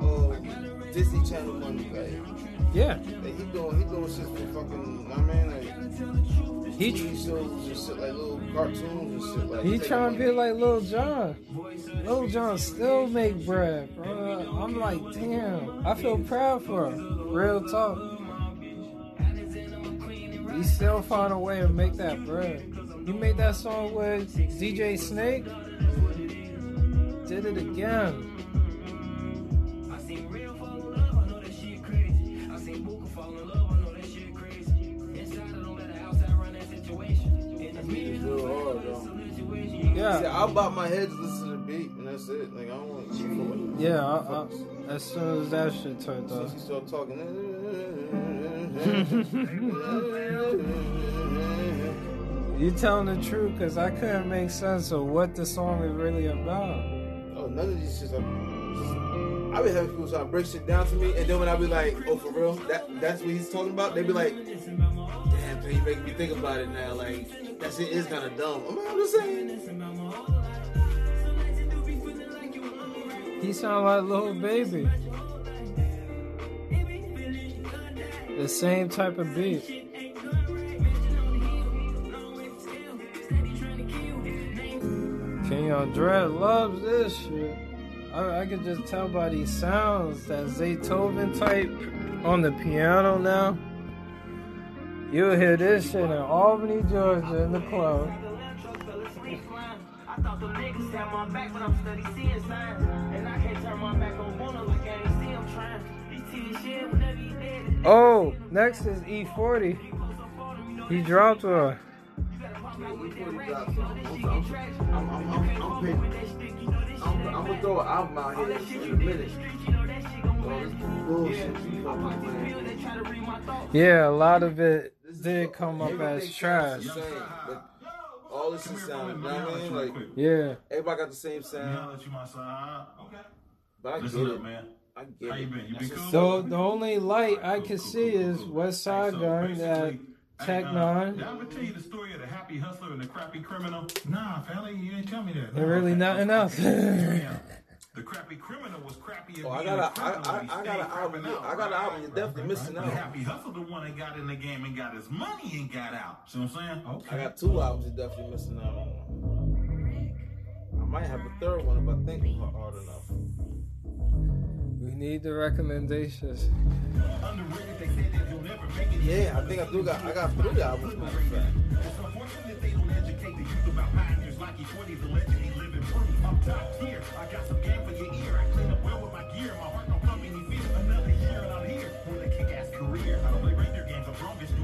Uh, 0.02 0.92
Disney 0.92 1.24
Channel 1.30 1.54
money. 1.54 1.90
Like, 1.94 2.12
Yeah. 2.74 2.98
like 3.24 3.38
he 3.38 3.44
doing 3.46 3.78
he 3.78 3.84
doing 3.86 4.08
shit 4.08 4.26
for 4.26 4.48
fucking. 4.54 5.12
I 5.14 5.22
mean, 5.22 5.52
like 5.52 5.61
He 6.78 6.92
TV 6.92 7.26
shows 7.26 7.68
and 7.68 7.78
shit 7.78 7.98
like 7.98 8.14
little 8.14 8.42
cartoons 8.54 9.24
and 9.24 9.42
shit. 9.42 9.50
Like 9.52 9.66
He 9.66 9.78
trying 9.78 10.14
to 10.14 10.20
be 10.20 10.32
like 10.32 10.54
Lil 10.56 10.82
Jon. 10.82 11.36
Lil 12.06 12.28
Jon 12.28 12.58
still 12.58 13.08
make 13.08 13.46
bread, 13.46 13.96
bro. 13.96 14.58
I'm 14.62 14.80
like, 14.80 15.00
damn. 15.14 15.86
I 15.86 15.94
feel 15.96 16.18
proud 16.20 16.66
for 16.66 16.88
him. 16.88 17.30
Real 17.30 17.64
talk. 17.68 18.20
He 20.56 20.64
still 20.64 21.02
find 21.02 21.32
a 21.32 21.38
way 21.38 21.62
to 21.62 21.70
make 21.70 21.94
that 21.94 22.26
bread. 22.26 22.64
You 23.06 23.14
made 23.14 23.38
that 23.38 23.56
song 23.56 23.94
with 23.94 24.36
DJ 24.36 24.98
Snake. 24.98 25.46
Did 27.28 27.46
it 27.46 27.58
again. 27.58 28.28
See, 40.18 40.24
Yeah, 40.24 40.38
I'll 40.38 40.48
bob 40.48 40.74
my 40.74 40.88
head 40.88 41.10
to 41.10 41.16
listen 41.16 41.46
to 41.46 41.52
the 41.52 41.58
beat 41.58 41.92
and 41.92 42.08
that's 42.08 42.28
it. 42.30 42.54
Like 42.56 42.66
I 42.68 42.70
don't 42.70 42.90
want 42.90 43.12
to 43.12 43.18
cheat 43.18 43.28
for 43.28 43.54
it. 43.54 43.80
yeah. 43.80 44.06
I, 44.06 44.18
I, 44.90 44.94
as 44.96 45.04
soon 45.04 45.42
as 45.44 45.50
that 45.52 45.74
shit 45.74 46.00
turned 46.02 46.32
off. 46.32 46.40
on. 46.40 46.52
she 46.54 46.60
start 46.60 46.88
talking. 46.88 47.18
You 52.58 52.70
telling 52.72 53.08
the 53.08 53.16
truth 53.28 53.54
because 53.58 53.78
I 53.78 53.90
couldn't 53.90 54.30
make 54.30 54.52
sense 54.52 54.92
of 54.92 55.06
what 55.06 55.36
the 55.36 55.46
song 55.46 55.82
is 55.84 55.92
really 55.94 56.28
about. 56.28 56.70
Oh, 57.36 57.48
none 57.50 57.70
of 57.70 57.80
these 57.82 58.02
shits 58.04 58.14
are. 58.14 59.56
I 59.56 59.62
be 59.64 59.70
having 59.70 59.90
people 59.90 60.08
trying 60.08 60.26
to 60.26 60.30
break 60.32 60.46
shit 60.46 60.68
down 60.68 60.86
to 60.88 60.96
me, 60.96 61.14
and 61.18 61.28
then 61.28 61.40
when 61.40 61.50
I 61.50 61.56
be 61.56 61.66
like, 61.66 61.98
"Oh, 62.08 62.18
for 62.18 62.32
real? 62.32 62.54
That 62.70 62.88
that's 63.02 63.22
what 63.22 63.32
he's 63.32 63.50
talking 63.50 63.72
about?" 63.72 63.96
They 63.96 64.04
be 64.04 64.14
like, 64.14 64.36
"Damn, 64.36 65.72
you 65.72 65.82
making 65.82 66.04
me 66.04 66.12
think 66.14 66.34
about 66.34 66.60
it 66.60 66.70
now. 66.70 66.94
Like 66.94 67.28
that 67.62 67.74
shit 67.74 67.90
is 67.90 68.06
kind 68.08 68.26
of 68.26 68.38
dumb." 68.38 68.64
I'm, 68.68 68.98
just 68.98 69.16
saying. 69.16 69.42
He 73.42 73.54
sound 73.54 73.86
like 73.86 74.04
Lil 74.04 74.36
Baby. 74.36 74.88
The 78.38 78.48
same 78.48 78.88
type 78.88 79.18
of 79.18 79.34
beat. 79.36 79.64
King 85.50 85.72
Andre 85.72 86.26
loves 86.26 86.82
this 86.82 87.18
shit. 87.18 87.58
I, 88.14 88.42
I 88.42 88.46
could 88.46 88.64
just 88.64 88.86
tell 88.86 89.08
by 89.08 89.30
these 89.30 89.52
sounds 89.52 90.26
that 90.28 90.46
Zaytoven 90.46 91.38
type 91.38 91.70
on 92.26 92.42
the 92.42 92.52
piano 92.52 93.18
now. 93.18 93.58
You'll 95.12 95.36
hear 95.36 95.58
this 95.58 95.92
shit 95.92 96.06
in 96.06 96.12
Albany, 96.14 96.84
Georgia, 96.90 97.44
in 97.44 97.52
the 97.52 97.60
club. 97.60 98.10
I 100.08 100.16
thought 100.22 100.40
the 100.40 100.48
niggas 100.48 100.94
had 100.94 101.12
my 101.12 101.26
back, 101.28 101.52
but 101.52 101.62
I'm 101.62 101.78
steady 101.82 102.04
seeing 102.16 102.48
signs. 102.48 102.88
And 103.14 103.28
I 103.28 103.38
can't 103.40 103.62
turn 103.62 103.80
my 103.80 103.94
back 103.96 104.14
on 104.14 104.40
one 104.40 104.56
of 104.56 104.68
them, 104.68 104.80
can't 104.86 105.04
see 105.20 105.34
I'm 105.34 105.54
trying. 105.54 105.84
These 106.10 106.22
TV 106.22 106.64
shit, 106.64 106.94
whenever 106.94 107.20
you 107.20 107.34
dead. 107.34 107.86
Oh, 107.86 108.34
next 108.52 108.86
is 108.86 109.02
E40. 109.02 109.78
He 110.90 111.02
dropped 111.02 111.44
one. 111.44 111.78
I'm, 117.04 117.48
gonna 117.48 117.60
throw 117.60 117.80
an 117.82 117.88
album 117.88 118.18
out 118.18 118.36
here 118.38 118.50
in 118.82 118.92
a 118.92 118.96
minute. 118.96 119.32
Oh, 120.44 120.72
bullshit. 121.06 121.48
you 121.70 121.84
fucking 121.84 122.22
playing. 122.24 123.70
Yeah, 123.74 124.08
a 124.08 124.10
lot 124.10 124.44
of 124.44 124.60
it 124.60 124.94
This 125.01 125.01
is 125.01 125.01
did 125.22 125.54
come 125.54 125.82
up 125.82 125.92
everything 125.92 126.30
as 126.30 126.36
trash. 126.36 126.84
sounds 126.84 126.86
the 126.88 126.94
same, 127.02 127.24
but 127.48 127.70
all 128.32 128.52
this 128.52 128.66
is 128.68 128.84
sound, 128.86 129.18
you 129.24 129.30
know 129.30 129.34
what 129.46 129.50
I 129.50 129.56
mean? 129.62 129.76
Like 129.76 129.94
Yeah. 130.16 130.56
everybody 130.70 130.98
got 131.02 131.10
the 131.10 131.16
same 131.16 131.44
sound, 131.44 131.78
I'll 131.78 131.92
let 131.92 132.06
you 132.06 132.12
my 132.12 132.26
side. 132.26 132.86
Okay. 133.02 133.18
but 133.84 133.90
I 133.94 133.96
get 133.98 134.04
Listen 134.04 134.28
it. 134.32 134.44
man. 134.44 134.66
I 134.96 135.04
get 135.06 135.30
How 135.32 135.36
you 135.38 135.44
it. 135.48 135.52
been? 135.52 135.66
You 135.68 135.76
been 135.80 135.90
cool? 135.90 136.12
So 136.12 136.42
the 136.42 136.56
only 136.58 136.98
light 137.00 137.40
I 137.44 137.60
can 137.62 137.78
see 137.78 138.10
is 138.10 138.38
Westside 138.40 139.20
Gunn 139.20 139.60
at 139.62 139.94
Tech 140.46 140.66
N9ne. 140.66 141.16
Did 141.18 141.24
I 141.24 141.32
ever 141.34 141.46
tell 141.46 141.64
you 141.64 141.74
the 141.74 141.82
story 141.84 142.14
of 142.14 142.20
the 142.20 142.28
happy 142.28 142.58
hustler 142.58 142.92
and 142.92 143.02
the 143.02 143.08
crappy 143.08 143.42
criminal? 143.42 143.86
Nah, 144.10 144.42
fella, 144.42 144.72
you 144.72 144.92
didn't 144.92 145.08
tell 145.08 145.24
me 145.24 145.34
that. 145.34 145.54
And 145.54 145.68
really 145.70 145.96
nothing 145.96 146.30
else. 146.30 146.58
Yeah. 147.94 148.00
The 148.00 148.04
crappy 148.04 148.36
criminal 148.38 148.80
was 148.82 148.96
crappy. 148.96 149.44
Oh, 149.44 149.50
I 149.52 149.64
got 149.64 149.98
a, 149.98 150.02
I, 150.02 150.12
I, 150.12 150.60
I 150.60 150.64
got 150.64 150.80
an 150.80 150.92
album. 150.92 151.26
you- 151.26 151.38
I 151.40 151.56
got 151.56 151.68
an 151.68 151.74
album. 151.74 152.02
You're 152.02 152.12
definitely 152.12 152.44
missing 152.44 152.74
The 152.76 152.82
out. 152.82 152.94
happy 152.94 153.24
hustle, 153.24 153.52
the 153.52 153.62
one 153.62 153.84
that 153.84 153.98
got 153.98 154.18
in 154.18 154.28
the 154.28 154.36
game 154.36 154.64
and 154.66 154.76
got 154.78 154.96
his 154.96 155.10
money 155.10 155.52
and 155.54 155.72
got 155.72 155.94
out. 155.94 156.30
See 156.30 156.40
what 156.40 156.52
I'm 156.58 156.84
saying? 156.84 156.84
Okay. 156.88 157.16
I 157.16 157.24
got 157.24 157.38
two 157.38 157.62
albums. 157.62 157.86
You're 157.98 158.08
definitely 158.08 158.32
missing 158.34 158.58
out 158.60 158.76
on. 158.78 158.88
I 160.82 160.86
might 160.86 161.06
have 161.06 161.20
a 161.22 161.32
third 161.40 161.66
one 161.66 161.78
if 161.78 161.90
I 161.90 162.06
think 162.06 162.24
hard 162.40 162.76
enough. 162.76 163.04
We 164.80 164.96
need 164.96 165.24
the 165.24 165.34
recommendations. 165.34 166.50
Underrated, 167.24 167.80
they 167.80 167.88
said 167.88 168.12
that 168.14 168.30
you'll 168.30 168.42
never 168.42 168.68
make 168.78 168.92
it. 168.94 169.02
Yeah, 169.02 169.38
I 169.38 169.46
think 169.48 169.62
I 169.62 169.72
do 169.72 169.84
got. 169.84 170.04
I 170.04 170.14
got 170.14 170.34
three 170.36 170.62
albums. 170.62 170.96
Matter. 170.98 171.18
It's 171.82 171.98
unfortunate 172.04 172.62
they 172.62 172.72
don't 172.72 172.90
educate 172.92 173.34
the 173.36 173.42
youth 173.44 173.68
about 173.68 173.94
pioneers 173.94 174.40
like 174.40 174.58
E40's 174.58 175.04
allegedly 175.04 175.52
living 175.56 175.71
proof. 175.82 176.26
I'm 176.26 176.40
top 176.42 176.80
tier. 176.80 177.02
I 177.18 177.32
got 177.32 177.48
some 177.48 177.62
game 177.62 177.82
for 177.86 177.94
your 177.94 178.14
ear. 178.14 178.71